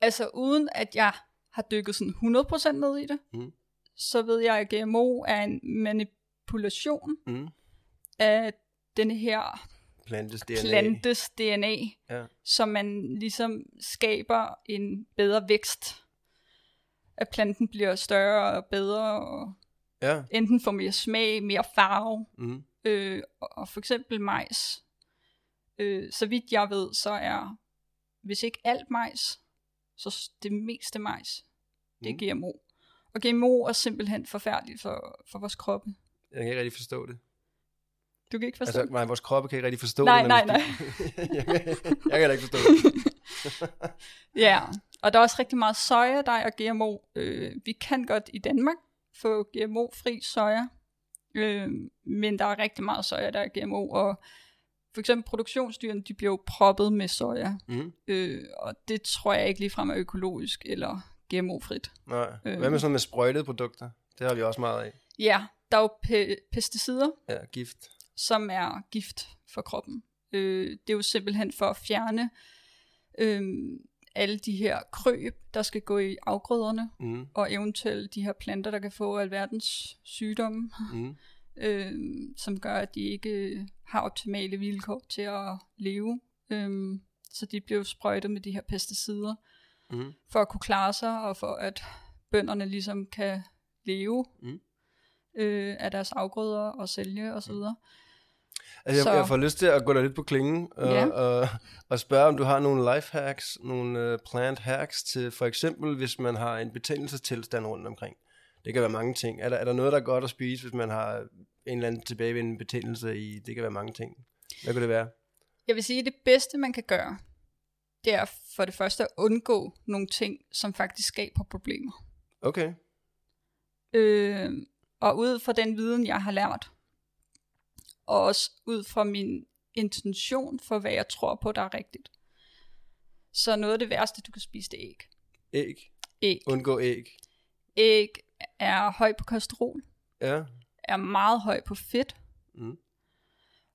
Altså 0.00 0.30
uden 0.34 0.68
at 0.72 0.94
jeg 0.94 1.12
har 1.52 1.62
dykket 1.70 1.94
sådan 1.94 2.14
100% 2.22 2.72
ned 2.72 2.96
i 2.96 3.06
det, 3.06 3.18
Mm. 3.32 3.52
Så 3.96 4.22
ved 4.22 4.38
jeg, 4.40 4.58
at 4.58 4.68
GMO 4.68 5.24
er 5.28 5.42
en 5.42 5.60
manipulation 5.82 7.16
Mm. 7.26 7.48
af 8.18 8.54
denne 8.96 9.14
her 9.14 9.68
Plantes 10.06 10.40
DNA. 10.40 10.56
plantes 10.62 11.30
DNA, 11.38 11.74
Ja. 12.10 12.24
så 12.44 12.66
man 12.66 13.18
ligesom 13.18 13.62
skaber 13.80 14.54
en 14.66 15.06
bedre 15.16 15.48
vækst. 15.48 16.04
At 17.16 17.28
planten 17.32 17.68
bliver 17.68 17.94
større 17.94 18.56
og 18.56 18.66
bedre, 18.66 19.20
og 19.28 19.52
Ja. 20.02 20.22
enten 20.30 20.60
får 20.60 20.70
mere 20.70 20.92
smag, 20.92 21.42
mere 21.42 21.64
farve, 21.74 22.26
Mm. 22.38 22.64
øh, 22.84 23.22
og 23.40 23.68
for 23.68 23.80
eksempel 23.80 24.20
majs. 24.20 24.84
Øh, 25.78 26.12
så 26.12 26.26
vidt 26.26 26.52
jeg 26.52 26.70
ved, 26.70 26.94
så 26.94 27.10
er, 27.10 27.56
hvis 28.22 28.42
ikke 28.42 28.58
alt 28.64 28.90
majs, 28.90 29.40
så 29.96 30.30
det 30.42 30.52
meste 30.52 30.98
majs, 30.98 31.44
det 32.04 32.10
er 32.10 32.34
GMO. 32.34 32.52
Og 33.14 33.20
GMO 33.20 33.64
er 33.64 33.72
simpelthen 33.72 34.26
forfærdeligt 34.26 34.82
for, 34.82 35.20
for 35.30 35.38
vores 35.38 35.54
kroppe. 35.54 35.90
Jeg 36.30 36.38
kan 36.38 36.46
ikke 36.48 36.58
rigtig 36.60 36.72
forstå 36.72 37.06
det. 37.06 37.18
Du 38.32 38.38
kan 38.38 38.46
ikke 38.46 38.58
forstå 38.58 38.80
Altså, 38.80 38.92
nej, 38.92 39.04
vores 39.04 39.20
kroppe 39.20 39.48
kan 39.48 39.56
ikke 39.58 39.66
rigtig 39.66 39.80
forstå 39.80 40.04
Nej, 40.04 40.18
det. 40.20 40.28
nej, 40.28 40.44
vi 40.44 40.62
spiser- 40.62 41.34
jeg, 41.34 41.44
kan, 41.46 41.66
jeg 42.10 42.20
kan 42.20 42.28
da 42.28 42.30
ikke 42.30 42.44
forstå 42.48 42.58
det. 42.58 43.04
Ja, 44.36 44.60
og 45.02 45.12
der 45.12 45.18
er 45.18 45.22
også 45.22 45.36
rigtig 45.38 45.58
meget 45.58 45.76
soja, 45.76 46.22
der 46.26 46.32
er 46.32 46.50
GMO. 46.72 46.96
Øh, 47.14 47.52
vi 47.64 47.72
kan 47.72 48.04
godt 48.06 48.30
i 48.32 48.38
Danmark 48.38 48.76
få 49.16 49.42
GMO-fri 49.42 50.20
soja, 50.22 50.66
øh, 51.34 51.68
men 52.06 52.38
der 52.38 52.44
er 52.44 52.58
rigtig 52.58 52.84
meget 52.84 53.04
soja, 53.04 53.30
der 53.30 53.40
er 53.40 53.48
GMO, 53.60 53.88
og 53.88 54.20
for 54.94 55.00
eksempel 55.00 55.24
produktionsdyrene, 55.24 56.02
de 56.02 56.14
bliver 56.14 56.30
jo 56.32 56.42
proppet 56.46 56.92
med 56.92 57.08
soja, 57.08 57.54
Mm. 57.68 57.92
øh, 58.06 58.44
og 58.58 58.74
det 58.88 59.02
tror 59.02 59.34
jeg 59.34 59.48
ikke 59.48 59.60
ligefrem 59.60 59.90
er 59.90 59.96
økologisk 59.96 60.62
eller 60.66 61.00
GMO-frit. 61.40 61.90
Nej. 62.06 62.32
Øh. 62.44 62.58
Hvad 62.58 62.70
med 62.70 62.78
sådan 62.78 62.92
med 62.92 63.00
sprøjtede 63.00 63.44
produkter? 63.44 63.90
Det 64.18 64.26
har 64.26 64.34
vi 64.34 64.42
også 64.42 64.60
meget 64.60 64.82
af. 64.84 64.92
Ja, 65.18 65.46
der 65.72 65.76
er 65.78 65.82
jo 65.82 65.90
pe- 66.06 66.48
pesticider, 66.52 67.10
Ja, 67.28 67.44
gift. 67.52 67.76
som 68.16 68.50
er 68.50 68.82
gift 68.90 69.28
for 69.54 69.62
kroppen. 69.62 70.02
Øh, 70.32 70.70
det 70.70 70.92
er 70.92 70.96
jo 70.96 71.02
simpelthen 71.02 71.52
for 71.52 71.66
at 71.66 71.76
fjerne 71.76 72.30
øh, 73.18 73.42
alle 74.14 74.38
de 74.38 74.52
her 74.56 74.78
krøb, 74.92 75.34
der 75.54 75.62
skal 75.62 75.80
gå 75.80 75.98
i 75.98 76.16
afgrøderne, 76.26 76.90
Mm. 77.00 77.26
og 77.34 77.52
eventuelt 77.52 78.14
de 78.14 78.22
her 78.22 78.32
planter, 78.32 78.70
der 78.70 78.78
kan 78.78 78.92
få 78.92 79.18
alverdens 79.18 79.96
sygdomme, 80.04 80.70
Mm. 80.92 81.16
øh, 81.64 81.92
som 82.36 82.60
gør, 82.60 82.74
at 82.74 82.94
de 82.94 83.00
ikke 83.00 83.66
har 83.86 84.00
optimale 84.00 84.56
vilkår 84.56 85.02
til 85.08 85.22
at 85.22 85.58
leve. 85.76 86.20
Øh, 86.50 86.98
så 87.30 87.46
de 87.46 87.60
bliver 87.60 87.82
sprøjtet 87.82 88.30
med 88.30 88.40
de 88.40 88.50
her 88.52 88.62
pesticider, 88.68 89.34
Mm. 89.90 90.12
for 90.32 90.40
at 90.40 90.48
kunne 90.48 90.60
klare 90.60 90.92
sig, 90.92 91.20
og 91.20 91.36
for 91.36 91.52
at 91.54 91.84
bønderne 92.30 92.66
ligesom 92.66 93.06
kan 93.12 93.42
leve 93.86 94.24
Mm. 94.42 94.58
øh, 95.38 95.76
af 95.80 95.90
deres 95.90 96.12
afgrøder 96.12 96.60
og 96.60 96.88
sælge 96.88 97.34
osv. 97.34 97.52
Mm. 97.52 97.64
Altså, 98.86 98.98
jeg, 98.98 99.02
Så- 99.02 99.12
jeg 99.12 99.28
får 99.28 99.36
lyst 99.36 99.58
til 99.58 99.66
at 99.66 99.84
gå 99.84 99.92
der 99.92 100.02
lidt 100.02 100.14
på 100.14 100.22
klingen 100.22 100.68
og, 100.76 100.88
Ja. 100.92 101.06
og, 101.06 101.48
og 101.88 101.98
spørge, 101.98 102.26
om 102.26 102.36
du 102.36 102.42
har 102.42 102.58
nogle 102.60 102.94
life 102.94 103.18
hacks, 103.18 103.58
nogle 103.64 104.12
uh, 104.12 104.18
plant 104.30 104.58
hacks 104.58 105.02
til 105.02 105.30
for 105.30 105.46
eksempel, 105.46 105.96
hvis 105.96 106.18
man 106.18 106.36
har 106.36 106.58
en 106.58 106.70
betændelsestilstand 106.72 107.66
rundt 107.66 107.86
omkring. 107.86 108.16
Det 108.64 108.72
kan 108.72 108.82
være 108.82 108.90
mange 108.90 109.14
ting. 109.14 109.40
Er 109.42 109.48
der, 109.48 109.56
er 109.56 109.64
der 109.64 109.72
noget, 109.72 109.92
der 109.92 109.98
er 109.98 110.02
godt 110.02 110.24
at 110.24 110.30
spise, 110.30 110.62
hvis 110.62 110.74
man 110.74 110.88
har 110.90 111.16
en 111.66 111.78
eller 111.78 111.86
anden 111.86 112.02
tilbagevendende 112.02 112.58
betændelse 112.58 113.18
i? 113.18 113.38
Det 113.38 113.54
kan 113.54 113.62
være 113.62 113.70
mange 113.70 113.92
ting. 113.92 114.14
Hvad 114.64 114.72
kunne 114.74 114.80
det 114.80 114.88
være? 114.88 115.08
Jeg 115.66 115.74
vil 115.74 115.84
sige, 115.84 115.98
at 116.00 116.04
det 116.06 116.14
bedste, 116.24 116.58
man 116.58 116.72
kan 116.72 116.82
gøre, 116.86 117.18
det 118.04 118.14
er 118.14 118.24
for 118.56 118.64
det 118.64 118.74
første 118.74 119.02
at 119.02 119.08
undgå 119.16 119.78
nogle 119.86 120.06
ting, 120.06 120.38
som 120.52 120.74
faktisk 120.74 121.08
skaber 121.08 121.44
problemer. 121.44 122.04
Okay. 122.40 122.74
Øh, 123.92 124.52
og 125.00 125.18
ud 125.18 125.38
fra 125.38 125.52
den 125.52 125.76
viden, 125.76 126.06
jeg 126.06 126.22
har 126.22 126.30
lært, 126.30 126.70
og 128.06 128.20
også 128.22 128.50
ud 128.66 128.84
fra 128.84 129.04
min 129.04 129.46
intention 129.74 130.60
for, 130.60 130.78
hvad 130.78 130.92
jeg 130.92 131.08
tror 131.08 131.34
på, 131.34 131.52
der 131.52 131.62
er 131.62 131.74
rigtigt, 131.74 132.10
Så 133.32 133.56
noget 133.56 133.72
af 133.72 133.78
det 133.78 133.90
værste, 133.90 134.22
du 134.22 134.30
kan 134.32 134.40
spise, 134.40 134.70
det 134.70 134.84
er 134.84 134.88
æg. 134.88 135.02
Æg. 135.52 135.92
Æg. 136.22 136.40
Undgå 136.46 136.80
æg. 136.80 137.16
Æg 137.76 138.08
er 138.58 138.90
høj 138.90 139.12
på 139.18 139.24
kolesterol, 139.24 139.82
Ja. 140.20 140.44
er 140.84 140.96
meget 140.96 141.40
høj 141.40 141.60
på 141.66 141.74
fedt, 141.74 142.16
Mm. 142.54 142.76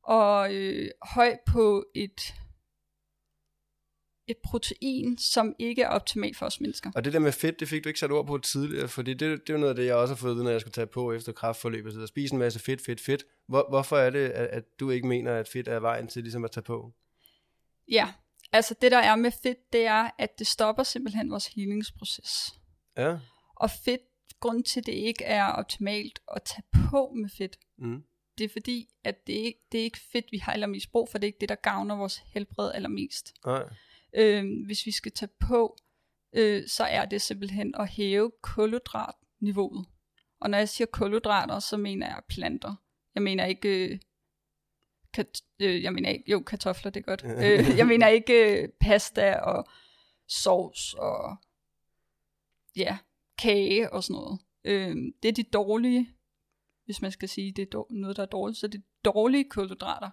og 0.04 0.54
øh, 0.54 0.92
høj 1.02 1.38
på 1.48 1.86
et, 1.96 2.36
et 4.30 4.38
protein, 4.38 5.18
som 5.18 5.56
ikke 5.60 5.82
er 5.82 5.88
optimalt 5.88 6.38
for 6.38 6.46
os 6.46 6.62
mennesker. 6.62 6.92
Og 6.96 7.06
det 7.06 7.14
der 7.14 7.20
med 7.20 7.32
fedt, 7.32 7.60
det 7.60 7.68
fik 7.68 7.84
du 7.84 7.90
ikke 7.90 8.00
sat 8.00 8.12
ord 8.12 8.28
på 8.28 8.38
tidligere, 8.38 8.88
fordi 8.88 9.14
det, 9.14 9.20
det 9.20 9.50
er 9.50 9.54
jo 9.54 9.60
noget 9.60 9.70
af 9.70 9.76
det, 9.76 9.86
jeg 9.86 9.96
også 9.96 10.14
har 10.14 10.20
fået 10.20 10.32
at 10.32 10.36
vide, 10.36 10.44
når 10.44 10.52
jeg 10.52 10.62
skulle 10.62 10.74
tage 10.74 10.88
på 10.88 11.12
efter 11.14 11.32
kraftforløbet. 11.32 11.94
Så 11.94 12.02
at 12.02 12.08
spise 12.08 12.34
en 12.34 12.40
masse 12.40 12.60
fedt, 12.60 12.82
fedt, 12.82 13.02
fedt. 13.02 13.24
Hvor, 13.48 13.66
hvorfor 13.70 13.98
er 13.98 14.10
det, 14.10 14.30
at, 14.30 14.48
at 14.48 14.80
du 14.80 14.90
ikke 14.90 15.08
mener, 15.08 15.36
at 15.36 15.48
fedt 15.48 15.68
er 15.68 15.80
vejen 15.80 16.08
til 16.08 16.22
ligesom 16.24 16.46
at 16.46 16.52
tage 16.52 16.64
på? 16.64 16.94
Ja, 17.92 18.14
altså 18.52 18.76
det 18.82 18.92
der 18.92 18.98
er 19.00 19.16
med 19.16 19.32
fedt, 19.44 19.74
det 19.74 19.86
er, 19.86 20.10
at 20.18 20.40
det 20.40 20.48
stopper 20.48 20.84
simpelthen 20.84 21.32
vores 21.32 21.48
helingsproces. 21.48 22.56
Ja. 22.98 23.18
Og 23.56 23.70
fedt, 23.86 24.02
grund 24.40 24.64
til, 24.64 24.80
at 24.80 24.86
det 24.86 24.94
ikke 24.94 25.24
er 25.24 25.46
optimalt 25.46 26.20
at 26.36 26.44
tage 26.44 26.64
på 26.90 27.12
med 27.16 27.30
fedt, 27.38 27.60
Mm. 27.78 28.04
det 28.38 28.44
er 28.44 28.50
fordi, 28.50 28.90
at 29.04 29.28
det 29.28 29.34
ikke 29.34 29.60
det 29.72 29.80
er 29.80 29.84
ikke 29.84 30.00
fedt, 30.12 30.26
vi 30.32 30.38
har 30.38 30.54
allermest 30.54 30.92
brug 30.92 31.10
for. 31.12 31.18
Det 31.18 31.24
er 31.24 31.28
ikke 31.28 31.40
det, 31.42 31.50
der 31.50 31.56
gavner 31.56 31.96
vores 31.96 32.24
helbred 32.34 32.72
allermest. 32.74 33.34
Nej. 33.46 33.64
Øh, 34.14 34.46
hvis 34.66 34.86
vi 34.86 34.92
skal 34.92 35.12
tage 35.12 35.32
på, 35.40 35.78
øh, 36.34 36.68
så 36.68 36.84
er 36.84 37.06
det 37.06 37.22
simpelthen 37.22 37.76
at 37.76 37.90
hæve 37.90 38.32
kulhydratniveauet. 38.42 39.86
Og 40.42 40.50
når 40.50 40.58
jeg 40.58 40.70
siger 40.70 40.86
kulhydrater, 40.86 41.60
så 41.60 41.78
mener 41.78 42.08
jeg 42.08 42.22
planter. 42.30 42.76
Jeg 43.16 43.24
mener 43.24 43.46
ikke... 43.46 43.90
Øh, 43.90 44.00
kat, 45.14 45.42
øh, 45.60 45.84
jeg 45.84 45.94
mener 45.94 46.10
ikke, 46.10 46.32
jo, 46.32 46.40
kartofler, 46.40 46.92
det 46.92 47.00
er 47.00 47.16
godt. 47.16 47.24
øh, 47.46 47.78
jeg 47.78 47.88
mener 47.88 48.08
ikke 48.08 48.62
øh, 48.62 48.70
pasta 48.80 49.36
og 49.36 49.68
sovs 50.28 50.94
og 50.94 51.38
ja, 52.76 52.98
kage 53.38 53.94
og 53.94 54.04
sådan 54.04 54.14
noget. 54.14 54.40
Øh, 54.64 54.96
det 55.24 55.30
er 55.30 55.34
de 55.34 55.44
dårlige, 55.44 56.10
hvis 56.86 57.02
man 57.02 57.12
skal 57.12 57.30
sige, 57.30 57.52
det 57.52 57.62
er 57.62 57.78
dår- 57.78 57.94
noget, 57.94 58.18
der 58.18 58.24
er 58.24 58.28
dårligt, 58.28 58.60
så 58.60 58.68
det 58.68 58.78
er 58.78 59.12
dårlige 59.12 59.50
kulhydrater. 59.50 60.10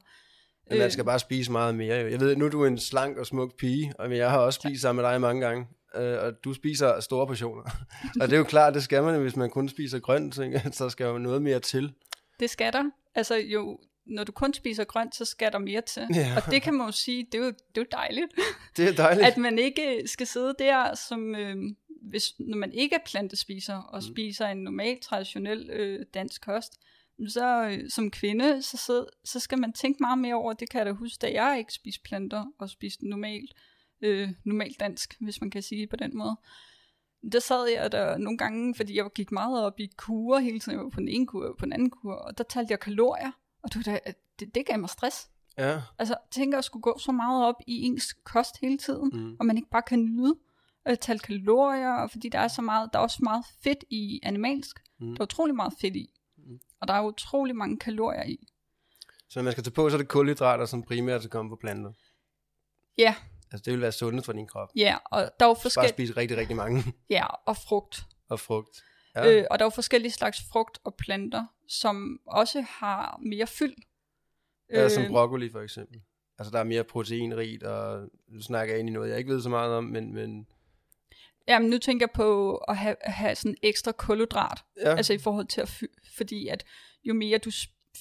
Men 0.71 0.79
man 0.79 0.87
Øh, 0.87 0.93
skal 0.93 1.05
bare 1.05 1.19
spise 1.19 1.53
meget 1.53 1.75
mere. 1.75 2.01
Jo. 2.01 2.09
Jeg 2.09 2.21
ved, 2.21 2.37
nu 2.37 2.45
er 2.45 2.49
du 2.51 2.65
en 2.65 2.79
slank 2.79 3.17
og 3.19 3.27
smuk 3.27 3.57
pige, 3.59 3.93
og 3.99 4.17
jeg 4.17 4.31
har 4.31 4.39
også 4.39 4.61
spist 4.63 4.83
sammen 4.83 5.03
med 5.03 5.11
dig 5.11 5.21
mange 5.21 5.47
gange. 5.47 5.67
øh, 5.97 6.19
og 6.23 6.33
du 6.45 6.55
spiser 6.55 7.01
store 7.01 7.27
portioner. 7.27 7.63
og 8.21 8.27
det 8.29 8.33
er 8.33 8.39
jo 8.39 8.45
klart, 8.45 8.75
det 8.75 8.83
skal 8.83 9.03
man, 9.03 9.21
hvis 9.21 9.37
man 9.37 9.51
kun 9.51 9.69
spiser 9.69 9.99
grønt, 9.99 10.35
så, 10.75 10.89
skal 10.89 11.05
jo 11.05 11.19
noget 11.19 11.43
mere 11.43 11.61
til. 11.61 11.93
Det 12.41 12.51
skal 12.51 12.73
der. 12.73 12.85
Altså 13.15 13.35
jo, 13.37 13.79
når 14.07 14.25
du 14.25 14.33
kun 14.33 14.55
spiser 14.55 14.85
grønt, 14.85 15.15
så 15.17 15.25
skal 15.25 15.53
der 15.53 15.59
mere 15.59 15.81
til. 15.81 16.03
Ja. 16.15 16.33
Og 16.37 16.53
det 16.53 16.63
kan 16.63 16.75
man 16.75 16.87
jo 16.87 16.93
sige, 16.93 17.27
det 17.33 17.41
er 17.41 17.45
jo, 17.45 17.47
det 17.51 17.77
er 17.77 17.81
jo 17.81 17.87
dejligt. 17.93 18.27
Det 18.77 18.89
er 18.89 18.93
dejligt. 18.93 19.27
at 19.27 19.37
man 19.37 19.59
ikke 19.59 20.03
skal 20.07 20.27
sidde 20.27 20.55
der, 20.59 20.95
som 21.09 21.35
øh, 21.35 21.57
hvis, 22.11 22.33
når 22.39 22.57
man 22.57 22.73
ikke 22.73 22.95
er 22.95 23.01
plantespiser, 23.07 23.75
og 23.77 23.97
Mm. 23.99 24.03
spiser 24.15 24.47
en 24.47 24.57
normal, 24.59 24.99
traditionel 25.03 25.71
øh, 25.71 26.01
dansk 26.15 26.45
kost, 26.45 26.73
så 27.29 27.65
øh, 27.65 27.91
som 27.91 28.11
kvinde, 28.11 28.63
så, 28.63 28.77
sid, 28.77 29.05
så 29.25 29.41
skal 29.41 29.59
man 29.59 29.73
tænke 29.73 29.97
meget 30.01 30.19
mere 30.19 30.35
over, 30.35 30.53
det 30.53 30.71
kan 30.71 30.79
jeg 30.79 30.87
da 30.87 30.93
huske, 30.93 31.19
da 31.23 31.33
jeg 31.43 31.59
ikke 31.59 31.73
spiste 31.73 32.03
planter, 32.03 32.45
og 32.59 32.71
spiste 32.71 33.09
normalt, 33.09 33.53
øh, 34.01 34.29
normalt 34.45 34.81
dansk, 34.81 35.17
hvis 35.21 35.41
man 35.41 35.51
kan 35.51 35.63
sige 35.63 35.81
det 35.81 35.89
på 35.91 35.97
den 35.97 36.17
måde. 36.17 36.37
Der 37.33 37.39
sad 37.41 37.69
jeg 37.69 37.93
der 37.93 38.19
nogle 38.19 38.39
gange, 38.39 38.75
fordi 38.75 38.97
jeg 38.97 39.07
gik 39.15 39.33
meget 39.33 39.65
op 39.65 39.81
i 39.81 39.91
kurer 39.97 40.41
hele 40.41 40.61
tiden. 40.61 40.79
Jeg 40.79 40.85
var 40.85 40.91
på 40.91 41.01
den 41.01 41.09
ene 41.09 41.27
kur, 41.27 41.49
og 41.49 41.57
på 41.59 41.65
den 41.65 41.73
anden 41.73 41.91
kur, 41.91 42.13
og 42.15 42.39
der 42.39 42.45
talte 42.45 42.71
jeg 42.71 42.81
kalorier, 42.81 43.31
og 43.63 43.75
det, 43.75 44.01
det, 44.41 44.55
det 44.55 44.67
gav 44.67 44.79
mig 44.79 44.91
stress. 44.91 45.31
Ja. 45.59 45.83
Altså, 45.99 46.15
tænker 46.31 46.59
at 46.59 46.65
skulle 46.65 46.83
gå 46.83 46.99
så 46.99 47.13
meget 47.13 47.45
op 47.45 47.55
i 47.67 47.83
ens 47.83 48.13
kost 48.13 48.61
hele 48.61 48.79
tiden, 48.79 49.11
Mm. 49.13 49.37
og 49.41 49.47
man 49.47 49.57
ikke 49.57 49.71
bare 49.71 49.83
kan 49.83 50.05
nyde 50.05 50.35
at 50.85 51.01
tale 51.01 51.19
kalorier, 51.19 51.93
og 51.93 52.11
fordi 52.11 52.29
der 52.29 52.39
er 52.39 52.49
så 52.49 52.63
meget, 52.63 52.91
der 52.93 52.99
er 52.99 53.03
også 53.03 53.19
meget 53.23 53.45
fedt 53.63 53.85
i 53.91 54.21
animalsk. 54.23 54.81
Mm. 55.01 55.07
Der 55.15 55.21
er 55.21 55.25
utrolig 55.25 55.55
meget 55.55 55.73
fedt 55.81 55.97
i. 55.97 56.11
Og 56.81 56.89
der 56.89 56.95
er 56.95 57.03
utrolig 57.03 57.57
mange 57.57 57.79
kalorier 57.79 58.25
i. 58.25 58.47
Så 59.29 59.39
når 59.39 59.43
man 59.45 59.53
skal 59.53 59.65
tage 59.65 59.75
på, 59.75 59.91
så 59.91 59.97
er 59.97 59.99
det 59.99 60.09
kulhydrater, 60.09 60.67
som 60.67 60.83
primært 60.83 61.21
skal 61.23 61.31
komme 61.31 61.49
på 61.51 61.57
planter. 61.57 61.93
Ja, 62.99 63.15
Altså 63.53 63.63
det 63.65 63.73
vil 63.73 63.81
være 63.81 63.93
sundt 63.93 64.25
for 64.25 64.33
din 64.33 64.47
krop. 64.47 64.69
ja, 64.77 64.97
og 65.05 65.21
der 65.21 65.27
er 65.47 65.49
jo 65.49 65.55
Bare 65.55 65.63
forskellige, 65.63 65.93
spise 65.93 66.17
rigtig, 66.17 66.37
rigtig 66.37 66.57
mange. 66.57 66.85
ja, 67.11 67.27
og 67.27 67.57
frugt. 67.57 68.05
og 68.29 68.41
frugt. 68.41 68.83
Ja. 69.17 69.33
Øh, 69.33 69.45
og 69.51 69.59
der 69.59 69.65
er 69.65 69.67
jo 69.67 69.71
forskellige 69.71 70.13
slags 70.13 70.39
frugt 70.53 70.79
og 70.85 70.95
planter, 70.95 71.47
som 71.69 72.21
også 72.27 72.61
har 72.69 73.21
mere 73.23 73.47
fyld. 73.47 73.75
ja, 74.73 74.89
som 74.89 75.05
broccoli 75.09 75.51
for 75.51 75.61
eksempel. 75.61 76.01
Altså 76.39 76.53
der 76.53 76.59
er 76.59 76.65
mere 76.65 76.85
proteinrigt, 76.85 77.63
og 77.63 78.09
nu 78.29 78.41
snakker 78.43 78.75
jeg 78.75 78.81
ind 78.81 78.89
i 78.89 78.93
noget, 78.93 79.11
jeg 79.11 79.19
ikke 79.19 79.33
ved 79.33 79.43
så 79.43 79.49
meget 79.49 79.73
om, 79.75 79.85
men, 79.85 80.15
men 80.15 80.47
Jamen, 81.49 81.71
nu 81.71 81.79
tænker 81.79 82.07
jeg 82.07 82.11
på 82.15 82.57
at 82.57 82.77
have, 82.77 82.97
have 83.03 83.35
sådan 83.35 83.57
ekstra 83.63 83.93
kulhydrat, 83.93 84.65
ja, 84.81 84.97
altså 84.97 85.13
i 85.13 85.19
forhold 85.19 85.47
til 85.47 85.61
at 85.61 85.69
fy- 85.69 86.15
fordi 86.17 86.49
at 86.49 86.65
jo 87.05 87.15
mere 87.15 87.39
du 87.39 87.51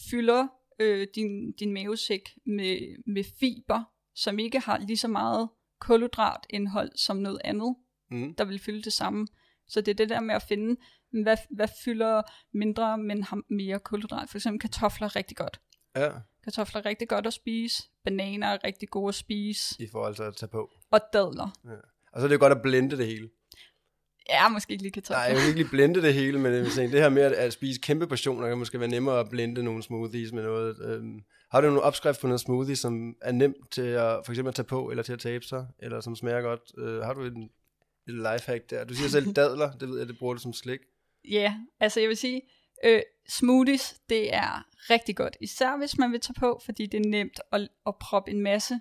fylder 0.10 0.48
øh, 0.80 1.08
din, 1.16 1.52
din 1.52 1.74
mavesæk 1.74 2.30
med, 2.46 3.04
med 3.14 3.24
fiber, 3.40 3.84
som 4.16 4.40
ikke 4.40 4.60
har 4.60 4.78
lige 4.78 4.98
så 4.98 5.08
meget 5.08 5.50
kulhydratindhold 5.80 6.92
som 6.96 7.18
noget 7.18 7.42
andet, 7.44 7.76
mm, 8.12 8.36
der 8.36 8.46
vil 8.46 8.60
fylde 8.60 8.82
det 8.82 8.94
samme. 8.94 9.28
Så 9.68 9.82
det 9.82 9.92
er 9.92 9.96
det 9.96 10.10
der 10.10 10.20
med 10.20 10.36
at 10.36 10.44
finde, 10.44 10.76
hvad, 11.24 11.38
hvad 11.50 11.68
fylder 11.86 12.22
mindre, 12.54 12.98
men 12.98 13.24
har 13.24 13.42
mere 13.50 13.80
kulhydrat. 13.80 14.30
For 14.30 14.38
eksempel 14.38 14.60
kartofler 14.60 15.08
er 15.08 15.16
rigtig 15.16 15.38
godt. 15.38 15.60
ja, 15.96 16.10
Kartofler 16.44 16.82
er 16.82 16.86
rigtig 16.86 17.08
godt 17.08 17.28
at 17.28 17.34
spise. 17.34 17.84
Bananer 18.04 18.48
er 18.48 18.64
rigtig 18.64 18.90
gode 18.90 19.08
at 19.10 19.16
spise. 19.16 19.84
i 19.84 19.88
forhold 19.92 20.16
til 20.16 20.24
at 20.24 20.36
tage 20.36 20.50
på. 20.50 20.70
Og 20.92 21.00
dadler. 21.14 21.50
Og 22.16 22.22
så 22.22 22.26
er 22.26 22.28
det 22.28 22.36
jo 22.36 22.40
godt 22.40 22.54
at 22.54 22.62
blende 22.62 22.98
det 22.98 23.08
hele. 23.08 23.30
Ja, 24.30 24.50
måske 24.50 24.72
ikke 24.72 24.84
lige 24.84 24.92
kartofler. 24.92 25.18
Nej, 25.18 25.26
jeg 25.26 25.36
vil 25.36 25.46
ikke 25.46 25.60
lige 25.60 25.70
blende 25.70 26.02
det 26.02 26.14
hele, 26.14 26.40
men 26.40 26.54
det 26.54 26.92
her 26.92 27.10
med 27.10 27.22
at, 27.22 27.32
at 27.32 27.54
spise 27.54 27.80
kæmpe 27.82 28.08
portioner, 28.08 28.48
kan 28.48 28.58
måske 28.58 28.80
være 28.80 28.90
nemmere 28.90 29.20
at 29.20 29.30
blende 29.30 29.64
nogle 29.64 29.84
smoothies 29.84 30.32
med 30.32 30.44
noget. 30.44 30.78
Øhm, 30.86 31.22
har 31.52 31.62
du 31.62 31.68
nogle 31.68 31.82
opskrift 31.82 32.22
på 32.22 32.28
noget 32.28 32.40
smoothie, 32.40 32.76
som 32.76 33.16
er 33.22 33.32
nemt 33.32 33.72
til 33.72 33.82
at 33.82 34.20
for 34.26 34.32
eksempel 34.32 34.50
at 34.50 34.56
tage 34.56 34.66
på, 34.66 34.90
eller 34.90 35.04
til 35.04 35.14
at 35.14 35.20
tabe 35.20 35.46
sig, 35.46 35.68
eller 35.80 36.02
som 36.02 36.16
smager 36.16 36.42
godt? 36.42 36.62
Øh, 36.78 37.02
har 37.02 37.14
du 37.14 37.26
en, 37.26 37.44
et 38.08 38.14
lifehack 38.14 38.70
der? 38.70 38.84
Du 38.84 38.94
siger 38.94 39.10
selv 39.10 39.34
dadler, 39.34 39.72
det 39.72 39.90
ved 39.90 39.98
jeg, 39.98 40.08
det 40.08 40.18
bruger 40.18 40.34
du 40.34 40.40
som 40.40 40.54
slik. 40.54 40.80
Ja, 41.30 41.56
altså 41.80 42.00
jeg 42.00 42.10
vil 42.10 42.18
sige, 42.18 42.42
øh, 42.86 43.02
smoothies, 43.30 43.96
det 44.10 44.36
er 44.36 44.68
rigtig 44.90 45.16
godt. 45.16 45.38
Især 45.42 45.78
hvis 45.78 45.98
man 45.98 46.12
vil 46.12 46.20
tage 46.20 46.40
på, 46.40 46.62
fordi 46.66 46.86
det 46.86 47.06
er 47.06 47.10
nemt 47.10 47.40
at, 47.52 47.70
at 47.88 47.96
proppe 47.96 48.32
en 48.32 48.42
masse 48.42 48.80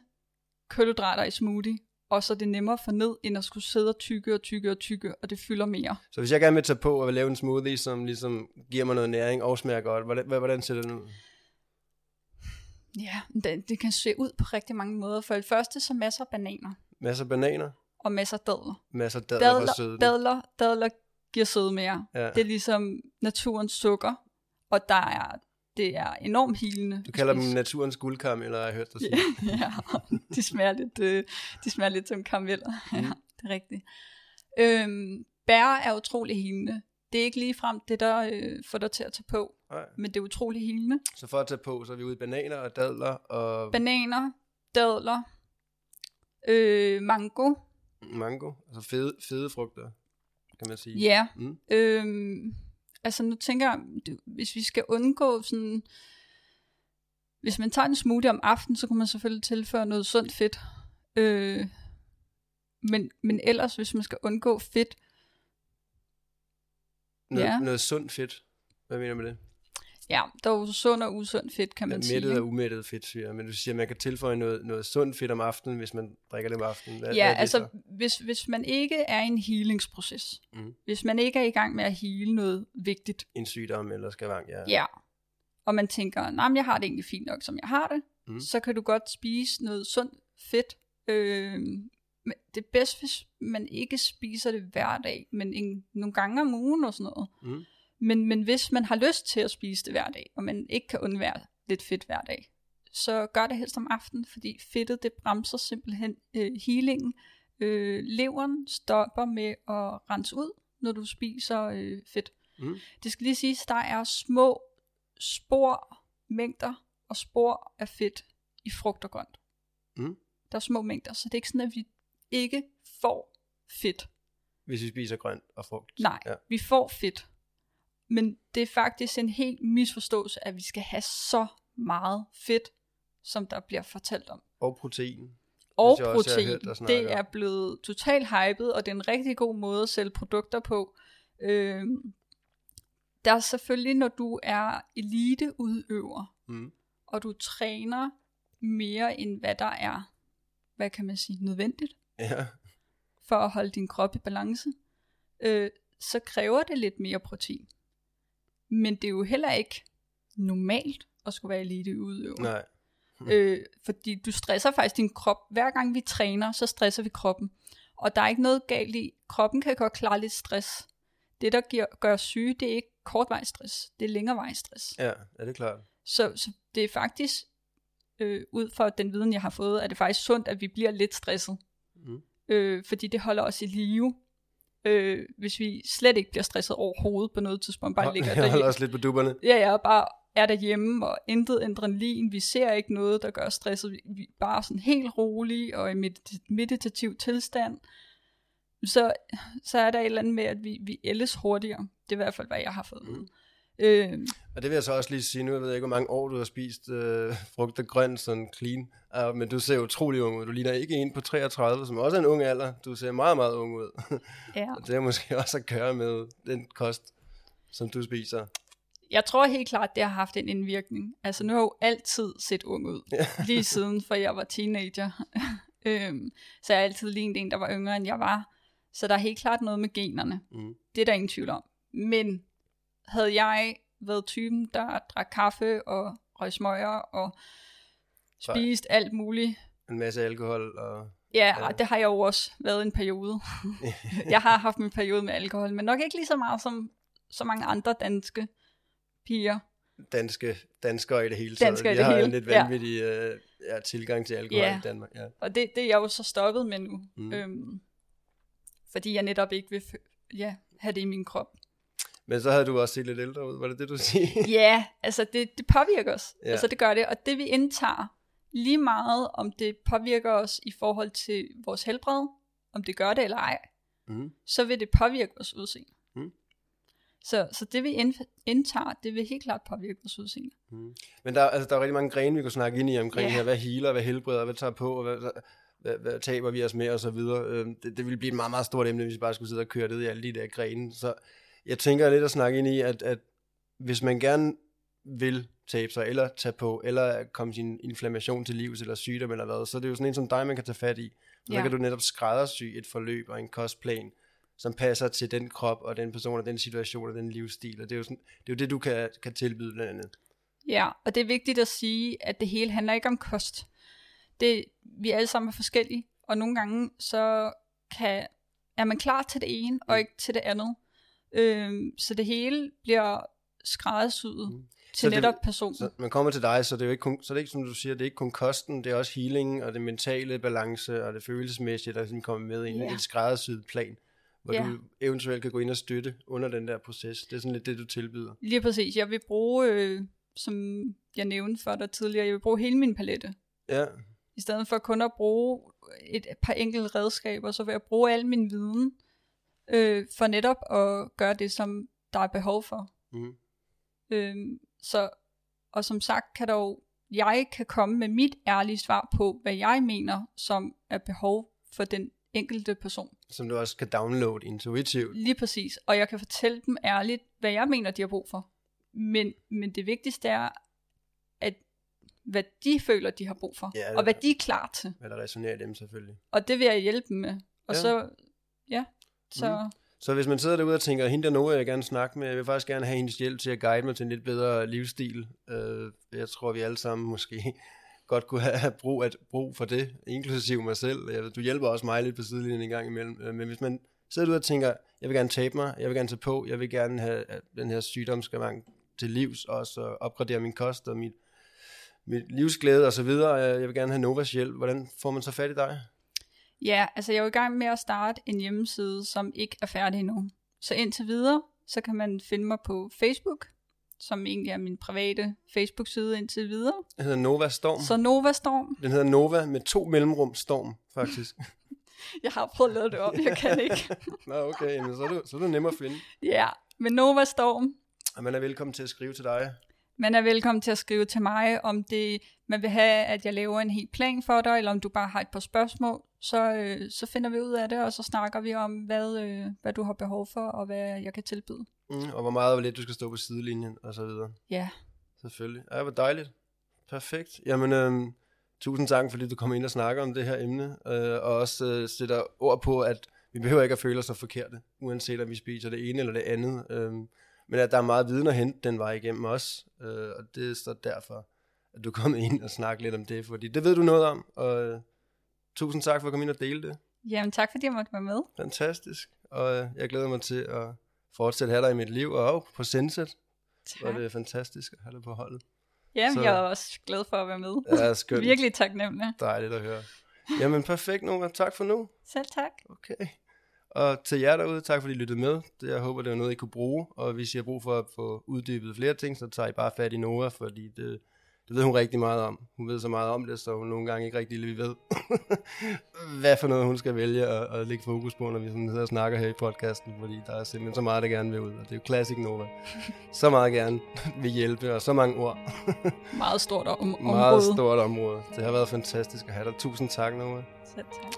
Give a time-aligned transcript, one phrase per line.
[0.71, 1.79] kulhydrater i smoothie.
[2.15, 4.71] Og så er det nemmere få ned, end at skulle sidde og tykke og tykke
[4.71, 5.97] og tykke, og det fylder mere.
[6.13, 8.95] Så hvis jeg gerne vil tage på og lave en smoothie, som ligesom giver mig
[8.95, 11.09] noget næring og smager godt, hvordan, hvordan- ser det ud?
[13.01, 15.21] Ja, det, det kan se ud på rigtig mange måder.
[15.21, 18.83] For det første så masser af bananer Masser af bananer, og masser af dadler.
[18.93, 20.01] masser af dadler for Dadler, søden.
[20.01, 20.89] dadler, dadler
[21.33, 22.07] giver søde mere.
[22.15, 22.31] Ja.
[22.31, 24.15] Det er ligesom naturens sukker,
[24.71, 25.39] og der er,
[25.77, 27.03] det er enormt hilende.
[27.07, 29.17] Du kalder dem naturens guldkam, eller har jeg hørt dig sige?
[29.43, 29.73] ja,
[30.35, 31.25] de smager lidt, øh,
[31.65, 32.71] de smager lidt som karameller.
[32.93, 32.99] Mm.
[32.99, 33.13] ja,
[33.43, 33.83] det er rigtigt.
[34.59, 36.83] Øhm, bær er utrolig hilende.
[37.13, 39.85] Det er ikke lige frem det, der øh, får dig til at tage på, Nej.
[39.99, 40.99] men det er utrolig hilende.
[41.17, 44.31] Så for at tage på, så er vi ude i bananer og dadler og Bananer,
[44.75, 45.23] dadler,
[46.49, 47.55] øh, mango,
[48.03, 49.91] mango, altså fede, fede frugter,
[50.59, 50.99] kan man sige.
[50.99, 51.27] ja.
[51.37, 51.59] Mm.
[51.71, 52.55] Øhm,
[53.05, 53.81] altså nu tænker jeg,
[54.27, 55.83] hvis vi skal undgå sådan,
[57.41, 60.59] hvis man tager en smoothie om aftenen, så kunne man selvfølgelig tilføre noget sundt fedt.
[61.17, 61.67] Øh,
[62.83, 64.97] men, men ellers, hvis man skal undgå fedt,
[67.31, 67.59] Noget, Ja.
[67.59, 68.45] noget sundt fedt.
[68.87, 69.37] Hvad mener du med det?
[70.11, 72.17] Ja, der er jo sund og usundt fedt, kan man sige.
[72.17, 75.31] Mættet og umættet fedtsyre, men du siger, at man kan tilføje noget, noget sundt fedt
[75.31, 76.99] om aftenen, hvis man drikker det om aftenen.
[76.99, 77.79] Hvad, hvad Ja, det altså så?
[77.97, 80.75] hvis, hvis man ikke er i en healingsproces, Mm.
[80.85, 84.49] hvis man ikke er i gang med at heale noget vigtigt, En sygdom eller skavang,
[84.49, 84.63] ja.
[84.69, 84.85] ja,
[85.67, 88.41] og man tænker, nej, jeg har det egentlig fint nok, som jeg har det, mm.
[88.41, 90.15] så kan du godt spise noget sundt
[90.51, 90.77] fedt,
[91.09, 91.53] øh,
[92.27, 96.41] men det er bedst, hvis man ikke spiser det hver dag, men en, nogle gange
[96.41, 97.29] om ugen og sådan noget.
[97.43, 97.65] Mm.
[98.05, 100.87] Men, men hvis man har lyst til at spise det hver dag, og man ikke
[100.89, 102.51] kan undvære lidt fedt hver dag,
[102.93, 107.15] så gør det helst om aftenen, fordi fedtet det bremser simpelthen øh, healingen.
[107.61, 112.33] Øh, leveren stopper med at rense ud, når du spiser øh, fedt.
[112.59, 112.77] Mm.
[113.03, 114.63] Det skal lige siges, der er små
[115.21, 118.25] spor, mængder og spor af fedt
[118.65, 119.41] i frugt og grønt.
[119.97, 120.17] Mm.
[120.53, 121.87] Der er små mængder, så det er ikke sådan, at vi
[122.31, 122.63] ikke
[123.01, 123.37] får
[123.83, 124.09] fedt.
[124.65, 125.93] Hvis vi spiser grønt og frugt.
[126.01, 126.35] Nej, Ja.
[126.49, 127.29] vi får fedt.
[128.09, 131.47] Men det er faktisk en helt misforståelse, at vi skal have så
[131.77, 132.69] meget fedt,
[133.23, 134.43] som der bliver fortalt om.
[134.61, 135.31] Og protein.
[135.77, 139.83] Og protein, hørt det er blevet totalt hypet, og det er en rigtig god måde
[139.83, 140.97] at sælge produkter på.
[141.43, 142.15] Øhm,
[143.25, 146.73] der er selvfølgelig, når du er eliteudøver, Mm.
[147.07, 148.11] og du træner
[148.61, 150.13] mere end hvad der er,
[150.77, 152.47] hvad kan man sige, nødvendigt, Ja.
[153.29, 154.69] for at holde din krop i balance,
[155.41, 157.69] øh, så kræver det lidt mere protein.
[158.71, 159.85] Men det er jo heller ikke
[160.37, 162.43] normalt at skulle være eliteudøver.
[162.43, 162.65] Nej.
[163.33, 165.37] Øh, fordi du stresser faktisk din krop.
[165.51, 167.51] Hver gang vi træner, så stresser vi kroppen.
[167.97, 169.13] Og der er ikke noget galt i.
[169.29, 170.89] Kroppen kan godt klare lidt stress.
[171.41, 173.91] Det, der giver, gør syge, det er ikke kortvejs stress.
[174.01, 174.95] Det er længerevejs stress.
[174.99, 175.81] Ja, er det klart.
[176.05, 177.45] Så, så det er faktisk,
[178.19, 180.91] øh, ud fra den viden, jeg har fået, er det faktisk sundt, at vi bliver
[180.91, 181.59] lidt stresset.
[181.97, 182.23] Mm.
[182.49, 184.15] Øh, fordi det holder os i live.
[184.85, 188.65] Øh, hvis vi slet ikke bliver stresset overhovedet på noget tidspunkt, bare ligger jeg derhjemme.
[188.65, 189.35] også lidt på dupperne.
[189.43, 190.07] Ja, ja, bare
[190.37, 192.33] er derhjemme, og intet adrenalin.
[192.33, 193.93] Vi ser ikke noget, der gør stresset.
[193.93, 197.79] Vi, vi er bare sådan helt rolige og i medit- meditativ tilstand.
[198.87, 199.13] Så,
[199.65, 201.79] så er der et eller andet med, at vi, vi ældes hurtigere.
[202.09, 203.09] Det er i hvert fald, hvad jeg har fået.
[203.09, 203.27] Mm.
[203.79, 204.19] Øh,
[204.57, 206.11] Og det vil jeg så også lige sige, nu jeg ved jeg ikke, hvor mange
[206.11, 208.89] år du har spist øh, frugt og grønt, sådan clean.
[209.29, 210.47] Uh, men du ser utrolig ung ud.
[210.47, 212.73] Du ligner ikke en på 33, som også er en ung alder.
[212.85, 214.01] Du ser meget, meget ung ud.
[214.57, 214.73] ja.
[214.77, 217.03] Og det har måske også at gøre med den kost,
[217.73, 218.47] som du spiser.
[219.11, 221.15] Jeg tror helt klart, det har haft en indvirkning.
[221.25, 223.03] Altså nu har jeg jo altid set ung ud.
[223.47, 225.11] Lige siden, for jeg var teenager.
[225.87, 226.31] øhm,
[226.63, 228.51] så jeg har altid lignet en, der var yngre, end jeg var.
[228.93, 230.41] Så der er helt klart noget med generne.
[230.53, 230.75] Mm.
[230.95, 231.63] Det er der ingen tvivl om.
[231.95, 232.43] Men
[233.09, 237.37] havde jeg været typen, der drak kaffe og røg smøger og
[238.41, 239.59] spist alt muligt.
[239.91, 241.11] En masse alkohol og...
[241.35, 241.65] Ja, Ja.
[241.67, 243.41] ja, det har jeg jo også været en periode.
[244.35, 246.91] jeg har haft en periode med alkohol, men nok ikke lige så meget som
[247.31, 248.49] så mange andre danske
[249.27, 249.59] piger.
[250.13, 251.69] danske danskere i det hele taget.
[251.71, 252.63] Danskere i det har en hele, lidt ja.
[252.63, 254.79] vanvittig øh, ja, tilgang til alkohol Ja.
[254.79, 255.11] i Danmark.
[255.15, 255.27] Ja.
[255.41, 257.01] Og det, det er jeg jo så stoppet med nu.
[257.17, 257.33] Mm.
[257.33, 257.81] Øhm,
[258.93, 259.83] fordi jeg netop ikke vil
[260.35, 261.57] ja, have det i min krop.
[262.27, 264.27] Men så havde du også set lidt ældre ud, var det det, du siger?
[264.49, 266.35] Ja, altså det, det påvirker os.
[266.45, 266.51] Ja.
[266.51, 267.07] Altså det gør det.
[267.07, 268.15] Og det vi indtager,
[268.53, 272.27] lige meget om det påvirker os i forhold til vores helbred,
[272.75, 273.59] om det gør det eller ej,
[274.09, 274.31] mm.
[274.47, 275.91] så vil det påvirke vores udseende.
[276.17, 276.31] Mm.
[277.25, 280.51] Så, så det vi ind- indtager, det vil helt klart påvirke vores udseende.
[281.25, 283.35] Men der, altså, der er rigtig mange grene, vi kunne snakke ind i omkring Ja.
[283.35, 283.43] her.
[283.43, 285.31] Hvad healer, hvad helbreder, hvad tager på, og hvad,
[285.81, 287.45] hvad, hvad, taber vi os med, og så videre.
[287.45, 289.61] Øhm, det, det ville blive et meget, meget stort emne, hvis vi bare skulle sidde
[289.61, 290.95] og køre det i alle de der grene.
[290.95, 291.15] Så
[291.67, 293.19] jeg tænker lidt at snakke ind i, at, at
[293.79, 294.55] hvis man gerne
[295.05, 299.45] vil tabe sig, eller tage på, eller komme sin inflammation til livs, eller sygdom, eller
[299.45, 301.13] hvad, så er det jo sådan en som dig, man kan tage fat i.
[301.47, 301.63] Så ja.
[301.63, 304.13] Kan du netop skræddersy et forløb og en kostplan,
[304.57, 307.83] som passer til den krop, og den person, og den situation, og den livsstil.
[307.83, 310.19] Og det er jo, sådan, det, er jo det, du kan, kan tilbyde blandt andet.
[310.69, 313.67] Ja, og det er vigtigt at sige, at det hele handler ikke om kost.
[314.41, 317.53] Det, vi er alle sammen forskellige, og nogle gange så
[317.99, 318.27] kan,
[318.77, 320.77] er man klar til det ene, og ikke til det andet.
[321.35, 323.21] Øhm, så det hele bliver
[323.65, 324.65] skræddersyet mm.
[324.95, 325.75] Så til det- netop personen.
[325.75, 327.51] Så man kommer til dig, så det er jo ikke kun, så det er ikke,
[327.51, 330.39] som du siger, det er ikke kun kosten, det er også healing, og det mentale
[330.39, 332.93] balance, og det følelsesmæssige, der ligesom kommer med i en, Ja.
[332.93, 333.97] en skræddersyet plan,
[334.43, 334.63] hvor Ja.
[334.67, 337.23] du eventuelt kan gå ind og støtte under den der proces.
[337.23, 338.35] Det er sådan lidt det, du tilbyder.
[338.41, 338.97] Lige præcis.
[338.97, 340.01] Jeg vil bruge, øh,
[340.37, 340.83] som
[341.17, 343.35] jeg nævnte for dig tidligere, jeg vil bruge hele min palette.
[343.69, 343.85] Ja,
[344.37, 345.61] I stedet for kun at bruge
[346.11, 348.93] et par enkelte redskaber, så vil jeg bruge al min viden
[349.71, 352.91] øh, for netop at gøre det, som der er behov for.
[353.13, 353.35] mm.
[354.11, 355.11] Øhm, så,
[355.73, 359.83] og som sagt kan jo, jeg kan komme med mit ærlige svar på, hvad jeg
[359.83, 363.17] mener, som er behov for den enkelte person.
[363.31, 365.17] som du også kan downloade intuitivt.
[365.17, 365.77] Lige præcis.
[365.87, 368.51] Og jeg kan fortælle dem ærligt, hvad jeg mener, de har brug for.
[368.93, 370.49] Men, men det vigtigste er,
[371.41, 371.55] at
[372.25, 373.73] hvad de føler, de har brug for.
[373.75, 374.95] Ja, det- og hvad de er klar til.
[375.01, 376.17] Hvad der resonerer dem selvfølgelig.
[376.31, 377.41] Og det vil jeg hjælpe dem med.
[377.67, 377.81] Og ja.
[377.81, 378.09] så,
[378.71, 378.85] ja,
[379.39, 379.71] så, Mm.
[380.05, 382.29] Så hvis man sidder derude og tænker, hende der Noah, jeg vil gerne snakke med,
[382.29, 384.67] jeg vil faktisk gerne have hendes hjælp til at guide mig til en lidt bedre
[384.67, 385.27] livsstil.
[385.51, 387.55] Øh, jeg tror, vi alle sammen måske
[388.13, 391.31] godt kunne have brug, at, brug for det, inklusive mig selv.
[391.31, 393.17] Du hjælper også mig lidt på sidelinjen en gang imellem.
[393.23, 393.81] Øh, men hvis man
[394.11, 396.61] sidder derude og tænker, jeg vil gerne tabe mig, jeg vil gerne tage på, jeg
[396.61, 398.65] vil gerne have at den her sygdomsskavang
[398.99, 401.13] til livs, og så opgradere min kost og mit,
[402.07, 403.55] mit livsglæde og så videre.
[403.55, 404.57] Øh, jeg vil gerne have Novas hjælp.
[404.57, 405.81] Hvordan får man så fat i dig?
[406.63, 409.67] Ja, altså jeg er jo i gang med at starte en hjemmeside, som ikke er
[409.67, 410.31] færdig endnu.
[410.61, 413.47] Så indtil videre, så kan man finde mig på Facebook,
[413.99, 416.75] som egentlig er min private Facebook-side indtil videre.
[416.97, 417.81] Den hedder Nova Storm.
[417.81, 418.77] Så Nova Storm.
[418.83, 421.37] Den hedder Nova med to mellemrum Storm, faktisk.
[422.23, 423.97] Jeg har prøvet at lave det om, jeg kan ikke.
[424.27, 425.97] Nå, okay, men så er, du, så er du nemmere at finde.
[426.23, 426.49] Ja,
[426.79, 427.75] men Nova Storm.
[428.17, 429.51] Og man er velkommen til at skrive til dig.
[429.99, 433.35] Man er velkommen til at skrive til mig, om det man vil have, at jeg
[433.35, 436.03] laver en helt plan for dig, eller om du bare har et par spørgsmål.
[436.25, 439.47] Så, øh, så finder vi ud af det, og så snakker vi om, hvad, øh,
[439.63, 441.65] hvad du har behov for, og hvad jeg kan tilbyde.
[441.91, 444.33] Mm, og hvor meget og lidt du skal stå på sidelinjen, og så videre.
[444.51, 444.69] Ja,
[445.25, 445.63] Selvfølgelig.
[445.73, 446.31] Ja, hvor dejligt.
[446.91, 447.41] Perfekt.
[447.47, 448.15] Jamen, øhm,
[448.61, 451.65] tusind tak, fordi du kom ind og snakker om det her emne, øh, og også
[451.65, 455.29] øh, sætter ord på, at vi behøver ikke at føle os så forkerte, uanset om
[455.29, 456.67] vi spiser det ene eller det andet.
[456.71, 457.09] Øhm,
[457.49, 460.51] men at der er meget viden at hente den vej igennem os, øh, og det
[460.51, 461.29] er så derfor,
[461.75, 464.05] at du er kommet ind og snakke lidt om det, fordi det ved du noget
[464.05, 464.81] om, og øh,
[465.57, 466.79] tusind tak for at komme ind og dele det.
[467.11, 468.21] jamen tak fordi jeg måtte være med.
[468.37, 470.69] Fantastisk, og øh, jeg glæder mig til at
[471.17, 473.17] fortsætte at have dig i mit liv, og på Senset,
[473.81, 475.43] hvor det er fantastisk at have dig på holdet.
[475.95, 477.55] Jamen, så- jeg er også glad for at være med.
[477.79, 478.21] Ja, skønt.
[478.23, 479.13] Virkelig taknemmelig.
[479.21, 479.83] Dejligt at høre.
[480.41, 481.29] Jamen perfekt, Nora.
[481.29, 481.89] Tak for nu.
[482.13, 482.51] Selv tak.
[482.71, 483.07] Okay.
[483.71, 485.41] Og til jer derude, tak fordi I lyttede med.
[485.61, 486.87] Det, jeg håber, det var noget, I kunne bruge.
[486.91, 489.71] Og hvis I har brug for at få uddybet flere ting, så tager I bare
[489.77, 491.01] fat i Nora, fordi det,
[491.49, 492.39] det ved hun rigtig meget om.
[492.57, 494.75] Hun ved så meget om det, så hun nogle gange ikke rigtig lige ved,
[496.21, 498.83] hvad for noget hun skal vælge at, at lægge fokus på, når vi sådan sidder
[498.83, 501.51] og snakker her i podcasten, fordi der er simpelthen så meget, der gerne vil ud.
[501.51, 502.45] Og det er jo classic Nova.
[503.13, 503.81] Så meget gerne
[504.23, 505.39] vil hjælpe, og så mange ord.
[506.19, 507.17] Meget stort om, område.
[507.17, 508.23] Meget stort område.
[508.37, 509.55] Det har været fantastisk at have dig.
[509.59, 510.43] Tusind tak, Nova.
[510.75, 511.13] Selv tak.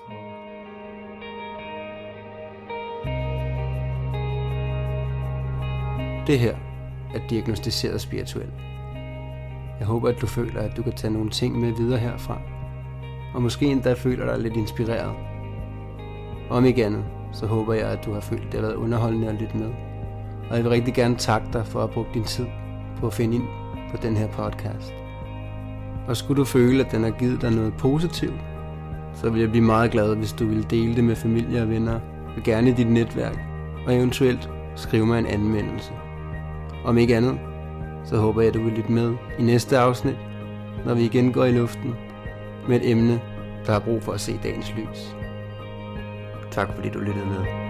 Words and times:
Det 6.26 6.38
her 6.38 6.56
er 7.14 7.28
diagnostiseret 7.28 8.00
spirituelt. 8.00 8.75
Jeg 9.78 9.86
håber, 9.86 10.08
at 10.08 10.20
du 10.20 10.26
føler, 10.26 10.60
at 10.60 10.76
du 10.76 10.82
kan 10.82 10.92
tage 10.92 11.12
nogle 11.12 11.30
ting 11.30 11.60
med 11.60 11.72
videre 11.72 11.98
herfra. 11.98 12.38
Og 13.34 13.42
måske 13.42 13.66
endda 13.66 13.92
føler 13.92 14.26
dig 14.26 14.38
lidt 14.38 14.56
inspireret. 14.56 15.14
Om 16.50 16.64
ikke 16.64 16.86
andet, 16.86 17.04
så 17.32 17.46
håber 17.46 17.74
jeg, 17.74 17.88
at 17.88 18.04
du 18.04 18.12
har 18.12 18.20
følt, 18.20 18.44
at 18.44 18.52
det 18.52 18.60
har 18.60 18.66
været 18.66 18.76
underholdende 18.76 19.28
at 19.28 19.34
lytte 19.34 19.56
med. 19.56 19.70
Og 20.50 20.56
jeg 20.56 20.64
vil 20.64 20.70
rigtig 20.70 20.94
gerne 20.94 21.16
takke 21.16 21.46
dig 21.52 21.66
for 21.66 21.82
at 21.82 21.90
bruge 21.90 22.06
din 22.14 22.24
tid 22.24 22.46
på 23.00 23.06
at 23.06 23.14
finde 23.14 23.36
ind 23.36 23.44
på 23.90 23.96
den 24.02 24.16
her 24.16 24.28
podcast. 24.28 24.94
Og 26.08 26.16
skulle 26.16 26.38
du 26.38 26.44
føle, 26.44 26.84
at 26.84 26.92
den 26.92 27.02
har 27.02 27.10
givet 27.10 27.42
dig 27.42 27.50
noget 27.50 27.74
positivt, 27.74 28.40
så 29.14 29.30
vil 29.30 29.40
jeg 29.40 29.50
blive 29.50 29.64
meget 29.64 29.90
glad, 29.90 30.16
hvis 30.16 30.32
du 30.32 30.46
vil 30.46 30.70
dele 30.70 30.96
det 30.96 31.04
med 31.04 31.16
familie 31.16 31.62
og 31.62 31.70
venner, 31.70 32.00
og 32.36 32.42
gerne 32.44 32.70
i 32.70 32.72
dit 32.72 32.90
netværk, 32.90 33.38
og 33.86 33.96
eventuelt 33.96 34.50
skrive 34.74 35.06
mig 35.06 35.18
en 35.18 35.26
anmeldelse. 35.26 35.92
Om 36.84 36.98
ikke 36.98 37.16
andet, 37.16 37.38
så 38.07 38.16
håber 38.16 38.40
jeg, 38.40 38.48
at 38.48 38.54
du 38.54 38.62
vil 38.62 38.72
lytte 38.72 38.92
med 38.92 39.14
i 39.38 39.42
næste 39.42 39.78
afsnit, 39.78 40.16
når 40.86 40.94
vi 40.94 41.04
igen 41.04 41.32
går 41.32 41.44
i 41.44 41.52
luften 41.52 41.94
med 42.68 42.76
et 42.76 42.90
emne, 42.90 43.20
der 43.66 43.72
har 43.72 43.80
brug 43.80 44.02
for 44.02 44.12
at 44.12 44.20
se 44.20 44.40
dagens 44.42 44.74
lys. 44.76 45.16
Tak 46.50 46.68
fordi 46.74 46.88
du 46.88 46.98
lyttede 46.98 47.26
med. 47.26 47.65